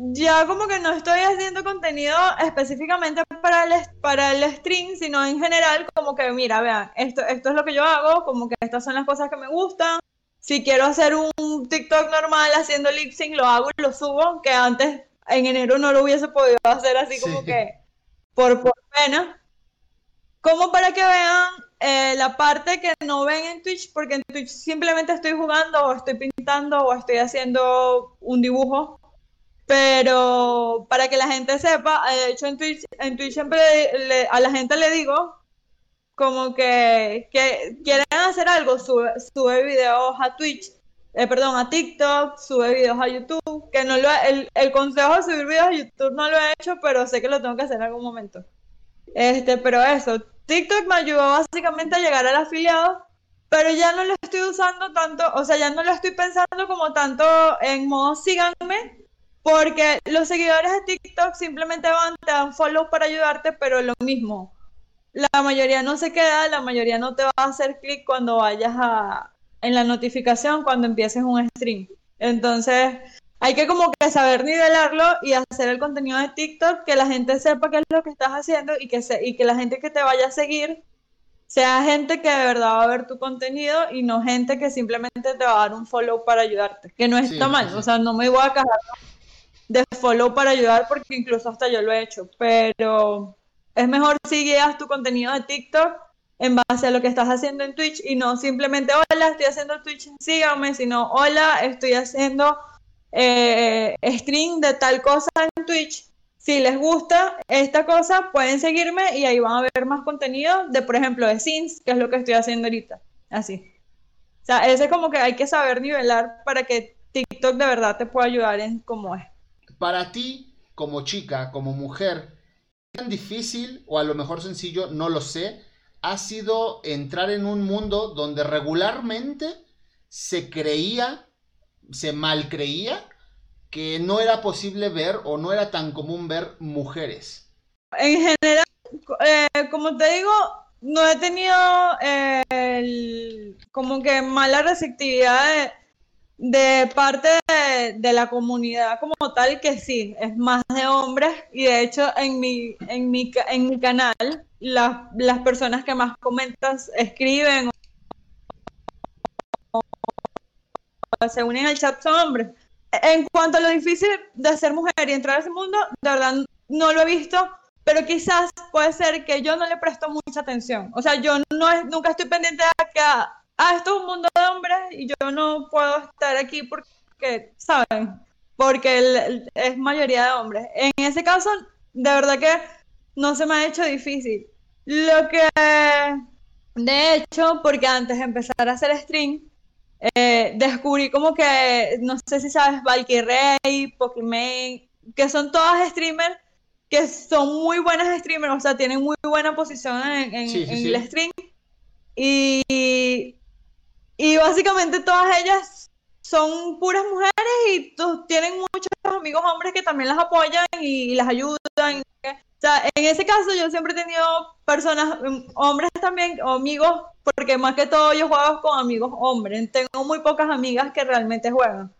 ya 0.00 0.46
como 0.46 0.68
que 0.68 0.78
no 0.78 0.92
estoy 0.92 1.18
haciendo 1.20 1.64
contenido 1.64 2.16
específicamente 2.40 3.22
para 3.42 3.64
el, 3.64 3.72
para 4.00 4.32
el 4.32 4.54
stream, 4.54 4.96
sino 4.96 5.24
en 5.24 5.40
general 5.40 5.86
como 5.92 6.14
que, 6.14 6.30
mira, 6.30 6.60
vean, 6.60 6.92
esto, 6.94 7.22
esto 7.22 7.48
es 7.48 7.54
lo 7.56 7.64
que 7.64 7.74
yo 7.74 7.82
hago, 7.82 8.24
como 8.24 8.48
que 8.48 8.54
estas 8.60 8.84
son 8.84 8.94
las 8.94 9.06
cosas 9.06 9.28
que 9.28 9.36
me 9.36 9.48
gustan. 9.48 9.98
Si 10.38 10.62
quiero 10.62 10.84
hacer 10.84 11.16
un 11.16 11.68
TikTok 11.68 12.10
normal 12.12 12.50
haciendo 12.54 12.92
lip 12.92 13.12
sync, 13.12 13.34
lo 13.34 13.44
hago 13.44 13.70
y 13.76 13.82
lo 13.82 13.92
subo, 13.92 14.40
que 14.40 14.50
antes 14.50 15.02
en 15.26 15.46
enero 15.46 15.78
no 15.78 15.92
lo 15.92 16.04
hubiese 16.04 16.28
podido 16.28 16.58
hacer 16.62 16.96
así 16.96 17.20
como 17.20 17.44
que 17.44 17.74
por, 18.34 18.62
por 18.62 18.72
pena. 18.94 19.42
Como 20.40 20.70
para 20.70 20.92
que 20.92 21.02
vean 21.02 21.50
eh, 21.80 22.14
la 22.16 22.36
parte 22.36 22.80
que 22.80 22.94
no 23.04 23.24
ven 23.24 23.44
en 23.46 23.62
Twitch, 23.64 23.92
porque 23.92 24.14
en 24.14 24.22
Twitch 24.22 24.48
simplemente 24.48 25.12
estoy 25.12 25.32
jugando 25.32 25.86
o 25.86 25.92
estoy 25.92 26.14
pintando 26.14 26.78
o 26.78 26.94
estoy 26.94 27.16
haciendo 27.16 28.16
un 28.20 28.40
dibujo 28.40 28.97
pero 29.68 30.86
para 30.88 31.08
que 31.08 31.18
la 31.18 31.28
gente 31.28 31.58
sepa, 31.58 32.02
eh, 32.10 32.16
de 32.16 32.30
hecho 32.30 32.46
en 32.46 32.56
Twitch, 32.56 32.84
en 32.98 33.18
Twitch 33.18 33.34
siempre 33.34 33.60
a 34.30 34.40
la 34.40 34.50
gente 34.50 34.76
le 34.78 34.90
digo 34.90 35.36
como 36.14 36.54
que, 36.54 37.28
que 37.30 37.78
quieren 37.84 38.06
hacer 38.10 38.48
algo, 38.48 38.78
sube, 38.78 39.12
sube 39.34 39.62
videos 39.64 40.16
a 40.20 40.36
Twitch, 40.36 40.72
eh, 41.12 41.26
perdón, 41.26 41.54
a 41.56 41.68
TikTok, 41.68 42.38
sube 42.38 42.74
videos 42.74 42.98
a 42.98 43.08
YouTube, 43.08 43.70
que 43.70 43.84
no 43.84 43.98
lo 43.98 44.08
el, 44.26 44.48
el 44.54 44.72
consejo 44.72 45.16
de 45.16 45.22
subir 45.22 45.46
videos 45.46 45.66
a 45.66 45.72
YouTube 45.72 46.12
no 46.12 46.30
lo 46.30 46.38
he 46.38 46.52
hecho, 46.58 46.76
pero 46.82 47.06
sé 47.06 47.20
que 47.20 47.28
lo 47.28 47.42
tengo 47.42 47.54
que 47.56 47.64
hacer 47.64 47.76
en 47.76 47.82
algún 47.82 48.02
momento. 48.02 48.44
Este, 49.14 49.58
pero 49.58 49.82
eso, 49.82 50.18
TikTok 50.46 50.86
me 50.88 50.94
ayudó 50.94 51.28
básicamente 51.28 51.96
a 51.96 52.00
llegar 52.00 52.26
al 52.26 52.36
afiliado, 52.36 53.04
pero 53.50 53.70
ya 53.70 53.92
no 53.92 54.04
lo 54.04 54.14
estoy 54.22 54.42
usando 54.42 54.92
tanto, 54.94 55.24
o 55.34 55.44
sea, 55.44 55.58
ya 55.58 55.70
no 55.70 55.82
lo 55.82 55.92
estoy 55.92 56.12
pensando 56.12 56.66
como 56.66 56.92
tanto 56.94 57.24
en 57.60 57.86
modo 57.86 58.14
síganme, 58.14 59.07
porque 59.42 60.00
los 60.04 60.28
seguidores 60.28 60.72
de 60.72 60.98
TikTok 60.98 61.34
simplemente 61.34 61.88
van, 61.88 62.16
te 62.24 62.32
dan 62.32 62.54
follow 62.54 62.90
para 62.90 63.06
ayudarte, 63.06 63.52
pero 63.52 63.80
lo 63.82 63.94
mismo. 64.00 64.54
La 65.12 65.42
mayoría 65.42 65.82
no 65.82 65.96
se 65.96 66.12
queda, 66.12 66.48
la 66.48 66.60
mayoría 66.60 66.98
no 66.98 67.14
te 67.14 67.24
va 67.24 67.32
a 67.36 67.44
hacer 67.44 67.80
clic 67.80 68.04
cuando 68.04 68.36
vayas 68.36 68.74
a 68.76 69.32
en 69.60 69.74
la 69.74 69.84
notificación 69.84 70.62
cuando 70.62 70.86
empieces 70.86 71.22
un 71.22 71.48
stream. 71.56 71.88
Entonces, 72.18 72.98
hay 73.40 73.54
que 73.54 73.66
como 73.66 73.92
que 73.98 74.10
saber 74.10 74.44
nivelarlo 74.44 75.04
y 75.22 75.32
hacer 75.32 75.68
el 75.68 75.78
contenido 75.78 76.18
de 76.18 76.28
TikTok, 76.30 76.84
que 76.84 76.96
la 76.96 77.06
gente 77.06 77.38
sepa 77.38 77.70
qué 77.70 77.78
es 77.78 77.84
lo 77.90 78.02
que 78.02 78.10
estás 78.10 78.30
haciendo 78.30 78.74
y 78.78 78.88
que, 78.88 79.02
se, 79.02 79.24
y 79.24 79.36
que 79.36 79.44
la 79.44 79.54
gente 79.54 79.78
que 79.78 79.90
te 79.90 80.02
vaya 80.02 80.26
a 80.26 80.30
seguir 80.30 80.82
sea 81.46 81.82
gente 81.82 82.20
que 82.20 82.28
de 82.28 82.44
verdad 82.44 82.74
va 82.74 82.84
a 82.84 82.88
ver 82.88 83.06
tu 83.06 83.18
contenido 83.18 83.90
y 83.90 84.02
no 84.02 84.22
gente 84.22 84.58
que 84.58 84.70
simplemente 84.70 85.34
te 85.34 85.44
va 85.44 85.52
a 85.52 85.68
dar 85.68 85.74
un 85.74 85.86
follow 85.86 86.24
para 86.24 86.42
ayudarte, 86.42 86.92
que 86.94 87.08
no 87.08 87.16
está 87.16 87.48
mal, 87.48 87.74
o 87.74 87.82
sea, 87.82 87.98
no 87.98 88.12
me 88.12 88.28
voy 88.28 88.42
a 88.42 88.52
cagar 88.52 88.78
de 89.68 89.84
follow 90.00 90.34
para 90.34 90.50
ayudar 90.50 90.86
porque 90.88 91.14
incluso 91.14 91.48
hasta 91.48 91.68
yo 91.68 91.82
lo 91.82 91.92
he 91.92 92.02
hecho, 92.02 92.28
pero 92.38 93.36
es 93.74 93.88
mejor 93.88 94.16
si 94.28 94.44
guías 94.44 94.78
tu 94.78 94.86
contenido 94.86 95.32
de 95.32 95.42
TikTok 95.42 95.94
en 96.38 96.56
base 96.56 96.86
a 96.86 96.90
lo 96.90 97.00
que 97.00 97.08
estás 97.08 97.28
haciendo 97.28 97.64
en 97.64 97.74
Twitch 97.74 98.00
y 98.04 98.16
no 98.16 98.36
simplemente, 98.36 98.92
hola, 98.94 99.28
estoy 99.28 99.46
haciendo 99.46 99.82
Twitch, 99.82 100.08
síganme, 100.20 100.74
sino, 100.74 101.10
hola, 101.12 101.60
estoy 101.62 101.94
haciendo 101.94 102.56
eh, 103.12 103.96
stream 104.18 104.60
de 104.60 104.74
tal 104.74 105.02
cosa 105.02 105.30
en 105.56 105.66
Twitch. 105.66 106.06
Si 106.38 106.60
les 106.60 106.78
gusta 106.78 107.36
esta 107.48 107.84
cosa, 107.84 108.30
pueden 108.32 108.60
seguirme 108.60 109.18
y 109.18 109.26
ahí 109.26 109.38
van 109.38 109.52
a 109.52 109.68
ver 109.74 109.84
más 109.84 110.02
contenido 110.02 110.68
de, 110.68 110.80
por 110.82 110.96
ejemplo, 110.96 111.26
de 111.26 111.40
Sims, 111.40 111.82
que 111.84 111.90
es 111.90 111.98
lo 111.98 112.08
que 112.08 112.16
estoy 112.16 112.34
haciendo 112.34 112.68
ahorita. 112.68 113.00
Así. 113.28 113.74
O 114.42 114.46
sea, 114.46 114.66
ese 114.66 114.84
es 114.84 114.90
como 114.90 115.10
que 115.10 115.18
hay 115.18 115.36
que 115.36 115.46
saber 115.46 115.82
nivelar 115.82 116.42
para 116.44 116.62
que 116.62 116.96
TikTok 117.12 117.56
de 117.56 117.66
verdad 117.66 117.98
te 117.98 118.06
pueda 118.06 118.26
ayudar 118.26 118.60
en 118.60 118.78
cómo 118.78 119.14
es. 119.14 119.24
Para 119.78 120.12
ti, 120.12 120.54
como 120.74 121.02
chica, 121.02 121.50
como 121.50 121.72
mujer, 121.72 122.36
tan 122.92 123.08
difícil 123.08 123.84
o 123.86 123.98
a 123.98 124.04
lo 124.04 124.14
mejor 124.14 124.42
sencillo, 124.42 124.88
no 124.88 125.08
lo 125.08 125.20
sé, 125.20 125.64
ha 126.02 126.18
sido 126.18 126.80
entrar 126.84 127.30
en 127.30 127.46
un 127.46 127.62
mundo 127.62 128.08
donde 128.08 128.44
regularmente 128.44 129.54
se 130.08 130.50
creía 130.50 131.28
se 131.90 132.12
mal 132.12 132.48
creía 132.48 133.04
que 133.70 133.98
no 133.98 134.20
era 134.20 134.40
posible 134.40 134.88
ver 134.88 135.20
o 135.24 135.36
no 135.36 135.52
era 135.52 135.70
tan 135.70 135.92
común 135.92 136.28
ver 136.28 136.56
mujeres. 136.58 137.52
En 137.98 138.16
general, 138.16 138.64
eh, 139.24 139.68
como 139.70 139.96
te 139.96 140.14
digo, 140.14 140.32
no 140.80 141.06
he 141.06 141.16
tenido 141.16 141.54
eh, 142.00 143.54
como 143.72 144.02
que 144.02 144.22
mala 144.22 144.62
receptividad 144.62 145.46
de, 145.46 145.72
parte 146.94 147.28
de, 147.96 148.12
la 148.12 148.28
comunidad 148.28 149.00
como 149.00 149.14
tal, 149.34 149.60
que 149.60 149.78
sí, 149.78 150.14
es 150.20 150.36
más 150.36 150.62
de 150.74 150.86
hombres 150.86 151.34
y 151.52 151.64
de 151.64 151.80
hecho 151.82 152.06
en 152.16 152.38
mi, 152.40 152.76
en 152.88 153.10
mi, 153.10 153.32
en 153.48 153.68
mi 153.68 153.80
canal 153.80 154.14
las 154.60 155.38
personas 155.44 155.84
que 155.84 155.94
más 155.94 156.16
comentas 156.18 156.90
escriben 156.96 157.70
se 161.28 161.42
unen 161.42 161.66
al 161.66 161.76
chat 161.76 162.00
son 162.00 162.14
hombres. 162.14 162.48
En 162.92 163.26
cuanto 163.32 163.58
a 163.58 163.60
lo 163.60 163.68
difícil 163.70 164.08
de 164.34 164.56
ser 164.56 164.72
mujer 164.72 165.08
y 165.08 165.12
entrar 165.12 165.36
a 165.36 165.40
ese 165.40 165.50
mundo, 165.50 165.76
de 166.00 166.10
verdad 166.10 166.34
no 166.68 166.92
lo 166.92 167.02
he 167.02 167.04
visto, 167.04 167.50
pero 167.84 168.06
quizás 168.06 168.50
puede 168.70 168.92
ser 168.92 169.24
que 169.24 169.42
yo 169.42 169.56
no 169.56 169.66
le 169.66 169.76
presto 169.78 170.08
mucha 170.08 170.40
atención. 170.40 170.90
O 170.94 171.02
sea, 171.02 171.16
yo 171.16 171.38
no 171.50 171.84
nunca 171.84 172.10
estoy 172.10 172.28
pendiente 172.28 172.62
de 172.62 172.84
que 172.94 173.00
ah, 173.58 173.74
esto 173.76 173.96
es 173.96 174.00
un 174.00 174.06
mundo 174.06 174.28
de 174.34 174.42
hombres 174.46 174.78
y 174.92 175.08
yo 175.08 175.30
no 175.30 175.68
puedo 175.70 175.98
estar 175.98 176.36
aquí 176.36 176.62
porque, 176.62 177.52
¿saben? 177.56 178.20
Porque 178.56 179.44
es 179.54 179.76
mayoría 179.76 180.24
de 180.26 180.32
hombres. 180.32 180.66
En 180.74 180.92
ese 180.96 181.22
caso, 181.22 181.50
de 181.92 182.10
verdad 182.10 182.38
que 182.38 182.52
no 183.16 183.34
se 183.34 183.46
me 183.46 183.54
ha 183.54 183.66
hecho 183.66 183.84
difícil. 183.84 184.46
Lo 184.84 185.28
que, 185.28 185.48
de 186.74 187.14
hecho, 187.14 187.60
porque 187.62 187.86
antes 187.86 188.18
de 188.18 188.24
empezar 188.24 188.68
a 188.68 188.72
hacer 188.72 188.96
stream, 188.96 189.42
eh, 190.14 190.54
descubrí 190.56 191.10
como 191.10 191.34
que, 191.34 191.98
no 192.00 192.16
sé 192.26 192.40
si 192.40 192.50
sabes, 192.50 192.82
Valkyrie, 192.82 193.94
Pokémon, 193.98 194.80
que 195.14 195.28
son 195.28 195.52
todas 195.52 195.90
streamers 195.90 196.36
que 196.88 197.06
son 197.06 197.62
muy 197.62 197.80
buenas 197.80 198.18
streamers, 198.20 198.54
o 198.54 198.60
sea, 198.60 198.76
tienen 198.76 199.02
muy 199.02 199.16
buena 199.22 199.54
posición 199.54 200.00
en, 200.06 200.34
el 200.34 201.06
stream. 201.06 201.30
Y, 202.16 203.37
y 204.18 204.36
básicamente 204.36 205.00
todas 205.00 205.38
ellas 205.38 205.90
son 206.22 206.78
puras 206.80 207.04
mujeres 207.10 207.32
y 207.68 207.94
tienen 208.26 208.54
muchos 208.58 208.88
amigos 209.04 209.42
hombres 209.50 209.72
que 209.72 209.82
también 209.82 210.08
las 210.08 210.18
apoyan 210.18 210.66
y, 210.80 211.14
las 211.14 211.28
ayudan. 211.28 212.02
O 212.26 212.60
sea, 212.60 212.82
en 212.96 213.04
ese 213.04 213.24
caso 213.24 213.54
yo 213.56 213.70
siempre 213.70 213.92
he 213.92 213.96
tenido 213.96 214.24
personas, 214.64 215.20
mm, 215.22 215.52
hombres 215.54 215.88
también, 216.00 216.42
o 216.42 216.54
amigos, 216.54 217.02
porque 217.22 217.56
más 217.56 217.76
que 217.76 217.86
todo 217.86 218.12
yo 218.12 218.26
juego 218.26 218.60
con 218.60 218.78
amigos 218.78 219.12
hombres. 219.16 219.70
Tengo 219.70 220.04
muy 220.04 220.18
pocas 220.20 220.50
amigas 220.50 220.92
que 220.92 221.04
realmente 221.04 221.52
juegan. 221.52 221.94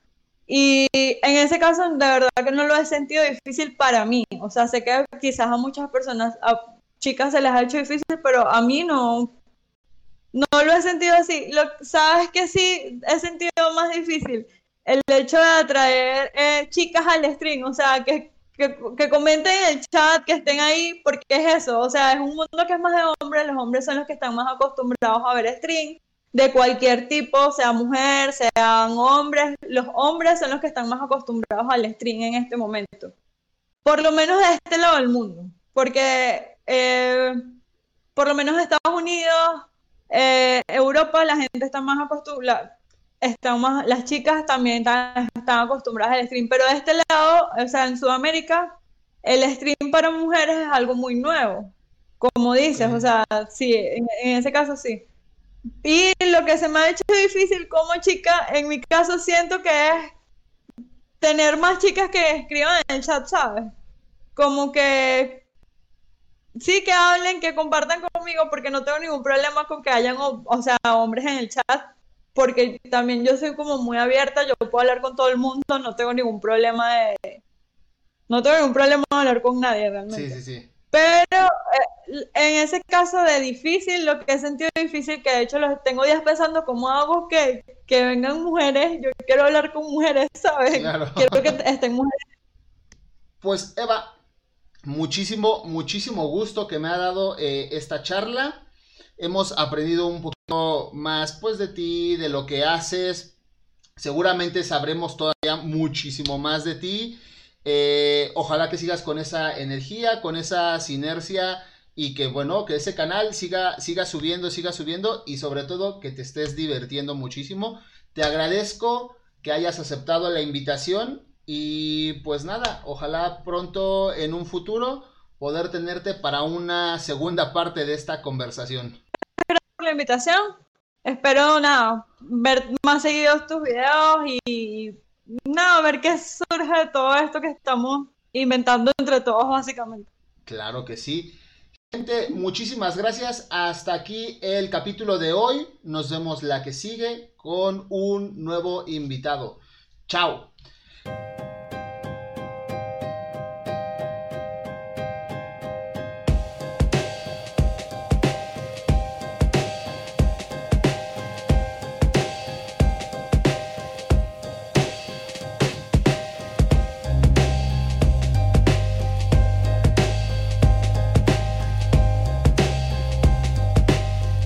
Y 0.49 0.89
en 0.93 1.37
ese 1.37 1.61
caso, 1.61 1.89
de 1.89 1.99
verdad 1.99 2.29
que 2.45 2.51
no 2.51 2.65
lo 2.67 2.75
he 2.75 2.85
sentido 2.85 3.23
difícil 3.23 3.77
para 3.77 4.05
mí. 4.05 4.25
O 4.41 4.51
sea, 4.51 4.67
sé 4.67 4.83
que 4.83 5.05
quizás 5.21 5.47
a 5.47 5.57
muchas 5.57 5.89
personas, 5.91 6.37
a 6.43 6.61
chicas 6.99 7.33
se 7.33 7.41
les 7.41 7.53
ha 7.53 7.63
hecho 7.63 7.79
difícil, 7.79 8.19
pero 8.25 8.51
a 8.51 8.61
mí 8.61 8.83
no, 8.83 9.38
no 10.33 10.47
lo 10.65 10.73
he 10.73 10.83
sentido 10.83 11.15
así. 11.15 11.51
Lo, 11.53 11.63
Sabes 11.81 12.31
que 12.31 12.49
sí 12.49 13.01
he 13.07 13.19
sentido 13.21 13.51
más 13.75 13.95
difícil 13.95 14.47
el 14.85 15.03
hecho 15.09 15.39
de 15.39 15.49
atraer 15.49 16.33
eh, 16.35 16.67
chicas 16.71 17.07
al 17.07 17.25
stream. 17.35 17.65
O 17.65 17.75
sea, 17.75 18.05
que 18.05 18.33
que, 18.59 19.09
comenten 19.09 19.53
en 19.53 19.79
el 19.79 19.87
chat, 19.87 20.25
que 20.25 20.33
estén 20.33 20.61
ahí, 20.61 21.01
porque 21.05 21.23
es 21.29 21.63
eso, 21.63 21.79
o 21.79 21.89
sea, 21.89 22.13
es 22.13 22.21
un 22.21 22.35
mundo 22.35 22.67
que 22.67 22.73
es 22.73 22.81
más 22.81 22.95
de 22.95 23.03
hombres, 23.21 23.47
los 23.47 23.57
hombres 23.57 23.85
son 23.85 23.97
los 23.97 24.07
que 24.07 24.15
están 24.15 24.35
más 24.35 24.53
acostumbrados 24.53 25.23
a 25.25 25.35
ver 25.35 25.57
stream 25.59 25.99
de 26.33 26.53
cualquier 26.53 27.09
tipo, 27.09 27.53
sea 27.53 27.73
mujer, 27.73 28.33
sean 28.33 28.99
hombres, 28.99 29.55
los 29.63 29.87
hombres 29.95 30.41
son 30.41 30.51
los 30.51 30.61
que 30.61 30.67
están 30.67 30.89
más 30.89 31.01
acostumbrados 31.01 31.67
al 31.71 31.95
stream 31.95 32.23
en 32.23 32.35
este 32.35 32.57
momento, 32.57 33.13
por 33.85 34.03
lo 34.03 34.11
menos 34.11 34.39
de 34.39 34.55
este 34.55 34.79
lado 34.79 34.97
del 34.97 35.09
mundo, 35.09 35.45
porque 35.73 36.57
eh, 36.67 37.35
por 38.15 38.27
lo 38.27 38.35
menos 38.35 38.61
Estados 38.61 38.93
Unidos, 38.93 39.68
eh, 40.09 40.63
Europa, 40.69 41.25
la 41.25 41.37
gente 41.37 41.65
está 41.65 41.81
más 41.81 41.99
acostumbrada, 42.05 42.79
estamos, 43.21 43.85
las 43.87 44.05
chicas 44.05 44.47
también 44.47 44.79
están, 44.79 45.29
acostumbradas 45.47 46.15
al 46.19 46.27
stream, 46.27 46.49
pero 46.49 46.65
de 46.67 46.77
este 46.77 46.93
lado, 47.09 47.49
o 47.59 47.69
sea, 47.69 47.87
en 47.87 47.99
Sudamérica, 47.99 48.79
el 49.23 49.43
stream 49.55 49.91
para 49.91 50.11
mujeres 50.11 50.59
es 50.59 50.69
algo 50.71 50.95
muy 50.95 51.15
nuevo, 51.15 51.73
como 52.19 52.55
dices, 52.55 52.91
o 52.93 53.01
sea, 53.01 53.25
sí, 53.51 53.75
en, 53.75 54.07
ese 54.23 54.53
caso 54.53 54.77
sí. 54.77 55.05
Y 55.83 56.13
lo 56.31 56.45
que 56.45 56.57
se 56.57 56.69
me 56.69 56.79
ha 56.79 56.91
hecho 56.91 57.05
difícil 57.09 57.69
como 57.69 58.01
chica, 58.01 58.49
en 58.53 58.69
mi 58.69 58.81
caso 58.81 59.19
siento 59.19 59.63
que 59.63 59.89
es 59.89 60.85
tener 61.19 61.57
más 61.57 61.79
chicas 61.79 62.11
que 62.11 62.37
escriban 62.37 62.81
en 62.89 62.97
el 62.97 63.03
chat, 63.03 63.27
¿sabes? 63.27 63.65
Como 64.35 64.73
que 64.73 65.48
sí 66.61 66.83
que 66.85 66.93
hablen, 66.93 67.41
que 67.41 67.55
compartan 67.55 68.03
conmigo, 68.13 68.49
porque 68.51 68.71
no 68.71 68.85
tengo 68.85 68.99
ningún 68.99 69.23
problema 69.23 69.67
con 69.67 69.83
que 69.83 69.91
hayan, 69.91 70.17
o 70.19 70.63
sea, 70.63 70.77
hombres 70.95 71.25
en 71.25 71.39
el 71.39 71.49
chat 71.49 71.99
porque 72.39 72.81
también 72.89 73.25
yo 73.25 73.37
soy 73.37 73.57
como 73.57 73.79
muy 73.79 73.97
abierta, 73.99 74.47
yo 74.47 74.55
puedo 74.55 74.79
hablar 74.79 75.01
con 75.01 75.17
todo 75.17 75.29
el 75.29 75.39
mundo, 75.39 75.81
no 75.81 75.97
tengo 75.97 76.15
ningún 76.15 76.39
problema 76.39 76.95
de... 76.95 77.43
No 78.29 78.45
tengo 78.45 78.59
ningún 78.59 78.75
problema 78.75 79.03
de 79.11 79.17
hablar 79.17 79.43
con 79.43 79.59
nadie 79.59 79.91
realmente. 79.91 80.31
Sí, 80.31 80.41
sí, 80.41 80.61
sí. 80.61 80.71
Pero 80.89 81.47
eh, 82.07 82.31
en 82.35 82.63
ese 82.63 82.81
caso 82.83 83.21
de 83.23 83.41
difícil, 83.41 84.07
lo 84.07 84.21
que 84.21 84.35
he 84.35 84.39
sentido 84.39 84.71
difícil, 84.77 85.21
que 85.21 85.33
de 85.33 85.41
hecho 85.41 85.59
los 85.59 85.83
tengo 85.83 86.05
días 86.05 86.23
pensando 86.23 86.65
cómo 86.65 86.89
hago 86.89 87.27
que, 87.27 87.65
que 87.89 88.05
vengan 88.05 88.41
mujeres, 88.45 89.01
yo 89.03 89.11
quiero 89.27 89.43
hablar 89.43 89.73
con 89.73 89.83
mujeres, 89.91 90.29
¿sabes? 90.35 90.79
Claro. 90.79 91.11
Quiero 91.17 91.43
que 91.43 91.49
estén 91.49 91.93
mujeres. 91.95 92.23
Pues 93.41 93.75
Eva, 93.77 94.15
muchísimo, 94.89 95.65
muchísimo 95.67 96.27
gusto 96.29 96.67
que 96.67 96.79
me 96.79 96.89
ha 96.89 96.97
dado 96.97 97.37
eh, 97.39 97.69
esta 97.73 98.03
charla. 98.03 98.67
Hemos 99.19 99.53
aprendido 99.53 100.07
un 100.07 100.23
poquito 100.23 100.91
más 100.95 101.33
pues 101.35 101.59
de 101.59 101.69
ti, 101.69 102.17
de 102.17 102.31
lo 102.31 102.47
que 102.47 102.65
haces. 102.65 103.37
Seguramente 103.97 104.65
sabremos 104.65 105.19
todavía 105.19 105.57
muchísimo 105.63 106.39
más 106.39 106.65
de 106.65 106.75
ti. 106.75 107.21
Eh, 107.67 108.33
ojalá 108.35 108.71
que 108.71 108.79
sigas 108.79 109.03
con 109.03 109.19
esa 109.19 109.59
energía, 109.59 110.23
con 110.23 110.37
esa 110.37 110.81
sinergia 110.81 111.63
y 111.95 112.15
que 112.15 112.29
bueno, 112.29 112.65
que 112.65 112.77
ese 112.77 112.95
canal 112.95 113.35
siga, 113.35 113.79
siga 113.81 114.07
subiendo, 114.07 114.51
siga 114.51 114.73
subiendo 114.73 115.23
y 115.27 115.37
sobre 115.37 115.65
todo 115.65 116.01
que 116.01 116.13
te 116.13 116.23
estés 116.23 116.57
divirtiendo 116.57 117.15
muchísimo. 117.15 117.79
Te 118.15 118.23
agradezco 118.23 119.15
que 119.43 119.53
hayas 119.53 119.79
aceptado 119.81 120.31
la 120.31 120.41
invitación 120.41 121.28
y 121.51 122.13
pues 122.25 122.45
nada, 122.45 122.83
ojalá 122.85 123.43
pronto 123.43 124.13
en 124.13 124.35
un 124.35 124.47
futuro 124.47 125.05
poder 125.39 125.71
tenerte 125.71 126.15
para 126.15 126.43
una 126.43 126.99
segunda 126.99 127.53
parte 127.53 127.87
de 127.87 127.95
esta 127.95 128.23
conversación 128.23 129.01
la 129.89 129.93
invitación. 129.93 130.39
Espero, 131.05 131.61
nada, 131.61 132.07
ver 132.21 132.69
más 132.85 133.03
seguidos 133.03 133.47
tus 133.47 133.63
videos 133.63 134.19
y, 134.45 134.91
nada, 135.45 135.81
ver 135.81 136.01
qué 136.01 136.19
surge 136.19 136.79
de 136.79 136.87
todo 136.93 137.15
esto 137.17 137.41
que 137.41 137.51
estamos 137.51 138.09
inventando 138.33 138.93
entre 138.99 139.21
todos, 139.21 139.49
básicamente. 139.49 140.11
Claro 140.45 140.85
que 140.85 140.97
sí. 140.97 141.39
Gente, 141.91 142.29
muchísimas 142.31 142.97
gracias. 142.97 143.47
Hasta 143.51 143.95
aquí 143.95 144.39
el 144.43 144.69
capítulo 144.69 145.19
de 145.19 145.33
hoy. 145.33 145.67
Nos 145.83 146.11
vemos 146.11 146.43
la 146.43 146.63
que 146.63 146.73
sigue 146.73 147.33
con 147.37 147.87
un 147.89 148.45
nuevo 148.45 148.85
invitado. 148.87 149.61
Chao. 150.07 150.53